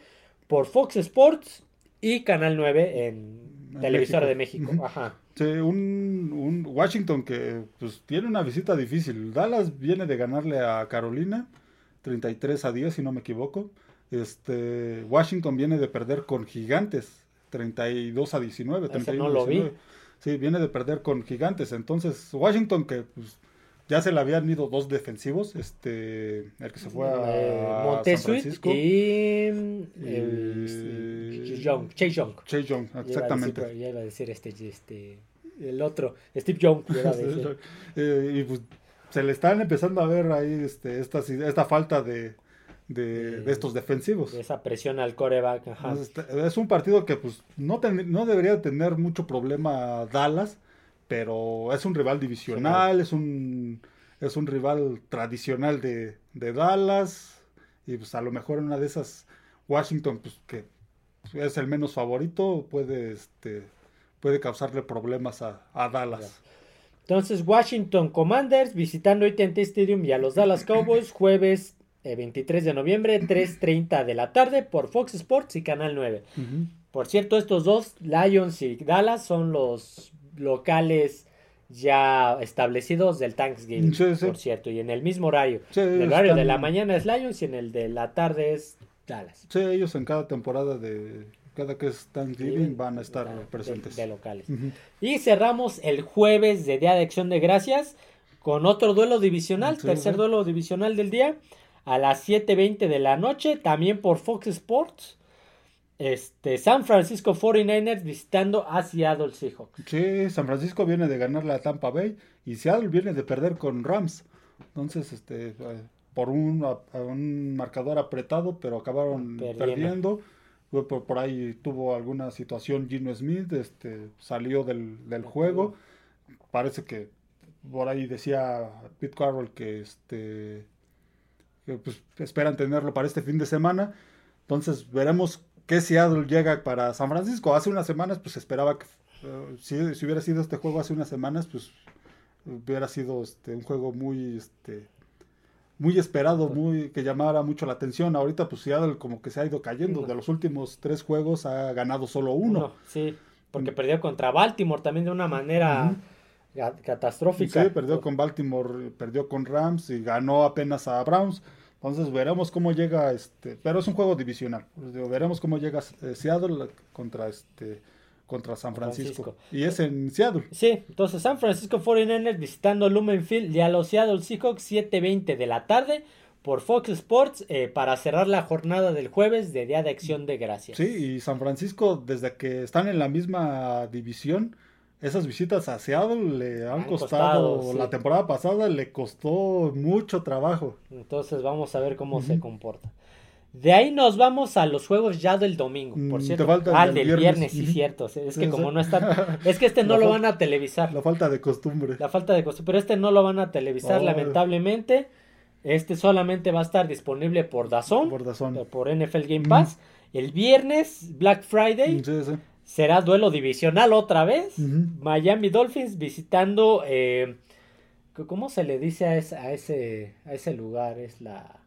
por 0.46 0.66
Fox 0.66 0.96
Sports 0.96 1.64
y 2.00 2.22
Canal 2.22 2.56
9 2.56 3.06
en, 3.06 3.48
Televisora 3.80 4.26
de 4.26 4.34
México. 4.34 4.72
Ajá. 4.82 5.14
Sí, 5.34 5.44
un, 5.44 6.64
Washington 6.66 7.22
que 7.22 7.62
pues, 7.78 8.02
tiene 8.06 8.26
una 8.26 8.42
visita 8.42 8.74
difícil. 8.74 9.32
Dallas 9.32 9.78
viene 9.78 10.06
de 10.06 10.16
ganarle 10.16 10.60
a 10.60 10.86
Carolina 10.88 11.46
33 12.02 12.64
a 12.64 12.72
10, 12.72 12.94
si 12.94 13.02
no 13.02 13.12
me 13.12 13.20
equivoco. 13.20 13.70
Este, 14.10 15.04
Washington 15.08 15.56
viene 15.56 15.78
de 15.78 15.88
perder 15.88 16.24
con 16.24 16.46
Gigantes 16.46 17.24
32 17.50 18.34
a 18.34 18.40
19. 18.40 18.88
no 19.14 19.28
lo 19.28 19.46
vi. 19.46 19.70
Sí, 20.20 20.36
viene 20.36 20.58
de 20.58 20.68
perder 20.68 21.02
con 21.02 21.22
Gigantes. 21.22 21.72
Entonces, 21.72 22.30
Washington 22.32 22.84
que 22.86 23.02
pues, 23.02 23.38
ya 23.88 24.02
se 24.02 24.12
le 24.12 24.20
habían 24.20 24.48
ido 24.48 24.68
dos 24.68 24.88
defensivos, 24.88 25.56
este, 25.56 26.50
el 26.60 26.72
que 26.72 26.78
se 26.78 26.90
fue 26.90 27.08
a, 27.08 28.02
eh, 28.04 28.04
San 28.04 28.18
Francisco. 28.18 28.70
y 28.70 29.46
el, 29.46 29.88
Young, 31.62 31.88
Chase 31.94 32.10
Young. 32.10 32.34
Chase 32.44 32.64
Young, 32.64 32.86
exactamente. 33.06 33.78
Ya 33.78 33.88
iba 33.88 34.00
a 34.00 34.04
decir, 34.04 34.28
este, 34.30 34.50
este, 34.68 35.18
el 35.60 35.80
otro, 35.80 36.14
Steve 36.36 36.58
Young. 36.60 36.82
eh, 37.96 38.32
y 38.34 38.44
pues 38.44 38.60
se 39.10 39.22
le 39.22 39.32
están 39.32 39.62
empezando 39.62 40.02
a 40.02 40.06
ver 40.06 40.30
ahí 40.32 40.64
este, 40.64 41.00
esta, 41.00 41.20
esta 41.20 41.64
falta 41.64 42.02
de, 42.02 42.34
de, 42.88 43.40
de, 43.40 43.52
estos 43.52 43.72
defensivos. 43.72 44.34
esa 44.34 44.62
presión 44.62 45.00
al 45.00 45.14
coreback. 45.14 45.62
Este, 45.98 46.46
es 46.46 46.58
un 46.58 46.68
partido 46.68 47.06
que 47.06 47.16
pues 47.16 47.42
no, 47.56 47.80
no 47.80 48.26
debería 48.26 48.60
tener 48.60 48.98
mucho 48.98 49.26
problema 49.26 50.04
Dallas 50.06 50.58
pero 51.08 51.72
es 51.72 51.84
un 51.84 51.94
rival 51.94 52.20
divisional, 52.20 53.00
es 53.00 53.12
un, 53.12 53.80
es 54.20 54.36
un 54.36 54.46
rival 54.46 55.00
tradicional 55.08 55.80
de, 55.80 56.18
de, 56.34 56.52
Dallas, 56.52 57.40
y 57.86 57.96
pues 57.96 58.14
a 58.14 58.20
lo 58.20 58.30
mejor 58.30 58.58
en 58.58 58.66
una 58.66 58.78
de 58.78 58.86
esas 58.86 59.26
Washington, 59.66 60.20
pues 60.22 60.40
que 60.46 60.64
es 61.32 61.56
el 61.56 61.66
menos 61.66 61.94
favorito, 61.94 62.66
puede, 62.70 63.12
este, 63.12 63.64
puede 64.20 64.38
causarle 64.38 64.82
problemas 64.82 65.42
a, 65.42 65.66
a 65.72 65.88
Dallas. 65.88 66.40
Entonces, 67.00 67.42
Washington 67.46 68.10
Commanders 68.10 68.74
visitando 68.74 69.24
AT&T 69.24 69.62
Stadium 69.62 70.04
y 70.04 70.12
a 70.12 70.18
los 70.18 70.34
Dallas 70.34 70.64
Cowboys 70.64 71.10
jueves 71.10 71.74
23 72.04 72.62
eh, 72.62 72.66
de 72.66 72.74
noviembre, 72.74 73.20
3.30 73.20 74.04
de 74.04 74.14
la 74.14 74.32
tarde 74.32 74.62
por 74.62 74.88
Fox 74.88 75.14
Sports 75.14 75.56
y 75.56 75.62
Canal 75.62 75.94
9. 75.94 76.22
Por 76.90 77.06
cierto, 77.06 77.36
estos 77.36 77.64
dos, 77.64 77.94
Lions 78.00 78.62
y 78.62 78.76
Dallas, 78.76 79.24
son 79.24 79.52
los 79.52 80.12
locales 80.38 81.26
ya 81.68 82.38
establecidos 82.40 83.18
del 83.18 83.34
Thanksgiving, 83.34 83.94
por 84.20 84.36
cierto, 84.38 84.70
y 84.70 84.80
en 84.80 84.90
el 84.90 85.02
mismo 85.02 85.26
horario. 85.26 85.60
el 85.76 86.02
horario 86.04 86.34
de 86.34 86.44
la 86.44 86.58
mañana 86.58 86.96
es 86.96 87.04
Lions 87.04 87.42
y 87.42 87.44
en 87.44 87.54
el 87.54 87.72
de 87.72 87.88
la 87.88 88.14
tarde 88.14 88.54
es 88.54 88.78
Dallas. 89.06 89.46
Sí, 89.48 89.60
ellos 89.60 89.94
en 89.94 90.04
cada 90.04 90.26
temporada 90.28 90.78
de 90.78 91.26
cada 91.54 91.76
que 91.76 91.88
es 91.88 92.06
Thanksgiving 92.12 92.76
van 92.76 92.98
a 92.98 93.00
estar 93.00 93.26
presentes. 93.50 93.96
De, 93.96 94.06
locales. 94.06 94.46
Y 95.00 95.18
cerramos 95.18 95.80
el 95.82 96.02
jueves 96.02 96.64
de 96.66 96.78
Día 96.78 96.94
de 96.94 97.00
Acción 97.00 97.28
de 97.28 97.40
Gracias 97.40 97.96
con 98.38 98.64
otro 98.64 98.94
duelo 98.94 99.18
divisional, 99.18 99.76
tercer 99.76 100.16
duelo 100.16 100.44
divisional 100.44 100.94
del 100.94 101.10
día, 101.10 101.36
a 101.84 101.98
las 101.98 102.28
7.20 102.28 102.86
de 102.86 102.98
la 103.00 103.16
noche, 103.16 103.56
también 103.56 104.00
por 104.00 104.18
Fox 104.18 104.46
Sports. 104.46 105.17
Este, 105.98 106.58
San 106.58 106.84
Francisco 106.84 107.34
49ers 107.34 108.04
visitando 108.04 108.68
a 108.68 108.84
Seattle 108.84 109.32
Seahawks. 109.32 109.82
Sí, 109.86 110.30
San 110.30 110.46
Francisco 110.46 110.86
viene 110.86 111.08
de 111.08 111.18
ganarle 111.18 111.52
a 111.52 111.60
Tampa 111.60 111.90
Bay 111.90 112.16
y 112.44 112.54
Seattle 112.54 112.88
viene 112.88 113.12
de 113.12 113.24
perder 113.24 113.58
con 113.58 113.82
Rams. 113.82 114.24
Entonces, 114.60 115.12
este, 115.12 115.48
eh, 115.48 115.82
por 116.14 116.28
un, 116.30 116.64
un 116.92 117.56
marcador 117.56 117.98
apretado, 117.98 118.58
pero 118.60 118.78
acabaron 118.78 119.38
perdiendo. 119.58 120.20
Por, 120.70 121.18
ahí 121.18 121.54
tuvo 121.62 121.94
alguna 121.94 122.30
situación 122.30 122.88
Gino 122.88 123.14
Smith, 123.14 123.52
este, 123.54 124.10
salió 124.18 124.64
del, 124.64 125.22
juego. 125.24 125.74
Parece 126.50 126.84
que 126.84 127.08
por 127.70 127.88
ahí 127.88 128.06
decía 128.06 128.70
Pete 129.00 129.16
Carroll 129.16 129.50
que, 129.50 129.80
este, 129.80 130.66
que 131.64 131.78
pues, 131.78 132.02
esperan 132.18 132.56
tenerlo 132.56 132.92
para 132.92 133.06
este 133.06 133.22
fin 133.22 133.38
de 133.38 133.46
semana. 133.46 133.94
Entonces 134.42 134.90
veremos 134.92 135.42
que 135.68 135.82
Seattle 135.82 136.24
llega 136.26 136.64
para 136.64 136.94
San 136.94 137.10
Francisco. 137.10 137.54
Hace 137.54 137.68
unas 137.68 137.86
semanas, 137.86 138.18
pues 138.18 138.38
esperaba 138.38 138.78
que, 138.78 138.86
eh, 139.22 139.56
si, 139.60 139.76
hubiera 140.04 140.22
sido 140.22 140.40
este 140.40 140.56
juego 140.56 140.80
hace 140.80 140.94
unas 140.94 141.08
semanas, 141.08 141.46
pues 141.46 141.70
hubiera 142.46 142.88
sido 142.88 143.22
este, 143.22 143.54
un 143.54 143.62
juego 143.62 143.92
muy, 143.92 144.38
este, 144.38 144.88
muy 145.78 145.98
esperado, 145.98 146.48
muy 146.48 146.88
que 146.88 147.04
llamara 147.04 147.42
mucho 147.42 147.66
la 147.66 147.74
atención. 147.74 148.16
Ahorita, 148.16 148.48
pues 148.48 148.62
Seattle 148.62 148.96
como 148.96 149.20
que 149.20 149.28
se 149.28 149.40
ha 149.40 149.44
ido 149.44 149.60
cayendo. 149.60 150.06
De 150.06 150.14
los 150.14 150.30
últimos 150.30 150.78
tres 150.78 151.02
juegos 151.02 151.44
ha 151.44 151.70
ganado 151.74 152.06
solo 152.06 152.32
uno. 152.32 152.72
sí, 152.86 153.14
porque 153.50 153.70
perdió 153.70 154.00
contra 154.00 154.30
Baltimore 154.30 154.80
también 154.80 155.04
de 155.04 155.10
una 155.10 155.28
manera 155.28 155.94
catastrófica. 156.82 157.62
Sí, 157.62 157.70
perdió 157.70 158.00
con 158.00 158.16
Baltimore, 158.16 158.90
perdió 158.90 159.28
con 159.28 159.44
Rams 159.44 159.90
y 159.90 160.02
ganó 160.02 160.44
apenas 160.44 160.88
a 160.88 161.04
Browns. 161.04 161.42
Entonces 161.80 162.12
veremos 162.12 162.50
cómo 162.50 162.72
llega 162.72 163.12
este, 163.12 163.56
pero 163.62 163.78
es 163.78 163.86
un 163.86 163.94
juego 163.94 164.16
divisional. 164.16 164.66
Veremos 164.76 165.40
cómo 165.40 165.58
llega 165.58 165.80
eh, 166.02 166.14
Seattle 166.14 166.68
contra 166.92 167.28
este 167.28 167.80
contra 168.26 168.56
San 168.56 168.74
Francisco. 168.74 169.36
Y 169.50 169.62
es 169.62 169.80
en 169.80 170.10
Seattle. 170.10 170.44
Sí, 170.50 170.84
entonces 170.88 171.22
San 171.22 171.38
Francisco 171.38 171.80
49ers 171.80 172.38
visitando 172.38 172.90
Lumenfield 172.90 173.56
y 173.56 173.60
a 173.60 173.68
los 173.68 173.88
Seattle 173.88 174.20
Seahawks 174.20 174.70
7:20 174.70 175.36
de 175.36 175.46
la 175.46 175.66
tarde 175.66 176.04
por 176.42 176.60
Fox 176.60 176.88
Sports 176.90 177.44
eh, 177.48 177.68
para 177.68 177.96
cerrar 177.96 178.28
la 178.28 178.42
jornada 178.42 178.92
del 178.92 179.08
jueves 179.08 179.52
de 179.52 179.66
Día 179.66 179.82
de 179.82 179.90
Acción 179.90 180.26
de 180.26 180.36
Gracias. 180.36 180.76
Sí, 180.76 180.84
y 180.84 181.20
San 181.20 181.38
Francisco 181.38 182.02
desde 182.04 182.34
que 182.34 182.62
están 182.62 182.88
en 182.88 182.98
la 182.98 183.08
misma 183.08 183.86
división 183.86 184.56
esas 185.00 185.26
visitas 185.26 185.68
a 185.68 185.78
Seattle 185.78 186.38
le 186.38 186.68
han, 186.68 186.84
costado, 186.84 187.72
la 187.72 187.88
temporada 187.88 188.26
pasada 188.26 188.68
le 188.68 188.90
costó 188.90 189.72
mucho 189.74 190.22
trabajo. 190.22 190.76
Entonces 190.90 191.42
vamos 191.42 191.74
a 191.74 191.80
ver 191.80 191.96
cómo 191.96 192.20
se 192.20 192.40
comporta. 192.40 192.90
De 193.52 193.72
ahí 193.72 193.90
nos 193.92 194.16
vamos 194.16 194.56
a 194.56 194.66
los 194.66 194.86
juegos 194.86 195.20
ya 195.20 195.38
del 195.38 195.56
domingo, 195.56 195.94
por 196.10 196.20
mm, 196.20 196.24
cierto. 196.24 196.62
ah, 196.74 196.88
del 196.88 197.16
viernes, 197.16 197.52
sí, 197.52 197.66
cierto. 197.66 198.06
Es 198.06 198.36
que 198.36 198.50
como 198.50 198.72
no 198.72 198.80
está... 198.80 199.38
Es 199.44 199.58
que 199.58 199.66
este 199.66 199.84
no 199.84 199.96
lo 199.96 200.10
van 200.10 200.24
a 200.24 200.36
televisar. 200.36 200.92
La 200.92 201.00
falta 201.00 201.28
de 201.28 201.40
costumbre. 201.40 201.96
La 201.98 202.08
falta 202.08 202.34
de 202.34 202.44
costumbre. 202.44 202.72
Pero 202.72 202.78
este 202.78 202.96
no 202.96 203.10
lo 203.10 203.22
van 203.22 203.38
a 203.38 203.50
televisar, 203.50 204.02
lamentablemente. 204.02 205.08
Este 205.64 205.96
solamente 205.96 206.52
va 206.52 206.60
a 206.60 206.62
estar 206.62 206.88
disponible 206.88 207.44
por 207.44 207.68
Dazón. 207.68 208.10
Por 208.10 208.24
Dazón. 208.24 208.66
Por 208.70 208.94
NFL 208.94 209.26
Game 209.26 209.48
Pass. 209.48 209.78
El 210.12 210.32
viernes, 210.32 211.18
Black 211.18 211.42
Friday. 211.42 212.02
Sí, 212.04 212.24
sí 212.24 212.32
será 212.68 213.00
duelo 213.00 213.30
divisional 213.30 213.94
otra 213.94 214.24
vez. 214.24 214.58
Miami 214.58 215.48
Dolphins 215.48 215.96
visitando, 215.96 216.84
eh, 216.86 217.36
¿cómo 218.26 218.50
se 218.50 218.62
le 218.62 218.78
dice 218.78 219.06
a, 219.06 219.16
ese, 219.16 220.12
a 220.26 220.34
ese 220.34 220.52
lugar? 220.52 220.98
Es 220.98 221.22
la, 221.22 221.60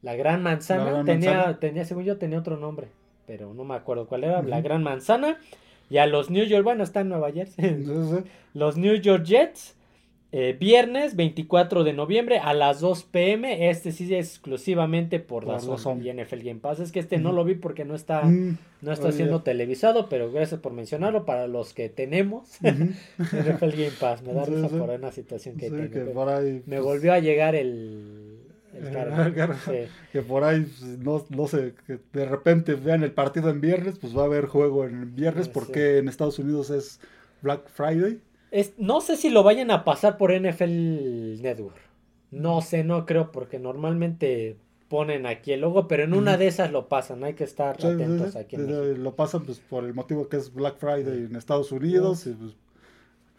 la 0.00 0.14
Gran 0.14 0.40
Manzana. 0.40 1.04
tenía, 1.04 1.58
tenía, 1.58 1.84
según 1.84 2.04
yo, 2.04 2.18
tenía 2.18 2.38
otro 2.38 2.56
nombre, 2.56 2.86
pero 3.26 3.52
no 3.52 3.64
me 3.64 3.74
acuerdo 3.74 4.06
cuál 4.06 4.22
era. 4.22 4.42
La 4.42 4.60
Gran 4.60 4.84
Manzana. 4.84 5.38
Y 5.90 5.98
a 5.98 6.06
los 6.06 6.30
New 6.30 6.44
York, 6.44 6.62
bueno, 6.62 6.84
está 6.84 7.00
en 7.00 7.08
Nueva 7.08 7.32
Jersey. 7.32 7.84
los 8.54 8.76
New 8.76 8.94
York 8.94 9.24
Jets 9.24 9.74
eh, 10.34 10.56
viernes 10.58 11.14
24 11.14 11.84
de 11.84 11.92
noviembre 11.92 12.38
a 12.38 12.54
las 12.54 12.80
2 12.80 13.02
pm. 13.04 13.68
Este 13.68 13.92
sí 13.92 14.04
es 14.14 14.30
exclusivamente 14.30 15.20
por 15.20 15.46
la 15.46 15.58
y 15.58 16.10
NFL 16.10 16.38
Game 16.42 16.60
Pass. 16.60 16.80
Es 16.80 16.90
que 16.90 17.00
este 17.00 17.18
no 17.18 17.32
lo 17.32 17.44
vi 17.44 17.54
porque 17.54 17.84
no 17.84 17.94
está, 17.94 18.22
mm, 18.22 18.56
no 18.80 18.92
está 18.92 19.12
siendo 19.12 19.42
televisado, 19.42 20.08
pero 20.08 20.32
gracias 20.32 20.58
por 20.58 20.72
mencionarlo. 20.72 21.26
Para 21.26 21.48
los 21.48 21.74
que 21.74 21.90
tenemos 21.90 22.48
NFL 22.62 23.72
Game 23.72 23.92
Pass, 24.00 24.22
me 24.22 24.32
da 24.32 24.46
risa 24.46 24.68
por 24.70 24.88
una 24.88 25.12
situación 25.12 25.56
que, 25.58 25.70
Me 26.66 26.80
volvió 26.80 27.12
a 27.12 27.18
llegar 27.18 27.54
el. 27.54 28.38
Que 30.12 30.22
por 30.22 30.44
ahí, 30.44 30.62
pues, 30.62 30.98
no, 30.98 31.22
no 31.28 31.46
sé, 31.46 31.74
que 31.86 31.98
de 32.14 32.24
repente 32.24 32.74
vean 32.74 33.02
el 33.04 33.12
partido 33.12 33.50
en 33.50 33.60
viernes, 33.60 33.98
pues 33.98 34.16
va 34.16 34.22
a 34.22 34.24
haber 34.24 34.46
juego 34.46 34.86
en 34.86 35.14
viernes, 35.14 35.50
porque 35.50 35.98
en 35.98 36.08
Estados 36.08 36.38
Unidos 36.38 36.70
es 36.70 36.98
Black 37.42 37.68
Friday 37.68 38.18
no 38.78 39.00
sé 39.00 39.16
si 39.16 39.30
lo 39.30 39.42
vayan 39.42 39.70
a 39.70 39.84
pasar 39.84 40.18
por 40.18 40.32
NFL 40.32 41.40
Network. 41.40 41.76
No 42.30 42.62
sé, 42.62 42.84
no 42.84 43.04
creo, 43.06 43.30
porque 43.32 43.58
normalmente 43.58 44.56
ponen 44.92 45.24
aquí 45.24 45.52
el 45.52 45.62
logo, 45.62 45.88
pero 45.88 46.04
en 46.04 46.12
una 46.12 46.36
de 46.36 46.48
esas 46.48 46.70
lo 46.70 46.86
pasan, 46.88 47.24
hay 47.24 47.32
que 47.32 47.44
estar 47.44 47.76
atentos 47.76 48.36
aquí. 48.36 48.58
lo 48.58 49.16
pasan 49.16 49.42
pues 49.44 49.58
por 49.58 49.84
el 49.84 49.94
motivo 49.94 50.28
que 50.28 50.36
es 50.36 50.52
Black 50.52 50.76
Friday 50.76 51.24
en 51.24 51.34
Estados 51.34 51.72
Unidos, 51.72 52.26
y, 52.26 52.34
pues, 52.34 52.54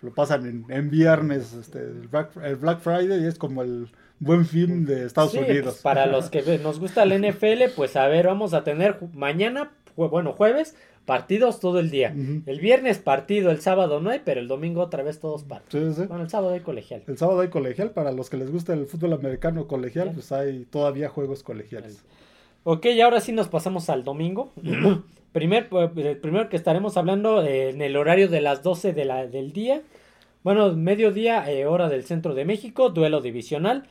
lo 0.01 0.11
pasan 0.15 0.65
en, 0.67 0.89
viernes, 0.89 1.53
este, 1.53 1.79
el, 1.79 2.07
Black, 2.07 2.79
Friday 2.79 3.25
es 3.25 3.37
como 3.37 3.61
el 3.61 3.87
buen 4.19 4.45
film 4.45 4.85
de 4.85 5.05
Estados 5.05 5.35
pues, 5.35 5.47
Unidos. 5.47 5.79
para 5.83 6.05
los 6.07 6.31
que 6.31 6.57
nos 6.57 6.79
gusta 6.79 7.03
el 7.03 7.21
NFL, 7.21 7.75
pues 7.75 7.95
a 7.97 8.07
ver, 8.07 8.25
vamos 8.25 8.55
a 8.55 8.63
tener 8.63 8.97
mañana, 9.13 9.71
bueno, 9.95 10.33
jueves, 10.33 10.75
partidos 11.05 11.59
todo 11.59 11.79
el 11.79 11.89
día. 11.89 12.15
El 12.45 12.59
viernes 12.59 12.99
partido, 12.99 13.51
el 13.51 13.61
sábado 13.61 13.99
no 13.99 14.09
hay, 14.09 14.21
pero 14.23 14.39
el 14.39 14.47
domingo 14.47 14.81
otra 14.81 15.03
vez 15.03 15.19
todos 15.19 15.43
partidos. 15.43 15.97
Bueno, 16.07 16.23
el 16.23 16.29
sábado 16.29 16.53
hay 16.53 16.61
colegial. 16.61 17.03
El 17.07 17.17
sábado 17.17 17.41
hay 17.41 17.49
colegial, 17.49 17.91
para 17.91 18.11
los 18.11 18.29
que 18.29 18.37
les 18.37 18.51
gusta 18.51 18.73
el 18.73 18.85
fútbol 18.85 19.13
americano 19.13 19.67
colegial, 19.67 20.11
pues 20.13 20.31
hay 20.31 20.65
todavía 20.65 21.09
juegos 21.09 21.43
colegiales. 21.43 22.03
Ok, 22.63 22.85
y 22.85 23.01
ahora 23.01 23.19
sí 23.19 23.31
nos 23.33 23.49
pasamos 23.49 23.89
al 23.89 24.03
domingo. 24.03 24.51
Primer, 25.33 25.67
pues, 25.67 25.89
el 25.97 26.17
primero 26.17 26.47
que 26.47 26.55
estaremos 26.55 26.95
hablando 26.95 27.41
eh, 27.41 27.69
en 27.69 27.81
el 27.81 27.97
horario 27.97 28.29
de 28.29 28.39
las 28.39 28.61
12 28.61 28.93
de 28.93 29.05
la, 29.05 29.25
del 29.25 29.51
día. 29.51 29.81
Bueno, 30.43 30.73
mediodía, 30.73 31.49
eh, 31.51 31.65
hora 31.65 31.89
del 31.89 32.03
centro 32.03 32.35
de 32.35 32.45
México, 32.45 32.89
duelo 32.89 33.19
divisional. 33.19 33.87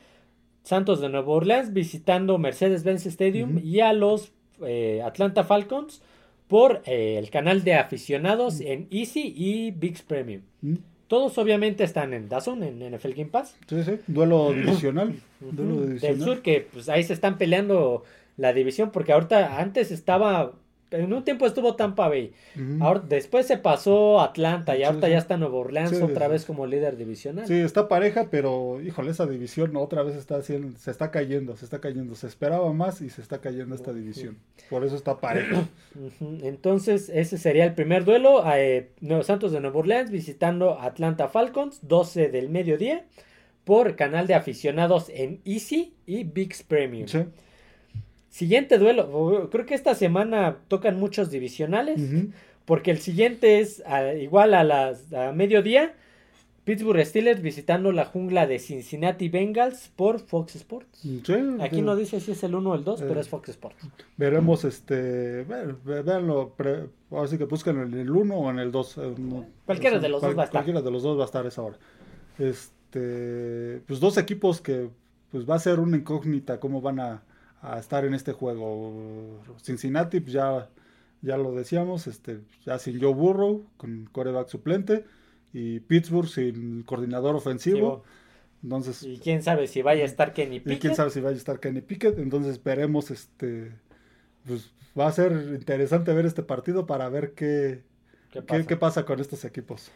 Santos 0.63 1.01
de 1.01 1.09
Nueva 1.09 1.27
Orleans 1.27 1.73
visitando 1.73 2.37
Mercedes-Benz 2.37 3.05
Stadium 3.05 3.59
y 3.61 3.81
a 3.81 3.91
los 3.91 4.31
eh, 4.65 5.01
Atlanta 5.03 5.43
Falcons 5.43 6.01
por 6.47 6.81
eh, 6.85 7.17
el 7.17 7.29
canal 7.29 7.63
de 7.63 7.75
aficionados 7.75 8.59
mm. 8.59 8.67
en 8.67 8.87
Easy 8.91 9.33
y 9.35 9.71
Big 9.71 10.03
Premium. 10.03 10.41
Mm. 10.61 10.75
Todos 11.07 11.37
obviamente 11.37 11.83
están 11.83 12.13
en 12.13 12.27
Dazn, 12.29 12.63
en 12.63 12.95
NFL 12.95 13.11
Game 13.11 13.29
Pass. 13.29 13.55
Sí, 13.67 13.83
sí, 13.83 13.99
duelo 14.07 14.51
divisional. 14.53 15.15
duelo 15.39 15.85
divisional. 15.85 16.17
Del 16.17 16.25
sur 16.25 16.41
que 16.41 16.67
pues 16.71 16.89
ahí 16.89 17.03
se 17.03 17.13
están 17.13 17.37
peleando 17.37 18.03
la 18.37 18.53
división 18.53 18.91
porque 18.91 19.13
ahorita 19.13 19.59
antes 19.59 19.91
estaba 19.91 20.53
en 20.93 21.13
un 21.13 21.23
tiempo 21.23 21.45
estuvo 21.45 21.75
Tampa 21.75 22.07
Bay. 22.07 22.33
Ahora, 22.79 23.01
después 23.07 23.47
se 23.47 23.57
pasó 23.57 24.21
Atlanta 24.21 24.77
y 24.77 24.83
ahorita 24.83 25.09
ya 25.09 25.17
está 25.17 25.37
Nueva 25.37 25.55
Orleans 25.55 26.01
otra 26.01 26.27
vez 26.27 26.45
como 26.45 26.65
líder 26.65 26.97
divisional. 26.97 27.47
Sí, 27.47 27.55
está 27.55 27.87
pareja, 27.87 28.27
pero 28.29 28.81
híjole, 28.81 29.11
esa 29.11 29.25
división 29.25 29.75
otra 29.75 30.03
vez 30.03 30.15
está 30.15 30.37
haciendo, 30.37 30.77
se 30.77 30.91
está 30.91 31.11
cayendo, 31.11 31.55
se 31.57 31.65
está 31.65 31.79
cayendo. 31.79 32.15
Se 32.15 32.27
esperaba 32.27 32.71
más 32.73 33.01
y 33.01 33.09
se 33.09 33.21
está 33.21 33.39
cayendo 33.39 33.75
esta 33.75 33.93
división. 33.93 34.37
Por 34.69 34.83
eso 34.83 34.95
está 34.95 35.19
pareja. 35.19 35.67
Entonces, 36.43 37.09
ese 37.09 37.37
sería 37.37 37.65
el 37.65 37.73
primer 37.73 38.05
duelo. 38.05 38.43
Eh, 38.53 38.89
Nuevos 39.01 39.27
Santos 39.27 39.51
de 39.51 39.59
Nueva 39.59 39.79
Orleans 39.79 40.11
visitando 40.11 40.79
Atlanta 40.79 41.27
Falcons, 41.27 41.79
12 41.83 42.29
del 42.29 42.49
mediodía, 42.49 43.05
por 43.63 43.95
canal 43.95 44.27
de 44.27 44.35
aficionados 44.35 45.09
en 45.09 45.39
Easy 45.45 45.93
y 46.05 46.23
Big 46.23 46.53
Premium. 46.67 47.07
Sí. 47.07 47.25
Siguiente 48.33 48.79
duelo. 48.79 49.47
Creo 49.51 49.67
que 49.67 49.75
esta 49.75 49.93
semana 49.93 50.57
tocan 50.67 50.99
muchos 50.99 51.29
divisionales. 51.29 52.01
Porque 52.65 52.89
el 52.89 52.97
siguiente 52.97 53.59
es 53.59 53.83
igual 54.19 54.55
a 54.55 54.63
las 54.63 55.13
a 55.13 55.31
mediodía. 55.33 55.93
Pittsburgh 56.63 57.05
Steelers 57.05 57.43
visitando 57.43 57.91
la 57.91 58.05
jungla 58.05 58.47
de 58.47 58.57
Cincinnati 58.57 59.29
Bengals 59.29 59.91
por 59.95 60.19
Fox 60.19 60.55
Sports. 60.55 61.05
Aquí 61.61 61.83
no 61.83 61.95
dice 61.95 62.19
si 62.21 62.31
es 62.31 62.43
el 62.43 62.55
1 62.55 62.71
o 62.71 62.73
el 62.73 62.83
2, 62.83 63.03
pero 63.03 63.19
es 63.19 63.29
Fox 63.29 63.49
Sports. 63.49 63.85
Veremos, 64.17 64.65
este, 64.65 65.43
veanlo, 65.43 66.55
así 67.11 67.37
que 67.37 67.43
busquen 67.43 67.81
en 67.81 67.93
el 67.93 68.09
1 68.09 68.35
o 68.35 68.49
en 68.49 68.57
el 68.57 68.71
2. 68.71 68.97
Eh, 68.97 69.13
cualquiera 69.65 69.99
de 69.99 70.09
los 70.09 70.23
dos 70.23 70.35
va 70.35 70.41
a 70.41 70.45
estar. 70.45 70.63
Cualquiera 70.63 70.81
de 70.81 70.89
los 70.89 71.03
dos 71.03 71.19
va 71.19 71.23
a 71.23 71.25
estar 71.25 71.45
esa 71.45 71.61
hora. 71.61 71.77
Este, 72.39 73.79
pues 73.85 73.99
dos 73.99 74.17
equipos 74.17 74.59
que 74.59 74.89
pues 75.31 75.47
va 75.47 75.53
a 75.53 75.59
ser 75.59 75.79
una 75.79 75.97
incógnita 75.97 76.59
cómo 76.59 76.81
van 76.81 76.99
a, 76.99 77.23
a 77.63 77.79
estar 77.79 78.05
en 78.05 78.13
este 78.13 78.33
juego. 78.33 79.41
Cincinnati, 79.61 80.19
pues 80.19 80.33
ya, 80.33 80.69
ya 81.21 81.37
lo 81.37 81.53
decíamos, 81.55 82.07
este, 82.07 82.41
ya 82.65 82.77
sin 82.77 83.01
Joe 83.01 83.13
Burrow, 83.13 83.65
con 83.77 84.07
coreback 84.11 84.49
suplente, 84.49 85.05
y 85.53 85.79
Pittsburgh 85.79 86.27
sin 86.27 86.83
coordinador 86.83 87.35
ofensivo. 87.35 88.03
Entonces, 88.61 89.03
y 89.03 89.17
quién 89.17 89.41
sabe 89.41 89.67
si 89.67 89.81
vaya 89.81 90.03
a 90.03 90.05
estar 90.05 90.33
Kenny 90.33 90.59
Pickett. 90.59 90.77
Y 90.77 90.79
quién 90.79 90.95
sabe 90.95 91.09
si 91.09 91.21
vaya 91.21 91.35
a 91.35 91.37
estar 91.37 91.59
Kenny 91.59 91.81
Pickett. 91.81 92.19
Entonces 92.19 92.53
esperemos, 92.53 93.11
este, 93.11 93.71
pues 94.45 94.73
va 94.97 95.07
a 95.07 95.11
ser 95.11 95.31
interesante 95.53 96.13
ver 96.13 96.25
este 96.25 96.43
partido 96.43 96.85
para 96.85 97.09
ver 97.09 97.33
qué, 97.33 97.83
qué 98.67 98.77
pasa 98.77 99.05
con 99.05 99.19
estos 99.19 99.45
equipos. 99.45 99.91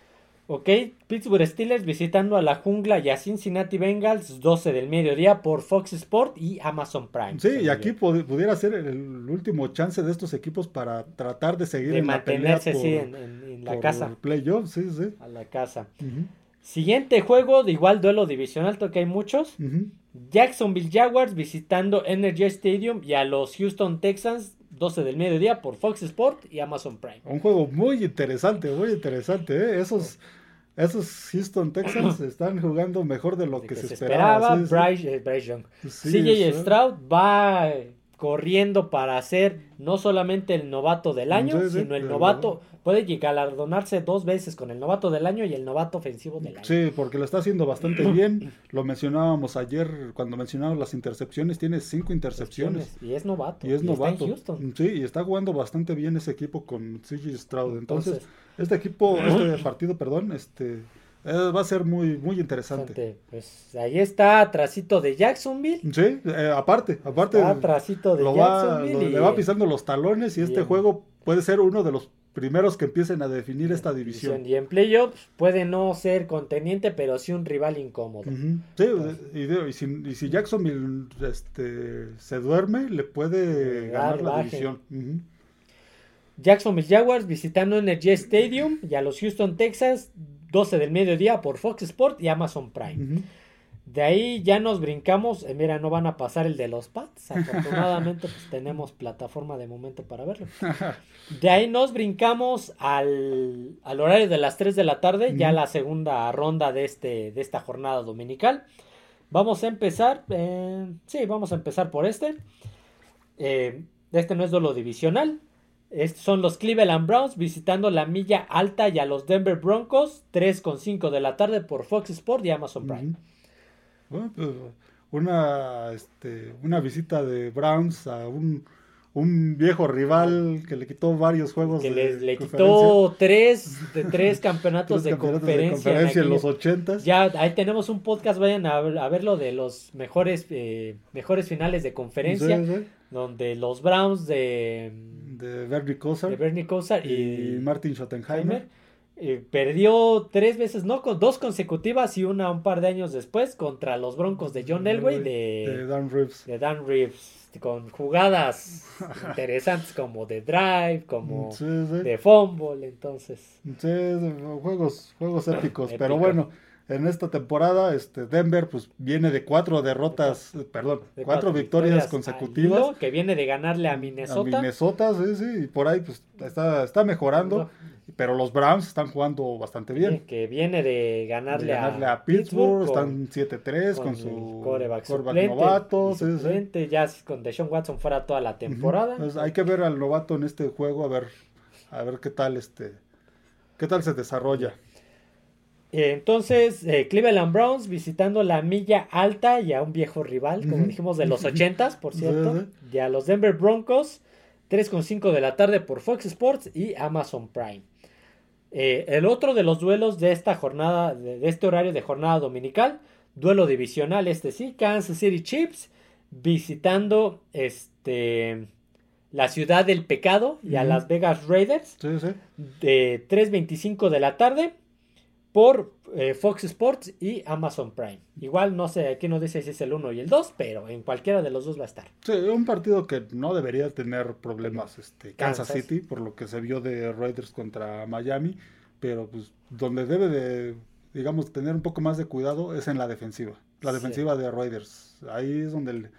Ok, 0.49 0.69
Pittsburgh 1.07 1.45
Steelers 1.45 1.83
visitando 1.83 2.37
a 2.37 2.41
la 2.41 2.55
jungla 2.55 2.99
y 2.99 3.09
a 3.09 3.17
Cincinnati 3.17 3.77
Bengals, 3.77 4.39
12 4.39 4.71
del 4.71 4.87
mediodía 4.87 5.41
por 5.41 5.61
Fox 5.61 5.91
Sport 5.91 6.37
y 6.37 6.59
Amazon 6.61 7.09
Prime. 7.09 7.37
Sí, 7.37 7.63
y 7.63 7.69
aquí 7.69 7.91
pudiera 7.91 8.55
ser 8.55 8.73
el, 8.73 9.29
último 9.29 9.67
chance 9.67 10.01
de 10.01 10.09
estos 10.09 10.33
equipos 10.33 10.69
para 10.69 11.03
tratar 11.03 11.57
de 11.57 11.65
seguir 11.65 11.95
en 11.95 12.05
mantenerse 12.05 12.71
la 12.71 12.79
pelea 12.79 13.01
en, 13.03 13.65
la 13.65 13.79
casa. 13.81 14.15
Playoff, 14.21 14.69
sí, 14.69 14.89
sí. 14.89 15.13
A 15.19 15.27
la 15.27 15.43
casa. 15.45 15.87
Siguiente 16.61 17.19
juego, 17.19 17.63
de 17.63 17.73
igual 17.73 17.99
duelo 17.99 18.25
divisional, 18.25 18.77
que 18.77 18.99
hay 18.99 19.05
muchos. 19.05 19.57
Jacksonville 20.31 20.89
Jaguars 20.89 21.35
visitando 21.35 22.05
Energy 22.05 22.45
Stadium 22.45 23.01
y 23.03 23.13
a 23.13 23.25
los 23.25 23.57
Houston 23.57 23.99
Texans 23.99 24.53
12 24.71 25.03
del 25.03 25.17
mediodía 25.17 25.61
por 25.61 25.75
Fox 25.75 26.03
Sport 26.03 26.51
y 26.51 26.59
Amazon 26.59 26.97
Prime. 26.97 27.21
Un 27.25 27.39
juego 27.39 27.67
muy 27.67 28.03
interesante, 28.03 28.69
muy 28.71 28.91
interesante. 28.91 29.55
¿eh? 29.55 29.81
Esos, 29.81 30.19
esos 30.77 31.29
Houston 31.31 31.73
Texans 31.73 32.19
están 32.21 32.61
jugando 32.61 33.03
mejor 33.03 33.35
de 33.35 33.47
lo 33.47 33.61
que, 33.61 33.75
se, 33.75 33.93
esperaba. 33.93 34.55
Bryce, 34.55 35.21
eh, 35.25 35.41
Young. 35.41 35.63
CJ 35.83 36.53
Stroud 36.61 36.95
va 37.11 37.73
corriendo 38.17 38.89
para 38.89 39.21
ser 39.21 39.61
no 39.77 39.99
solamente 39.99 40.55
el 40.55 40.71
novato 40.71 41.13
del 41.13 41.31
año, 41.31 41.69
sino 41.69 41.95
el 41.95 42.07
novato, 42.07 42.61
puede 42.81 43.03
galardonarse 43.03 44.01
dos 44.01 44.25
veces 44.25 44.55
con 44.55 44.71
el 44.71 44.79
novato 44.79 45.11
del 45.11 45.27
año 45.27 45.45
y 45.45 45.53
el 45.53 45.63
novato 45.63 45.99
ofensivo 45.99 46.39
del 46.39 46.57
año. 46.57 46.65
Sí, 46.65 46.91
porque 46.95 47.19
lo 47.19 47.25
está 47.25 47.37
haciendo 47.37 47.67
bastante 47.67 48.03
bien. 48.11 48.53
Lo 48.71 48.83
mencionábamos 48.83 49.55
ayer 49.55 50.11
cuando 50.15 50.35
mencionábamos 50.35 50.79
las 50.79 50.95
intercepciones, 50.95 51.59
tiene 51.59 51.79
cinco 51.79 52.11
intercepciones. 52.11 52.97
Y 53.01 53.13
es 53.13 53.23
novato. 53.23 53.67
Y 53.67 53.73
es 53.73 53.83
novato. 53.83 54.27
Sí, 54.75 54.87
y 54.95 55.03
está 55.03 55.23
jugando 55.23 55.53
bastante 55.53 55.93
bien 55.93 56.17
ese 56.17 56.31
equipo 56.31 56.65
con 56.65 57.01
CG 57.03 57.37
Stroud. 57.37 57.77
Entonces, 57.77 58.27
este 58.57 58.73
equipo, 58.73 59.17
este 59.25 59.63
partido, 59.63 59.95
perdón, 59.95 60.31
este 60.31 60.81
eh, 61.27 61.51
va 61.51 61.59
a 61.59 61.65
ser 61.65 61.83
muy, 61.83 62.17
muy 62.17 62.39
interesante. 62.39 63.17
Pues 63.29 63.75
ahí 63.75 63.99
está, 63.99 64.49
trasito 64.49 65.01
de 65.01 65.17
Jacksonville. 65.17 65.81
Sí, 65.93 66.21
eh, 66.23 66.53
aparte, 66.55 66.99
aparte. 67.03 67.43
trasito 67.59 68.15
de 68.15 68.23
Jacksonville. 68.23 69.09
le 69.09 69.19
va 69.19 69.35
pisando 69.35 69.65
los 69.65 69.83
talones 69.83 70.37
y 70.37 70.41
este 70.41 70.61
juego 70.63 71.03
puede 71.25 71.41
ser 71.41 71.59
uno 71.59 71.83
de 71.83 71.91
los 71.91 72.09
primeros 72.31 72.77
que 72.77 72.85
empiecen 72.85 73.21
a 73.23 73.27
definir 73.27 73.73
esta 73.73 73.93
división. 73.93 74.45
Y 74.45 74.55
en 74.55 74.67
playoffs 74.67 75.27
puede 75.35 75.65
no 75.65 75.93
ser 75.95 76.27
conteniente, 76.27 76.91
pero 76.91 77.19
sí 77.19 77.33
un 77.33 77.43
rival 77.43 77.77
incómodo. 77.77 78.31
Sí, 78.77 78.85
y, 79.33 80.13
si, 80.15 80.29
Jacksonville 80.29 81.07
este, 81.27 82.17
se 82.19 82.39
duerme, 82.39 82.89
le 82.89 83.03
puede 83.03 83.89
ganar 83.89 84.21
la 84.21 84.37
división. 84.43 84.79
Jacksonville 86.37 86.87
Jaguars 86.87 87.27
visitando 87.27 87.77
Energy 87.79 88.11
Stadium 88.11 88.79
y 88.87 88.95
a 88.95 89.01
los 89.01 89.19
Houston 89.19 89.57
Texas 89.57 90.11
12 90.51 90.77
del 90.77 90.91
mediodía 90.91 91.41
por 91.41 91.57
Fox 91.57 91.83
Sport 91.83 92.21
y 92.21 92.27
Amazon 92.27 92.71
Prime. 92.71 93.21
De 93.87 94.01
ahí 94.01 94.43
ya 94.43 94.59
nos 94.59 94.81
brincamos. 94.81 95.43
Eh, 95.43 95.53
mira, 95.53 95.79
no 95.79 95.89
van 95.89 96.07
a 96.07 96.17
pasar 96.17 96.45
el 96.45 96.57
de 96.57 96.67
los 96.67 96.89
Pats. 96.89 97.31
Afortunadamente, 97.31 98.27
pues 98.27 98.47
tenemos 98.51 98.91
plataforma 98.91 99.57
de 99.57 99.67
momento 99.67 100.03
para 100.03 100.25
verlo. 100.25 100.47
De 101.41 101.49
ahí 101.49 101.69
nos 101.69 101.93
brincamos 101.93 102.73
al, 102.79 103.75
horario 103.83 104.29
de 104.29 104.37
las 104.37 104.55
3 104.55 104.77
de 104.77 104.85
la 104.85 105.01
tarde, 105.01 105.35
ya 105.35 105.51
la 105.51 105.67
segunda 105.67 106.31
ronda 106.31 106.71
de, 106.71 106.85
este, 106.85 107.33
de 107.33 107.41
esta 107.41 107.59
jornada 107.59 108.01
dominical. 108.01 108.63
Vamos 109.29 109.61
a 109.63 109.67
empezar. 109.67 110.23
Eh, 110.29 110.89
sí, 111.05 111.25
vamos 111.25 111.51
a 111.51 111.55
empezar 111.55 111.91
por 111.91 112.05
este. 112.05 112.37
Eh, 113.37 113.83
este 114.13 114.35
no 114.35 114.45
es 114.45 114.51
lo 114.51 114.73
divisional. 114.73 115.41
Estos 115.89 116.21
son 116.21 116.41
los 116.41 116.57
Cleveland 116.57 117.07
Browns 117.07 117.37
visitando 117.37 117.89
la 117.89 118.05
milla 118.05 118.45
alta 118.49 118.89
y 118.89 118.99
a 118.99 119.05
los 119.05 119.25
Denver 119.25 119.55
Broncos, 119.55 120.23
3.5 120.33 121.09
de 121.09 121.21
la 121.21 121.37
tarde 121.37 121.61
por 121.61 121.85
Fox 121.85 122.09
Sport 122.09 122.45
y 122.45 122.49
Amazon 122.49 122.87
Prime. 122.87 123.13
Pues, 124.09 124.31
una, 125.11 125.91
este, 125.93 126.53
una 126.63 126.81
visita 126.81 127.23
de 127.23 127.49
Browns 127.51 128.07
a 128.07 128.27
un, 128.27 128.65
viejo 129.57 129.87
rival 129.87 130.63
que 130.67 130.75
le 130.75 130.85
quitó 130.85 131.17
varios 131.17 131.53
juegos. 131.53 131.81
Que 131.81 131.89
le, 131.89 132.37
quitó 132.37 133.15
tres, 133.17 133.93
de 133.95 134.03
tres 134.11 134.39
campeonatos, 134.39 135.03
de, 135.03 135.17
conferencia 135.17 136.21
en 136.21 136.29
los 136.29 136.43
ochentas. 136.43 137.03
Ya 137.03 137.23
ahí 137.23 137.55
tenemos 137.55 137.89
un 137.89 138.01
podcast, 138.01 138.39
vayan 138.39 138.67
a, 138.67 139.09
verlo 139.09 139.37
de 139.37 139.53
los 139.53 139.95
mejores, 139.95 140.45
eh, 140.51 140.97
mejores 141.13 141.47
finales 141.47 141.81
de 141.81 141.93
conferencia. 141.93 142.61
Donde 143.09 143.55
los 143.55 143.81
Browns 143.81 144.27
de 144.27 144.91
de 145.37 145.67
Bernie 145.67 145.97
Kosar, 145.97 146.29
de 146.31 146.35
Bernie 146.35 146.67
Kosar 146.67 147.05
y, 147.05 147.59
Martin 147.61 147.93
Schottenheimer. 147.93 148.67
Eh, 149.19 149.43
perdió 149.49 150.29
tres 150.31 150.57
veces, 150.57 150.83
no, 150.83 151.01
con 151.01 151.19
dos 151.19 151.39
consecutivas 151.39 152.17
y 152.19 152.23
una 152.23 152.51
un 152.51 152.61
par 152.61 152.81
de 152.81 152.87
años 152.87 153.11
después 153.11 153.55
contra 153.55 153.97
los 153.97 154.15
Broncos 154.15 154.53
de 154.53 154.63
John 154.67 154.85
Elway 154.85 155.23
de, 155.23 155.87
Dan 155.87 156.11
Reeves. 156.11 156.45
De 156.45 156.59
Dan 156.59 156.85
Reeves, 156.85 157.49
con 157.59 157.89
jugadas 157.89 158.85
interesantes 159.29 159.93
como 159.93 160.27
de 160.27 160.41
drive, 160.41 161.05
como 161.07 161.49
de 161.59 162.19
fumble, 162.19 162.87
entonces. 162.87 163.59
Sí, 163.79 163.87
juegos, 164.61 165.15
juegos 165.17 165.47
épicos, 165.47 165.91
pero 165.97 166.17
bueno 166.17 166.49
en 166.89 167.07
esta 167.07 167.29
temporada, 167.29 167.93
este 167.93 168.25
Denver 168.25 168.69
pues 168.69 168.89
viene 168.97 169.29
de 169.29 169.43
cuatro 169.43 169.81
derrotas, 169.81 170.53
perdón, 170.71 171.01
cuatro, 171.25 171.51
victorias, 171.51 172.07
consecutivas. 172.07 172.95
que 172.97 173.11
viene 173.11 173.35
de 173.35 173.45
ganarle 173.45 173.89
a 173.89 173.97
Minnesota. 173.97 174.57
A 174.57 174.61
Minnesota, 174.61 175.13
sí, 175.13 175.35
sí, 175.35 175.63
y 175.63 175.67
por 175.67 175.87
ahí 175.87 175.99
pues 175.99 176.23
está, 176.39 176.83
está 176.83 177.03
mejorando. 177.03 177.69
Pero 178.15 178.35
los 178.35 178.53
Browns 178.53 178.87
están 178.87 179.11
jugando 179.11 179.57
bastante 179.57 179.91
bien. 179.91 180.21
que 180.25 180.47
viene 180.47 180.81
de 180.81 181.27
ganarle, 181.27 181.73
a, 181.75 182.23
Pittsburgh, 182.23 182.85
están 182.85 183.27
7-3 183.27 183.95
con, 183.95 184.15
su 184.15 184.61
coreback, 184.63 185.09
novato. 185.09 186.15
Ya 186.89 187.05
con 187.25 187.43
Deshaun 187.43 187.67
Watson 187.69 187.99
fuera 187.99 188.25
toda 188.25 188.39
la 188.39 188.57
temporada. 188.57 189.17
Pues, 189.17 189.35
hay 189.35 189.51
que 189.51 189.61
ver 189.63 189.81
al 189.81 189.99
novato 189.99 190.35
en 190.35 190.43
este 190.43 190.69
juego, 190.69 191.03
a 191.03 191.09
ver, 191.09 191.27
a 191.91 192.01
ver 192.03 192.19
qué 192.21 192.29
tal 192.29 192.55
este, 192.55 192.93
qué 193.77 193.87
tal 193.87 194.01
se 194.03 194.13
desarrolla. 194.13 194.73
Entonces, 195.91 196.85
eh, 196.85 197.07
Cleveland 197.07 197.53
Browns 197.53 197.87
visitando 197.87 198.43
la 198.43 198.61
milla 198.61 199.07
alta 199.09 199.61
y 199.61 199.73
a 199.73 199.81
un 199.81 199.93
viejo 199.93 200.21
rival, 200.23 200.67
como 200.67 200.85
dijimos, 200.85 201.17
de 201.17 201.25
los 201.25 201.45
80 201.45 201.99
por 202.01 202.13
cierto. 202.13 202.65
Y 202.91 202.97
a 202.97 203.09
los 203.09 203.25
Denver 203.25 203.53
Broncos, 203.53 204.21
3.5 204.69 205.31
de 205.31 205.41
la 205.41 205.55
tarde 205.55 205.79
por 205.79 206.01
Fox 206.01 206.25
Sports 206.25 206.71
y 206.73 206.95
Amazon 206.95 207.47
Prime. 207.47 207.83
Eh, 208.71 209.05
el 209.07 209.25
otro 209.25 209.53
de 209.53 209.63
los 209.63 209.79
duelos 209.79 210.19
de 210.19 210.33
esta 210.33 210.55
jornada, 210.55 211.15
de, 211.15 211.47
este 211.47 211.67
horario 211.67 211.93
de 211.93 212.01
jornada 212.01 212.39
dominical, 212.39 212.99
duelo 213.35 213.65
divisional, 213.65 214.27
este 214.27 214.51
sí, 214.51 214.75
Kansas 214.77 215.17
City 215.17 215.41
Chiefs 215.41 215.89
visitando 216.31 217.41
este 217.53 218.67
la 219.31 219.49
ciudad 219.49 219.85
del 219.85 220.05
pecado 220.05 220.59
y 220.63 220.75
a 220.75 220.83
Las 220.83 221.07
Vegas 221.07 221.47
Raiders 221.47 221.97
de 221.99 223.25
3.25 223.29 224.09
de 224.09 224.19
la 224.19 224.37
tarde 224.37 224.73
por 225.57 225.91
eh, 226.13 226.35
Fox 226.35 226.65
Sports 226.65 227.15
y 227.19 227.41
Amazon 227.47 227.89
Prime. 227.89 228.19
Igual 228.39 228.75
no 228.75 228.87
sé, 228.87 229.07
aquí 229.07 229.27
no 229.27 229.39
dice 229.39 229.63
si 229.63 229.71
es 229.71 229.81
el 229.81 229.91
1 229.91 230.11
y 230.11 230.19
el 230.19 230.29
2, 230.29 230.53
pero 230.55 230.87
en 230.87 231.01
cualquiera 231.01 231.41
de 231.41 231.49
los 231.49 231.65
dos 231.65 231.79
va 231.79 231.81
a 231.81 231.87
estar. 231.87 232.11
Sí, 232.23 232.33
un 232.33 232.63
partido 232.63 233.07
que 233.07 233.25
no 233.31 233.55
debería 233.55 233.89
tener 233.89 234.35
problemas 234.35 234.99
este 234.99 235.33
Kansas, 235.33 235.69
City, 235.69 236.01
por 236.01 236.21
lo 236.21 236.35
que 236.35 236.47
se 236.47 236.61
vio 236.61 236.79
de 236.79 237.11
Raiders 237.11 237.49
contra 237.49 238.05
Miami, 238.05 238.55
pero 238.99 239.29
pues 239.31 239.51
donde 239.71 240.05
debe 240.05 240.27
de, 240.27 240.75
digamos, 241.15 241.51
tener 241.51 241.73
un 241.73 241.81
poco 241.81 242.01
más 242.01 242.19
de 242.19 242.25
cuidado 242.25 242.75
es 242.75 242.87
en 242.87 242.99
la 242.99 243.07
defensiva. 243.07 243.59
La 243.81 243.93
defensiva 243.93 244.35
de 244.35 244.51
Raiders. 244.51 245.17
Ahí 245.27 245.61
es 245.61 245.71
donde 245.71 245.93
le, 245.93 246.11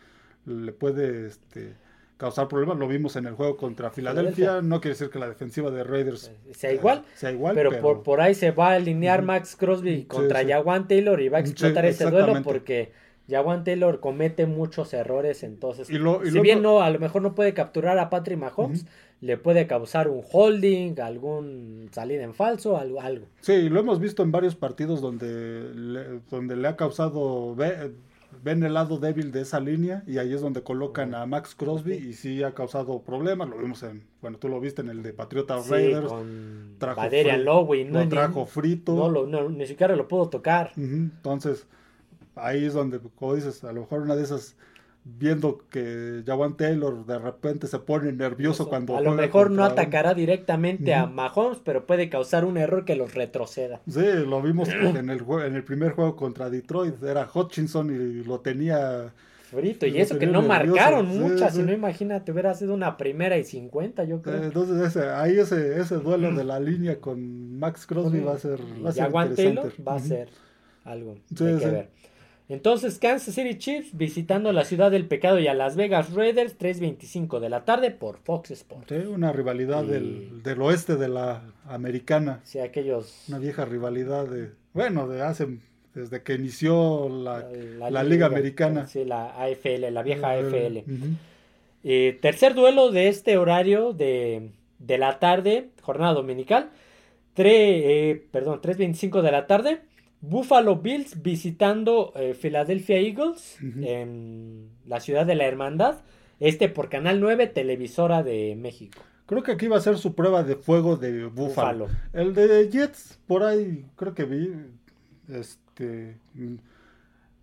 le 0.47 0.73
puede 0.73 1.29
este 1.29 1.77
causar 2.19 2.49
problemas. 2.49 2.77
Lo 2.77 2.87
vimos 2.87 3.17
en 3.17 3.27
el 3.27 3.35
juego 3.35 3.57
contra 3.57 3.91
Filadelfia. 3.91 4.61
No 4.61 4.81
quiere 4.81 4.95
decir 4.95 5.09
que 5.09 5.19
la 5.19 5.29
defensiva 5.29 5.71
de 5.71 5.85
Raiders 5.85 6.29
eh, 6.29 6.53
sea 6.53 6.73
igual. 6.73 7.05
sea 7.15 7.33
igual 7.33 7.55
pero, 7.55 7.81
Por, 7.81 8.03
por 8.03 8.21
ahí 8.21 8.35
se 8.35 8.51
va 8.51 8.73
a 8.73 8.75
alinear 8.75 9.23
Max 9.23 9.57
Crosby 9.57 10.05
contra 10.05 10.47
Jawan 10.47 10.87
Taylor 10.87 11.23
y 11.23 11.31
va 11.31 11.39
a 11.39 11.41
explotar 11.41 11.87
ese 11.87 12.11
duelo 12.11 12.43
porque 12.43 12.93
Jawan 13.31 13.65
Taylor 13.65 14.01
comete 14.01 14.47
muchos 14.47 14.93
errores. 14.93 15.43
Entonces, 15.43 15.87
si 15.87 16.41
bien 16.41 16.61
no, 16.61 16.83
a 16.83 16.91
lo 16.91 16.99
mejor 16.99 17.23
no 17.23 17.35
puede 17.35 17.55
capturar 17.55 17.99
a 17.99 18.11
Patrick 18.11 18.39
Mahomes. 18.39 18.85
Le 19.21 19.37
puede 19.37 19.67
causar 19.67 20.07
un 20.07 20.23
holding, 20.31 21.01
algún 21.01 21.89
salida 21.91 22.23
en 22.23 22.35
falso, 22.35 22.77
algo. 22.77 23.01
algo. 23.01 23.27
Sí, 23.41 23.69
lo 23.69 23.81
hemos 23.81 23.99
visto 23.99 24.23
en 24.23 24.31
varios 24.31 24.55
partidos 24.55 25.01
donde 25.01 26.21
donde 26.31 26.55
le 26.55 26.69
ha 26.69 26.77
causado 26.77 27.57
ven 28.43 28.63
el 28.63 28.75
lado 28.75 28.99
débil 28.99 29.33
de 29.33 29.43
esa 29.43 29.61
línea 29.61 30.03
y 30.07 30.19
ahí 30.19 30.33
es 30.33 30.41
donde 30.41 30.63
colocan 30.63 31.15
a 31.15 31.27
Max 31.27 31.55
Crosby 31.55 31.95
y 31.95 32.13
sí 32.13 32.43
ha 32.43 32.55
causado 32.55 33.03
problemas. 33.03 33.49
Lo 33.49 33.59
vimos 33.59 33.83
en, 33.83 34.05
bueno, 34.21 34.39
tú 34.39 34.49
lo 34.49 34.61
viste 34.61 34.83
en 34.83 34.89
el 34.89 35.03
de 35.03 35.13
Patriota 35.13 35.61
Raiders. 35.69 36.13
trajo, 36.79 37.03
frito, 37.09 37.91
no, 37.91 38.09
trajo 38.09 38.47
frito. 38.47 39.27
No, 39.27 39.49
ni 39.49 39.67
siquiera 39.67 39.97
lo 39.97 40.09
puedo 40.09 40.29
tocar. 40.29 40.73
Entonces, 40.77 41.67
ahí 42.35 42.65
es 42.65 42.75
donde, 42.75 43.01
como 43.01 43.35
dices, 43.35 43.65
a 43.65 43.73
lo 43.73 43.83
mejor 43.83 44.03
una 44.03 44.17
de 44.17 44.23
esas 44.23 44.57
viendo 45.17 45.63
que 45.71 46.23
Jawan 46.27 46.57
Taylor 46.57 47.07
de 47.07 47.19
repente 47.19 47.67
se 47.67 47.79
pone 47.79 48.13
nervioso 48.13 48.69
cuando... 48.69 48.97
A 48.97 49.01
lo 49.01 49.13
mejor 49.13 49.51
no 49.51 49.65
atacará 49.65 50.15
directamente 50.15 50.95
a 50.95 51.07
Mahomes, 51.07 51.59
pero 51.65 51.87
puede 51.87 52.09
causar 52.09 52.45
un 52.45 52.57
error 52.57 52.85
que 52.85 52.97
los 52.97 53.15
retroceda. 53.15 53.81
Sí, 53.89 54.05
lo 54.27 54.43
vimos 54.43 54.69
en 54.69 55.11
el, 55.11 55.25
en 55.45 55.57
el 55.57 55.65
primer 55.65 55.93
juego 55.93 56.17
contra 56.17 56.51
Detroit, 56.51 57.03
era 57.03 57.29
Hutchinson 57.33 57.91
y 57.91 58.25
lo 58.25 58.41
tenía... 58.41 59.13
Frito, 59.51 59.87
y 59.87 59.99
eso 59.99 60.19
que 60.19 60.27
no 60.27 60.43
marcaron 60.43 61.07
muchas, 61.09 61.55
si 61.55 61.63
no 61.63 61.73
imagínate, 61.73 62.33
hubiera 62.33 62.53
sido 62.53 62.75
una 62.75 62.99
primera 62.99 63.39
y 63.39 63.45
50, 63.45 64.05
yo 64.05 64.21
creo. 64.21 64.43
entonces 64.43 64.89
ese, 64.89 65.09
ahí 65.09 65.39
ese, 65.39 65.81
ese 65.81 65.95
duelo 65.97 66.35
de 66.35 66.45
la 66.45 66.61
línea 66.61 67.01
con 67.01 67.59
Max 67.59 67.87
Crosby 67.87 68.21
va 68.21 68.35
a 68.35 68.39
ser... 68.39 68.61
Va 68.85 68.91
a 68.91 68.93
ser 68.93 69.11
Taylor 69.35 69.73
va 69.87 69.95
a 69.95 69.99
ser 70.01 70.29
algo 70.85 71.17
que 71.35 71.45
ver. 71.45 71.91
Entonces, 72.49 72.99
Kansas 72.99 73.35
City 73.35 73.59
Chiefs 73.59 73.97
visitando 73.97 74.53
la 74.53 74.65
ciudad 74.65 74.91
del 74.91 75.07
pecado 75.07 75.39
y 75.39 75.49
a 75.49 75.55
Las 75.55 75.77
Vegas 75.77 76.15
Raiders, 76.15 76.59
3.25 76.59 77.41
de 77.41 77.51
la 77.51 77.67
tarde 77.67 77.91
por 77.91 78.17
Fox 78.19 78.51
Sports. 78.51 78.91
una 79.07 79.33
rivalidad 79.33 79.85
del, 79.85 80.43
oeste 80.59 80.97
de 80.97 81.09
la 81.09 81.43
americana. 81.67 82.41
Sí, 82.45 82.59
aquellos. 82.59 83.25
Una 83.29 83.39
vieja 83.39 83.67
rivalidad 83.67 84.27
de. 84.27 84.53
Bueno, 84.73 85.07
de 85.09 85.23
hace. 85.23 85.59
Desde 85.95 86.23
que 86.23 86.35
inició 86.35 87.09
la, 87.09 88.05
Liga, 88.05 88.27
Americana. 88.27 88.87
Sí, 88.87 89.05
la 89.05 89.31
AFL, 89.43 89.93
la 89.93 90.03
vieja 90.03 90.31
AFL. 90.31 90.85
Eh, 91.85 92.19
tercer 92.23 92.55
duelo 92.55 92.91
de 92.91 93.09
este 93.09 93.37
horario 93.37 93.93
de, 93.93 94.51
de 94.79 94.99
la 94.99 95.19
tarde, 95.19 95.71
jornada 95.83 96.15
dominical. 96.15 96.71
3, 97.35 97.53
eh, 97.53 98.27
perdón, 98.31 98.61
3.25 98.61 99.23
de 99.23 99.33
la 99.33 99.47
tarde. 99.47 99.81
Buffalo 100.21 100.77
Bills 100.77 101.23
visitando 101.23 102.13
eh, 102.17 102.35
Philadelphia 102.35 102.99
Eagles 102.99 103.59
en 103.61 104.71
la 104.87 105.01
ciudad 105.01 105.27
de 105.27 105.35
la 105.35 105.45
Hermandad. 105.45 106.01
Este 106.41 106.69
por 106.69 106.89
Canal 106.89 107.21
9, 107.21 107.47
televisora 107.49 108.23
de 108.23 108.57
México. 108.57 109.01
Creo 109.27 109.43
que 109.43 109.53
aquí 109.53 109.69
va 109.69 109.77
a 109.77 109.81
ser 109.81 109.99
su 109.99 110.15
prueba 110.15 110.43
de 110.43 110.57
fuego 110.57 110.97
de 110.97 111.27
Buffalo. 111.27 111.89
El 112.13 112.35
de 112.35 112.71
Jets, 112.71 113.19
por 113.27 113.43
ahí, 113.43 113.85
creo 113.97 114.15
que 114.15 114.25
vi. 114.25 114.51
Este. 115.29 116.17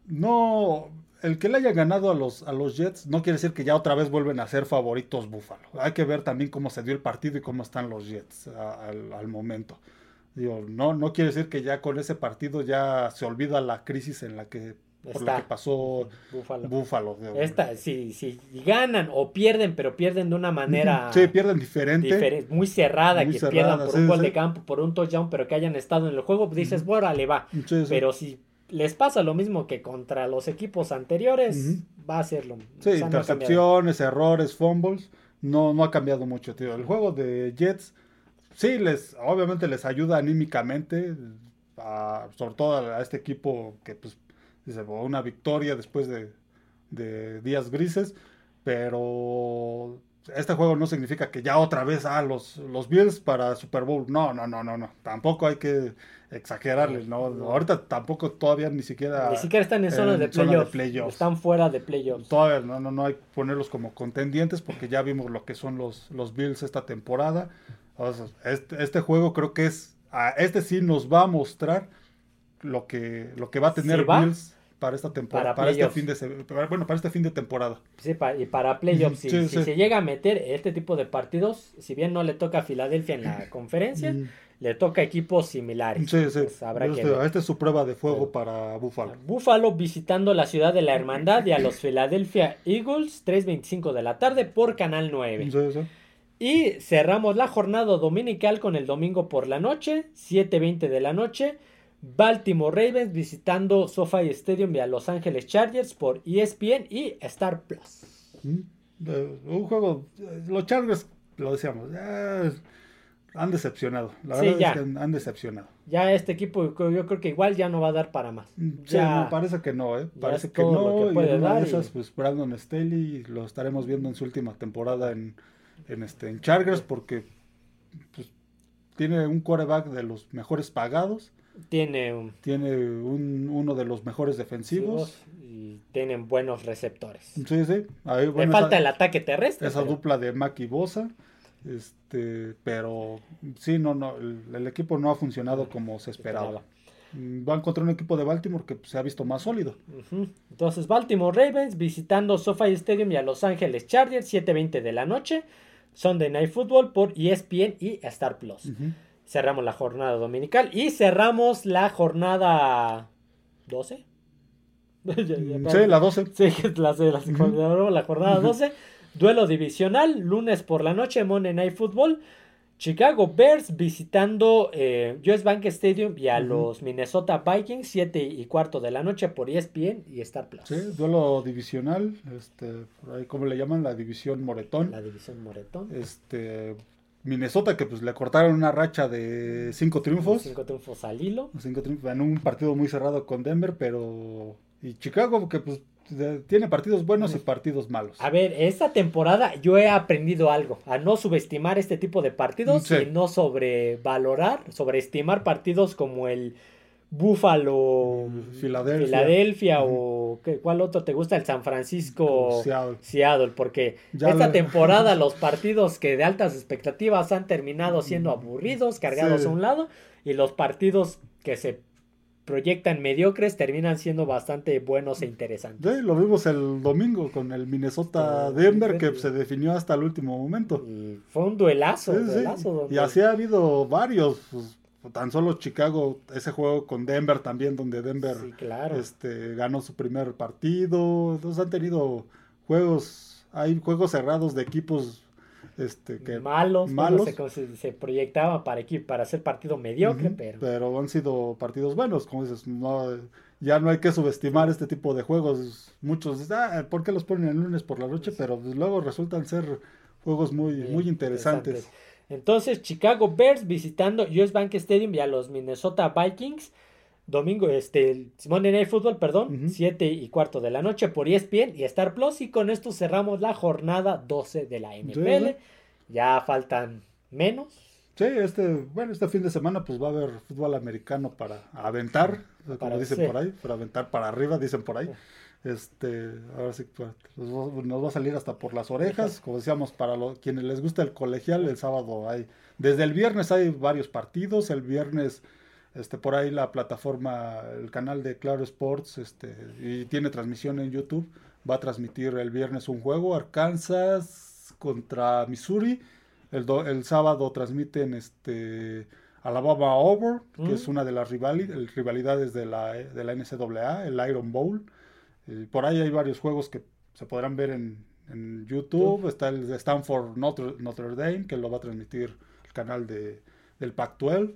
No. 0.08 0.90
El 1.22 1.38
que 1.38 1.50
le 1.50 1.58
haya 1.58 1.72
ganado 1.72 2.12
a 2.12 2.16
los, 2.16 2.44
a 2.44 2.54
los 2.54 2.78
Jets 2.78 3.08
no 3.08 3.24
quiere 3.24 3.38
decir 3.38 3.54
que 3.54 3.64
ya 3.64 3.76
otra 3.76 3.96
vez 3.96 4.10
vuelven 4.10 4.40
a 4.40 4.48
ser 4.48 4.66
favoritos 4.66 5.30
Buffalo. 5.30 5.68
Hay 5.80 5.94
que 5.94 6.04
ver 6.04 6.24
también 6.24 6.50
cómo 6.50 6.70
se 6.70 6.84
dio 6.84 6.94
el 6.94 7.00
partido 7.00 7.38
y 7.38 7.42
cómo 7.42 7.64
están 7.64 7.90
los 7.90 8.08
Jets 8.08 8.48
al 8.48 9.28
momento. 9.28 9.80
Digo, 10.36 10.64
no, 10.68 10.94
no 10.94 11.14
quiere 11.14 11.32
decir 11.32 11.50
que 11.50 11.64
ya 11.64 11.82
con 11.82 11.98
ese 11.98 12.16
partido 12.16 12.62
ya 12.62 13.10
se 13.12 13.26
olvida 13.26 13.62
la 13.62 13.84
crisis 13.86 14.22
en 14.24 14.36
la 14.36 14.46
que 14.46 14.76
por 15.12 15.22
la 15.22 15.38
que 15.38 15.44
pasó 15.44 16.10
Búfalo. 16.68 17.18
Esta, 17.36 17.76
si, 17.76 18.14
si 18.14 18.40
ganan 18.66 19.10
o 19.14 19.32
pierden, 19.32 19.76
pero 19.76 19.96
pierden 19.96 20.30
de 20.30 20.36
una 20.36 20.52
manera. 20.52 21.12
Sí, 21.14 21.28
pierden 21.28 21.60
diferente. 21.60 22.46
muy 22.50 22.68
cerrada, 22.68 23.26
que 23.26 23.40
pierdan 23.40 23.80
por 23.86 23.96
un 23.96 24.08
gol 24.08 24.22
de 24.22 24.32
campo, 24.32 24.62
por 24.64 24.80
un 24.80 24.94
touchdown, 24.94 25.30
pero 25.30 25.48
que 25.48 25.56
hayan 25.56 25.76
estado 25.76 26.10
en 26.10 26.16
el 26.16 26.22
juego, 26.22 26.48
dices, 26.48 26.86
bueno, 26.86 27.12
le 27.14 27.26
va. 27.26 27.48
pero 27.88 28.14
si 28.14 28.40
les 28.70 28.96
pasa 28.96 29.22
lo 29.22 29.34
mismo 29.34 29.68
que 29.68 29.82
contra 29.82 30.28
los 30.28 30.48
equipos 30.48 30.92
anteriores, 30.92 31.84
va 32.10 32.20
a 32.20 32.24
ser 32.24 32.46
lo 32.46 32.58
Sí, 32.80 32.92
intercepciones, 32.92 34.02
errores, 34.02 34.56
fumbles. 34.56 35.10
No, 35.42 35.74
no 35.74 35.84
ha 35.84 35.92
cambiado 35.92 36.26
mucho, 36.26 36.56
tío. 36.56 36.74
El 36.74 36.86
juego 36.86 37.12
de 37.12 37.54
Jets 37.56 37.94
sí, 38.56 38.80
les, 38.80 39.16
obviamente 39.24 39.68
les 39.68 39.86
ayuda 39.86 40.18
anímicamente, 40.18 41.16
sobre 42.36 42.56
todo 42.56 42.94
a, 42.94 43.02
este 43.02 43.18
equipo 43.18 43.78
que 43.84 43.96
pues 43.96 44.18
dice, 44.66 44.82
una 44.82 45.22
victoria 45.22 45.76
después 45.76 46.08
de, 46.08 46.32
días 47.42 47.70
grises, 47.70 48.16
pero 48.64 50.00
este 50.34 50.54
juego 50.54 50.76
no 50.76 50.88
significa 50.88 51.30
que 51.30 51.44
ya 51.44 51.58
otra 51.58 51.84
vez 51.84 52.06
a 52.06 52.18
ah, 52.18 52.22
los, 52.22 52.58
los 52.58 52.90
Bills 52.90 53.20
para 53.20 53.56
Super 53.56 53.84
Bowl. 53.84 54.06
No, 54.08 54.34
no, 54.34 54.48
no, 54.48 54.64
no, 54.64 54.78
no. 54.78 54.90
Tampoco 55.04 55.46
hay 55.46 55.58
que 55.58 55.94
exagerarle, 56.32 57.06
¿no? 57.06 57.18
Ahorita 57.18 57.88
tampoco 57.88 58.32
todavía 58.32 58.70
ni 58.70 58.82
siquiera. 58.82 59.30
Ni 59.30 59.38
siquiera 59.38 59.64
están 59.64 59.84
en 59.86 59.92
zona, 59.92 60.18
de, 60.18 60.28
playoffs. 60.28 61.14
Están 61.14 61.38
fuera 61.38 61.70
de 61.70 61.80
playoffs. 61.80 62.28
Todavía 62.28 62.66
no, 62.66 62.80
no, 62.80 62.92
no 62.92 63.06
hay 63.06 63.14
que 63.14 63.22
ponerlos 63.36 63.70
como 63.70 63.94
contendientes 63.94 64.62
porque 64.62 64.88
ya 64.88 65.02
vimos 65.02 65.30
lo 65.30 65.46
que 65.46 65.54
son 65.54 65.78
los, 65.78 66.10
los 66.12 66.36
Bills 66.36 66.64
esta 66.64 66.86
temporada. 66.86 67.50
Este, 68.44 68.84
este, 68.84 69.00
juego 69.00 69.34
creo 69.34 69.54
que 69.54 69.66
es, 69.66 69.96
este 70.38 70.62
sí 70.62 70.82
nos 70.82 71.12
va 71.12 71.22
a 71.22 71.28
mostrar 71.28 71.90
lo 72.62 72.88
que, 72.88 73.32
lo 73.36 73.52
que 73.52 73.60
va 73.60 73.70
a 73.70 73.74
tener 73.74 74.06
Bills 74.06 74.54
para 74.80 74.96
esta 74.96 75.14
temporada, 75.14 75.56
para, 75.56 75.72
este 75.72 75.90
fin 75.90 76.06
de 76.06 76.14
bueno, 76.70 76.86
para 76.86 76.98
este 76.98 77.10
fin 77.10 77.24
de 77.24 77.32
temporada. 77.32 77.80
Sí, 77.98 78.16
y 78.38 78.46
para 78.46 78.80
playoffs, 78.80 79.20
si, 79.20 79.30
se 79.48 79.76
llega 79.76 79.98
a 79.98 80.02
meter 80.02 80.38
este 80.38 80.72
tipo 80.72 80.96
de 80.96 81.06
partidos, 81.06 81.74
si 81.80 81.96
bien 81.96 82.14
no 82.14 82.24
le 82.24 82.34
toca 82.34 82.60
a 82.60 82.64
Filadelfia 82.64 83.16
en 83.16 83.24
la 83.24 83.50
conferencia, 83.50 84.14
le 84.60 84.74
toca 84.76 85.02
equipos 85.02 85.48
similares. 85.48 86.10
Sí, 86.10 86.30
sí. 86.30 86.40
Pues 86.40 86.98
este, 86.98 87.26
esta 87.26 87.40
es 87.40 87.46
su 87.46 87.58
prueba 87.58 87.86
de 87.86 87.96
fuego 87.96 88.32
para 88.32 88.78
Buffalo. 88.78 89.14
Buffalo 89.26 89.74
visitando 89.74 90.34
la 90.34 90.46
ciudad 90.46 90.74
de 90.74 90.82
la 90.82 90.96
Hermandad 90.96 91.46
y 91.46 91.52
a 91.52 91.60
los 91.60 91.76
Philadelphia 91.80 92.58
Eagles, 92.66 93.24
3.25 93.26 93.94
de 93.94 94.04
la 94.04 94.18
tarde 94.20 94.46
por 94.46 94.76
Canal 94.76 95.10
9. 95.12 95.52
Sí, 95.52 95.72
sí. 95.72 95.88
Y 96.38 96.72
cerramos 96.82 97.36
la 97.36 97.48
jornada 97.48 97.98
dominical 97.98 98.60
con 98.60 98.76
el 98.76 98.86
domingo 98.86 99.30
por 99.30 99.48
la 99.48 99.60
noche, 99.60 100.08
7.20 100.16 100.90
de 100.90 101.00
la 101.00 101.14
noche. 101.14 101.58
Baltimore 102.02 102.76
Ravens 102.76 103.14
visitando 103.14 103.88
SoFi 103.88 104.30
Stadium 104.30 104.76
y 104.76 104.80
a 104.80 104.88
Los 104.88 105.10
Ángeles 105.10 105.48
Chargers 105.48 105.94
por 105.94 106.22
ESPN 106.26 106.86
y 106.90 107.18
Star 107.22 107.62
Plus. 107.64 108.04
Mm, 108.44 108.60
un 109.48 109.64
juego, 109.64 110.06
los 110.48 110.66
Chargers, 110.66 111.08
lo 111.38 111.54
decíamos, 111.54 111.90
han 113.34 113.52
decepcionado. 113.52 114.12
La 114.24 114.36
verdad 114.40 114.62
es 114.62 114.74
que 114.74 115.00
han 115.00 115.12
decepcionado. 115.12 115.68
Ya 115.88 116.14
este 116.14 116.32
equipo, 116.32 116.74
yo 116.90 117.06
creo 117.06 117.20
que 117.20 117.30
igual 117.30 117.56
ya 117.56 117.70
no 117.70 117.82
va 117.82 117.90
a 117.90 117.94
dar 117.94 118.12
para 118.12 118.32
más. 118.32 118.48
Mm, 118.58 118.84
ya, 118.84 119.28
parece 119.30 119.62
que 119.62 119.74
no, 119.74 120.00
¿eh? 120.00 120.08
Parece 120.20 120.52
que 120.52 120.64
no. 120.64 121.12
puede 121.14 121.40
dar 121.40 121.64
esas, 121.64 121.90
pues 121.90 122.14
Brandon 122.16 122.58
Staley 122.58 123.24
lo 123.24 123.46
estaremos 123.46 123.86
viendo 123.86 124.10
en 124.10 124.16
su 124.16 124.24
última 124.24 124.54
temporada 124.54 125.12
en 125.12 125.36
en, 125.88 126.04
este, 126.04 126.30
en 126.30 126.42
Chargers 126.42 126.82
porque 126.82 127.24
pues, 128.16 128.30
tiene 128.96 129.28
un 129.28 129.42
quarterback 129.42 129.88
de 129.88 130.04
los 130.04 130.28
mejores 130.34 130.72
pagados. 130.72 131.32
Tiene, 131.70 132.14
un, 132.14 132.32
tiene 132.42 132.76
un, 132.76 133.50
uno 133.50 133.76
de 133.76 133.86
los 133.86 134.06
mejores 134.06 134.38
defensivos. 134.38 135.24
Y 135.42 135.80
tienen 135.94 136.28
buenos 136.28 136.66
receptores. 136.66 137.24
Sí, 137.34 137.66
sí. 137.66 137.86
Le 138.06 138.48
falta 138.50 138.78
el 138.78 138.88
ataque 138.88 139.22
terrestre. 139.22 139.68
Esa 139.68 139.84
dupla 139.84 140.18
de 140.18 140.34
Mack 140.34 140.60
y 140.60 140.68
Bosa. 140.68 141.10
Este, 141.66 142.54
pero 142.64 143.20
sí, 143.60 143.80
no, 143.80 143.96
no, 143.96 144.18
el, 144.18 144.68
equipo 144.68 144.98
no 144.98 145.10
ha 145.10 145.16
funcionado 145.16 145.70
como 145.70 145.98
se 146.00 146.12
esperaba. 146.12 146.62
Va 147.14 147.54
a 147.54 147.58
encontrar 147.58 147.86
un 147.86 147.92
equipo 147.92 148.18
de 148.18 148.26
Baltimore 148.26 148.66
que 148.66 148.78
se 148.84 148.98
ha 148.98 149.02
visto 149.02 149.24
más 149.24 149.44
sólido. 149.44 149.76
Entonces, 150.52 150.88
Baltimore 150.88 151.36
Ravens 151.36 151.78
visitando 151.78 152.38
SoFi 152.38 152.74
Stadium 152.74 153.12
y 153.14 153.16
a 153.16 153.22
Los 153.22 153.44
Ángeles 153.44 153.88
Chargers, 153.88 154.32
7:20 154.32 154.82
de 154.82 154.92
la 154.92 155.06
noche. 155.06 155.44
Sunday 155.96 156.30
Night 156.30 156.52
Football 156.52 156.94
por 156.94 157.14
ESPN 157.16 157.78
y 157.80 158.00
Star 158.04 158.38
Plus. 158.38 158.72
Cerramos 159.26 159.66
la 159.66 159.74
jornada 159.74 160.14
dominical 160.18 160.70
y 160.72 160.92
cerramos 160.92 161.66
la 161.66 161.90
jornada 161.90 163.10
12. 163.68 164.06
sí, 165.16 165.88
la 165.88 166.00
12. 166.00 166.26
Sí, 166.34 166.54
la, 166.76 166.94
la, 166.94 167.90
la 167.90 168.04
jornada 168.04 168.40
12. 168.40 168.72
Duelo 169.16 169.48
divisional, 169.48 170.20
lunes 170.20 170.62
por 170.62 170.84
la 170.84 170.94
noche, 170.94 171.24
Monday 171.24 171.54
Night 171.54 171.76
Football. 171.76 172.22
Chicago 172.78 173.34
Bears 173.34 173.76
visitando 173.76 174.70
eh, 174.74 175.18
US 175.26 175.44
Bank 175.44 175.66
Stadium 175.66 176.16
y 176.18 176.28
a 176.28 176.40
los 176.40 176.82
Minnesota 176.82 177.44
Vikings, 177.46 177.88
7 177.88 178.22
y 178.22 178.46
cuarto 178.46 178.82
de 178.82 178.92
la 178.92 179.02
noche 179.02 179.30
por 179.30 179.50
ESPN 179.50 180.04
y 180.12 180.22
Star 180.22 180.50
Plus. 180.50 180.64
Sí, 180.66 180.76
duelo 180.98 181.42
divisional, 181.42 182.16
este, 182.36 182.86
por 183.02 183.16
ahí, 183.16 183.26
¿cómo 183.26 183.46
le 183.46 183.58
llaman? 183.58 183.82
La 183.82 183.96
división 183.96 184.44
Moretón. 184.44 184.92
La 184.92 185.02
división 185.02 185.42
Moretón. 185.42 185.90
Este, 185.94 186.76
Minnesota 187.24 187.78
que 187.78 187.86
pues 187.86 188.02
le 188.02 188.14
cortaron 188.14 188.54
una 188.54 188.72
racha 188.72 189.08
de 189.08 189.72
cinco 189.74 190.02
triunfos. 190.02 190.44
Cinco 190.44 190.66
triunfos 190.66 191.04
al 191.06 191.22
hilo. 191.22 191.50
Cinco 191.60 191.82
triunfos 191.82 192.12
en 192.12 192.22
un 192.22 192.40
partido 192.40 192.76
muy 192.76 192.88
cerrado 192.88 193.26
con 193.26 193.44
Denver, 193.44 193.76
pero... 193.78 194.56
Y 194.82 194.94
Chicago 194.96 195.50
que 195.50 195.60
pues 195.60 195.82
tiene 196.48 196.68
partidos 196.68 197.06
buenos 197.06 197.36
y 197.36 197.40
partidos 197.40 197.90
malos. 197.90 198.18
A 198.22 198.30
ver, 198.30 198.54
esta 198.58 198.94
temporada 198.94 199.56
yo 199.56 199.78
he 199.78 199.90
aprendido 199.90 200.52
algo, 200.52 200.80
a 200.86 200.98
no 200.98 201.18
subestimar 201.18 201.80
este 201.80 201.98
tipo 201.98 202.22
de 202.22 202.32
partidos 202.32 202.90
y 202.92 203.06
no 203.08 203.28
sobrevalorar, 203.28 204.62
sobreestimar 204.70 205.44
partidos 205.44 205.96
como 205.96 206.28
el 206.28 206.56
Buffalo, 207.10 208.30
Filadelfia, 208.60 209.80
o 209.82 210.40
¿qué, 210.44 210.58
cuál 210.58 210.82
otro 210.82 211.04
te 211.04 211.14
gusta, 211.14 211.36
el 211.38 211.46
San 211.46 211.64
Francisco 211.64 212.62
Seattle, 213.02 213.54
porque 213.56 213.98
esta 214.14 214.52
temporada 214.52 215.16
los 215.16 215.34
partidos 215.34 215.98
que 215.98 216.18
de 216.18 216.24
altas 216.24 216.54
expectativas 216.56 217.32
han 217.32 217.48
terminado 217.48 218.02
siendo 218.02 218.32
aburridos, 218.32 219.00
cargados 219.00 219.46
a 219.46 219.50
un 219.50 219.62
lado, 219.62 219.88
y 220.24 220.34
los 220.34 220.52
partidos 220.52 221.20
que 221.44 221.56
se 221.56 221.80
proyectan 222.46 223.02
mediocres 223.02 223.58
terminan 223.58 223.98
siendo 223.98 224.26
bastante 224.26 224.80
buenos 224.80 225.22
e 225.22 225.26
interesantes. 225.26 225.96
Sí, 225.96 226.02
lo 226.02 226.16
vimos 226.16 226.46
el 226.46 226.82
domingo 226.82 227.32
con 227.32 227.52
el 227.52 227.66
Minnesota 227.68 228.52
Denver 228.52 228.98
que 228.98 229.14
se 229.16 229.32
definió 229.32 229.74
hasta 229.74 229.96
el 229.96 230.04
último 230.04 230.38
momento. 230.38 230.86
Y 230.88 231.20
fue 231.30 231.44
un 231.44 231.58
duelazo. 231.58 232.14
Y 232.90 232.98
así 232.98 233.20
ha 233.22 233.32
habido 233.32 233.88
varios. 233.88 234.40
Pues, 234.52 234.78
tan 235.12 235.32
solo 235.32 235.54
Chicago, 235.54 236.20
ese 236.34 236.52
juego 236.52 236.88
con 236.88 237.06
Denver 237.06 237.40
también, 237.40 237.76
donde 237.76 238.02
Denver 238.02 238.38
este, 238.98 239.56
ganó 239.56 239.82
su 239.82 239.94
primer 239.94 240.34
partido. 240.34 241.34
Entonces 241.36 241.64
han 241.64 241.70
tenido 241.70 242.26
juegos, 242.68 243.46
hay 243.52 243.80
juegos 243.84 244.12
cerrados 244.12 244.56
de 244.56 244.62
equipos 244.62 245.25
este, 245.78 246.20
que 246.20 246.40
malos, 246.40 246.92
malos. 246.92 247.30
Se, 247.50 247.76
se, 247.76 247.92
proyectaba 247.92 248.64
para, 248.64 248.82
para 249.06 249.24
hacer 249.24 249.44
partido 249.44 249.78
mediocre, 249.78 250.30
pero... 250.30 250.60
pero 250.60 251.00
han 251.00 251.10
sido 251.10 251.56
partidos 251.60 251.96
buenos, 251.96 252.28
como 252.28 252.44
dices, 252.44 252.68
no, 252.68 253.18
ya 253.60 253.80
no 253.80 253.90
hay 253.90 254.00
que 254.00 254.12
subestimar 254.12 254.70
este 254.70 254.88
tipo 254.88 255.14
de 255.14 255.24
juegos. 255.24 255.94
Muchos 256.02 256.40
dicen, 256.40 256.58
ah, 256.58 256.88
¿por 256.90 257.04
qué 257.04 257.12
los 257.12 257.24
ponen 257.24 257.50
el 257.50 257.58
lunes 257.58 257.84
por 257.84 258.00
la 258.00 258.08
noche? 258.08 258.32
Pero 258.32 258.60
pues, 258.60 258.76
luego 258.76 259.02
resultan 259.02 259.46
ser 259.46 259.80
juegos 260.24 260.52
muy, 260.52 260.76
muy 260.76 261.08
interesantes. 261.08 261.90
Entonces, 262.30 262.82
Chicago 262.82 263.36
Bears 263.36 263.68
visitando 263.68 264.24
US 264.24 264.52
Bank 264.52 264.74
Stadium 264.76 265.14
y 265.14 265.20
a 265.20 265.28
los 265.28 265.50
Minnesota 265.50 266.10
Vikings. 266.10 266.72
Domingo, 267.28 267.70
este, 267.70 268.28
Monday 268.48 268.72
Night 268.72 268.88
Football, 268.88 269.18
perdón, 269.18 269.70
7 269.70 270.06
y 270.06 270.30
cuarto 270.30 270.62
de 270.62 270.72
la 270.72 270.82
noche 270.82 271.08
por 271.10 271.28
ESPN 271.28 271.74
y 271.76 271.84
Star 271.84 272.14
Plus. 272.14 272.42
Y 272.42 272.50
con 272.50 272.70
esto 272.70 272.92
cerramos 272.92 273.42
la 273.42 273.54
jornada 273.54 274.24
12 274.28 274.66
de 274.66 274.80
la 274.80 274.96
NFL. 274.98 275.58
Ya 276.10 276.42
faltan 276.46 277.04
menos. 277.32 277.74
Sí, 278.16 278.24
este, 278.24 278.74
bueno, 278.94 279.12
este 279.12 279.28
fin 279.28 279.44
de 279.44 279.50
semana 279.50 279.84
pues 279.84 280.02
va 280.02 280.08
a 280.08 280.12
haber 280.12 280.40
fútbol 280.48 280.74
americano 280.76 281.32
para 281.32 281.64
aventar, 281.74 282.44
como 282.80 282.98
dicen 282.98 283.28
por 283.28 283.36
ahí, 283.36 283.54
para 283.62 283.74
aventar 283.74 284.10
para 284.10 284.30
arriba, 284.30 284.58
dicen 284.58 284.84
por 284.84 284.98
ahí. 284.98 285.10
Este, 285.66 286.30
ahora 286.56 286.72
sí, 286.72 286.86
pues, 286.96 287.10
nos 287.36 288.04
va 288.04 288.08
a 288.08 288.12
salir 288.12 288.36
hasta 288.36 288.58
por 288.58 288.74
las 288.74 288.92
orejas, 288.92 289.42
como 289.42 289.58
decíamos, 289.58 289.92
para 289.92 290.16
los, 290.16 290.40
quienes 290.40 290.64
les 290.64 290.80
gusta 290.80 291.02
el 291.02 291.12
colegial, 291.12 291.68
el 291.68 291.76
sábado 291.76 292.30
hay, 292.30 292.48
desde 292.78 293.04
el 293.04 293.14
viernes 293.14 293.52
hay 293.52 293.72
varios 293.72 294.08
partidos, 294.08 294.70
el 294.70 294.82
viernes 294.82 295.42
este, 295.96 296.18
por 296.18 296.36
ahí 296.36 296.52
la 296.52 296.72
plataforma, 296.72 297.62
el 297.80 297.90
canal 297.90 298.22
de 298.22 298.38
Claro 298.38 298.64
Sports, 298.64 299.18
este, 299.18 299.56
y 299.80 300.06
tiene 300.06 300.30
transmisión 300.30 300.80
en 300.80 300.92
YouTube, 300.92 301.28
va 301.70 301.76
a 301.76 301.80
transmitir 301.80 302.38
el 302.38 302.52
viernes 302.52 302.90
un 302.90 303.02
juego, 303.02 303.36
Arkansas 303.36 304.76
contra 304.78 305.46
Missouri, 305.48 306.02
el, 306.52 306.70
el 306.86 307.04
sábado 307.06 307.52
transmiten 307.52 308.14
este, 308.14 309.08
Alabama 309.42 309.96
Over, 309.96 310.42
que 310.54 310.74
es 310.74 310.88
mm. 310.88 310.92
una 310.92 311.06
de 311.06 311.12
las 311.12 311.30
rivalidades 311.30 312.54
de 312.54 312.66
la, 312.66 312.94
de 312.94 313.24
la 313.24 313.36
NCAA, 313.36 314.08
el 314.08 314.30
Iron 314.30 314.52
Bowl, 314.52 314.86
por 315.72 315.86
ahí 315.86 316.02
hay 316.02 316.10
varios 316.10 316.40
juegos 316.40 316.70
que 316.70 316.84
se 317.14 317.26
podrán 317.26 317.56
ver 317.56 317.70
en, 317.70 318.04
en 318.30 318.66
YouTube, 318.66 319.28
está 319.28 319.50
el 319.50 319.68
de 319.68 319.76
Stanford 319.76 320.36
Notre, 320.38 320.76
Notre 320.80 321.16
Dame, 321.16 321.48
que 321.48 321.58
lo 321.58 321.70
va 321.70 321.78
a 321.78 321.82
transmitir 321.82 322.36
el 322.66 322.74
canal 322.74 323.08
de, 323.08 323.42
del 323.80 323.94
Pac-12, 323.94 324.56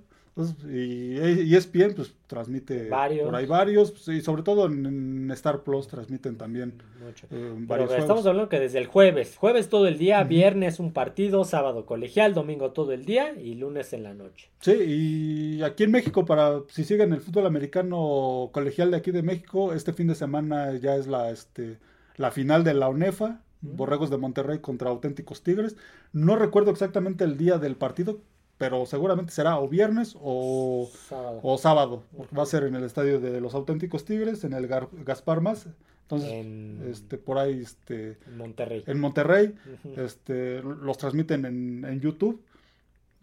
y 0.68 1.54
ESPN 1.54 1.94
pues 1.94 2.14
transmite 2.26 2.88
por 3.24 3.34
ahí 3.34 3.46
varios, 3.46 3.90
pues, 3.90 4.08
y 4.08 4.20
sobre 4.20 4.42
todo 4.42 4.66
en, 4.66 5.30
Star 5.32 5.62
Plus 5.62 5.88
transmiten 5.88 6.36
también 6.36 6.82
eh, 7.30 7.52
varios 7.58 7.92
Estamos 7.92 8.26
hablando 8.26 8.48
que 8.48 8.58
desde 8.58 8.78
el 8.78 8.86
jueves, 8.86 9.36
jueves 9.36 9.68
todo 9.68 9.86
el 9.86 9.98
día, 9.98 10.22
viernes 10.24 10.80
un 10.80 10.92
partido, 10.92 11.44
sábado 11.44 11.84
colegial, 11.86 12.34
domingo 12.34 12.72
todo 12.72 12.92
el 12.92 13.04
día 13.04 13.32
y 13.38 13.54
lunes 13.54 13.92
en 13.92 14.02
la 14.02 14.14
noche. 14.14 14.50
Sí, 14.60 14.72
y 14.72 15.62
aquí 15.62 15.84
en 15.84 15.90
México, 15.90 16.24
para 16.24 16.60
si 16.68 16.84
siguen 16.84 17.12
el 17.12 17.20
fútbol 17.20 17.46
americano 17.46 18.50
colegial 18.52 18.90
de 18.90 18.96
aquí 18.96 19.10
de 19.10 19.22
México, 19.22 19.72
este 19.72 19.92
fin 19.92 20.06
de 20.06 20.14
semana 20.14 20.74
ya 20.76 20.96
es 20.96 21.06
la, 21.06 21.30
este, 21.30 21.78
la 22.16 22.30
final 22.30 22.64
de 22.64 22.74
la 22.74 22.88
UNEFA, 22.88 23.40
Borregos 23.62 24.10
de 24.10 24.16
Monterrey 24.16 24.60
contra 24.60 24.90
Auténticos 24.90 25.42
Tigres. 25.42 25.76
No 26.12 26.36
recuerdo 26.36 26.70
exactamente 26.70 27.24
el 27.24 27.36
día 27.36 27.58
del 27.58 27.76
partido, 27.76 28.20
pero 28.60 28.84
seguramente 28.84 29.32
será 29.32 29.58
o 29.58 29.66
viernes 29.68 30.14
o 30.20 30.86
sábado. 31.08 31.40
O 31.42 31.56
sábado 31.56 32.02
va 32.36 32.42
a 32.42 32.46
ser 32.46 32.64
en 32.64 32.74
el 32.74 32.84
estadio 32.84 33.18
de 33.18 33.40
los 33.40 33.54
auténticos 33.54 34.04
Tigres, 34.04 34.44
en 34.44 34.52
el 34.52 34.68
Gaspar 34.68 35.40
Más. 35.40 35.66
Entonces, 36.02 36.30
este, 36.90 37.16
por 37.16 37.38
ahí, 37.38 37.62
este, 37.62 38.18
en 38.26 38.36
Monterrey. 38.36 38.84
En 38.86 39.00
Monterrey, 39.00 39.54
este, 39.96 40.60
los 40.62 40.98
transmiten 40.98 41.46
en, 41.46 41.86
en, 41.86 42.00
YouTube. 42.02 42.44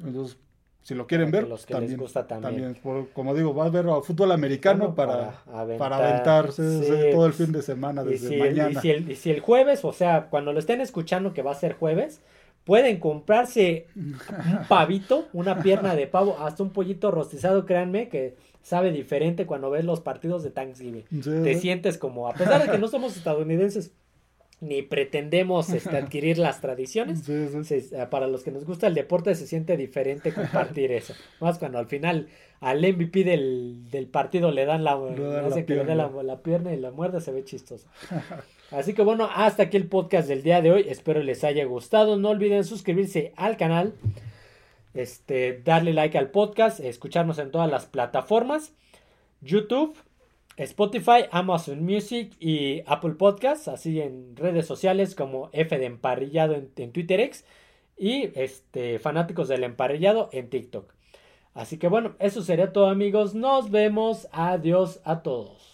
Entonces, 0.03 0.39
si 0.81 0.95
lo 0.95 1.05
quieren 1.05 1.29
ver, 1.29 1.47
los 1.47 1.67
que 1.67 1.73
también, 1.75 1.91
les 1.91 1.99
gusta 1.99 2.25
también. 2.25 2.75
como 3.13 3.35
digo, 3.35 3.53
va 3.53 3.65
a 3.65 3.69
ver 3.69 3.85
fútbol 4.01 4.31
americano 4.31 4.95
para, 4.95 5.43
para, 5.77 5.97
aventarse 5.97 7.11
todo 7.11 7.27
el 7.27 7.33
fin 7.33 7.51
de 7.51 7.61
semana 7.61 8.03
desde 8.03 8.39
mañana. 8.39 8.71
Y 8.71 8.81
si, 8.81 8.89
el, 8.89 9.11
y 9.11 9.15
si 9.15 9.29
el 9.29 9.41
jueves, 9.41 9.85
o 9.85 9.93
sea, 9.93 10.31
cuando 10.31 10.51
lo 10.51 10.57
estén 10.57 10.81
escuchando 10.81 11.31
que 11.35 11.43
va 11.43 11.51
a 11.51 11.55
ser 11.55 11.73
jueves, 11.73 12.21
Pueden 12.67 12.99
comprarse 12.99 13.87
un 13.95 14.19
pavito, 14.67 15.27
una 15.33 15.63
pierna 15.63 15.95
de 15.95 16.05
pavo, 16.05 16.37
hasta 16.39 16.61
un 16.61 16.69
pollito 16.69 17.09
rostizado, 17.09 17.65
créanme, 17.65 18.09
que 18.09 18.35
sabe 18.61 18.91
diferente 18.91 19.45
cuando 19.45 19.71
ves 19.71 19.85
los 19.85 20.01
partidos 20.01 20.43
de 20.43 20.51
Thanksgiving. 20.51 21.05
Te 21.23 21.55
sientes 21.55 21.97
como, 21.97 22.27
a 22.27 22.33
pesar 22.33 22.61
de 22.61 22.69
que 22.69 22.77
no 22.77 22.89
somos 22.89 23.15
estadounidenses, 23.17 23.93
ni 24.59 24.81
pretendemos 24.81 25.69
este, 25.69 25.97
adquirir 25.97 26.37
las 26.37 26.61
tradiciones. 26.61 27.23
para 28.09 28.27
los 28.27 28.43
que 28.43 28.51
nos 28.51 28.65
gusta 28.65 28.87
el 28.87 28.95
deporte 28.95 29.35
se 29.35 29.47
siente 29.47 29.77
diferente 29.77 30.33
compartir 30.33 30.91
eso. 30.91 31.13
Más 31.39 31.59
cuando 31.59 31.77
al 31.77 31.87
final 31.87 32.27
al 32.59 32.79
MVP 32.79 33.23
del, 33.23 34.09
partido 34.11 34.51
le 34.51 34.65
dan 34.65 34.83
la, 34.83 34.97
pierna. 35.65 35.95
la, 35.95 36.41
pierna 36.41 36.73
y 36.73 36.77
la 36.77 36.91
muerde, 36.91 37.21
se 37.21 37.31
ve 37.31 37.43
chistoso. 37.43 37.87
Así 38.71 38.93
que 38.93 39.03
bueno, 39.03 39.29
hasta 39.33 39.63
aquí 39.63 39.77
el 39.77 39.87
podcast 39.87 40.27
del 40.27 40.43
día 40.43 40.61
de 40.61 40.71
hoy. 40.71 40.85
Espero 40.89 41.21
les 41.21 41.43
haya 41.43 41.63
gustado. 41.65 42.17
No 42.17 42.29
olviden 42.29 42.63
suscribirse 42.63 43.31
al 43.35 43.57
canal, 43.57 43.93
este, 44.93 45.61
darle 45.63 45.93
like 45.93 46.17
al 46.17 46.31
podcast, 46.31 46.79
escucharnos 46.79 47.37
en 47.37 47.51
todas 47.51 47.69
las 47.69 47.85
plataformas, 47.85 48.73
YouTube, 49.41 49.95
Spotify, 50.57 51.25
Amazon 51.31 51.83
Music 51.83 52.33
y 52.39 52.81
Apple 52.87 53.13
Podcasts, 53.13 53.67
así 53.67 54.01
en 54.01 54.35
redes 54.35 54.65
sociales 54.65 55.15
como 55.15 55.49
F 55.53 55.77
de 55.77 55.85
Emparrillado 55.85 56.55
en, 56.55 56.71
en 56.75 56.91
Twitter 56.91 57.19
X 57.19 57.45
y 57.97 58.31
este, 58.35 58.99
Fanáticos 58.99 59.47
del 59.47 59.63
Emparrillado 59.63 60.29
en 60.31 60.49
TikTok. 60.49 60.93
Así 61.53 61.77
que 61.79 61.87
bueno, 61.87 62.15
eso 62.19 62.43
sería 62.43 62.71
todo 62.71 62.87
amigos. 62.87 63.33
Nos 63.33 63.71
vemos. 63.71 64.27
Adiós 64.31 65.01
a 65.03 65.23
todos. 65.23 65.66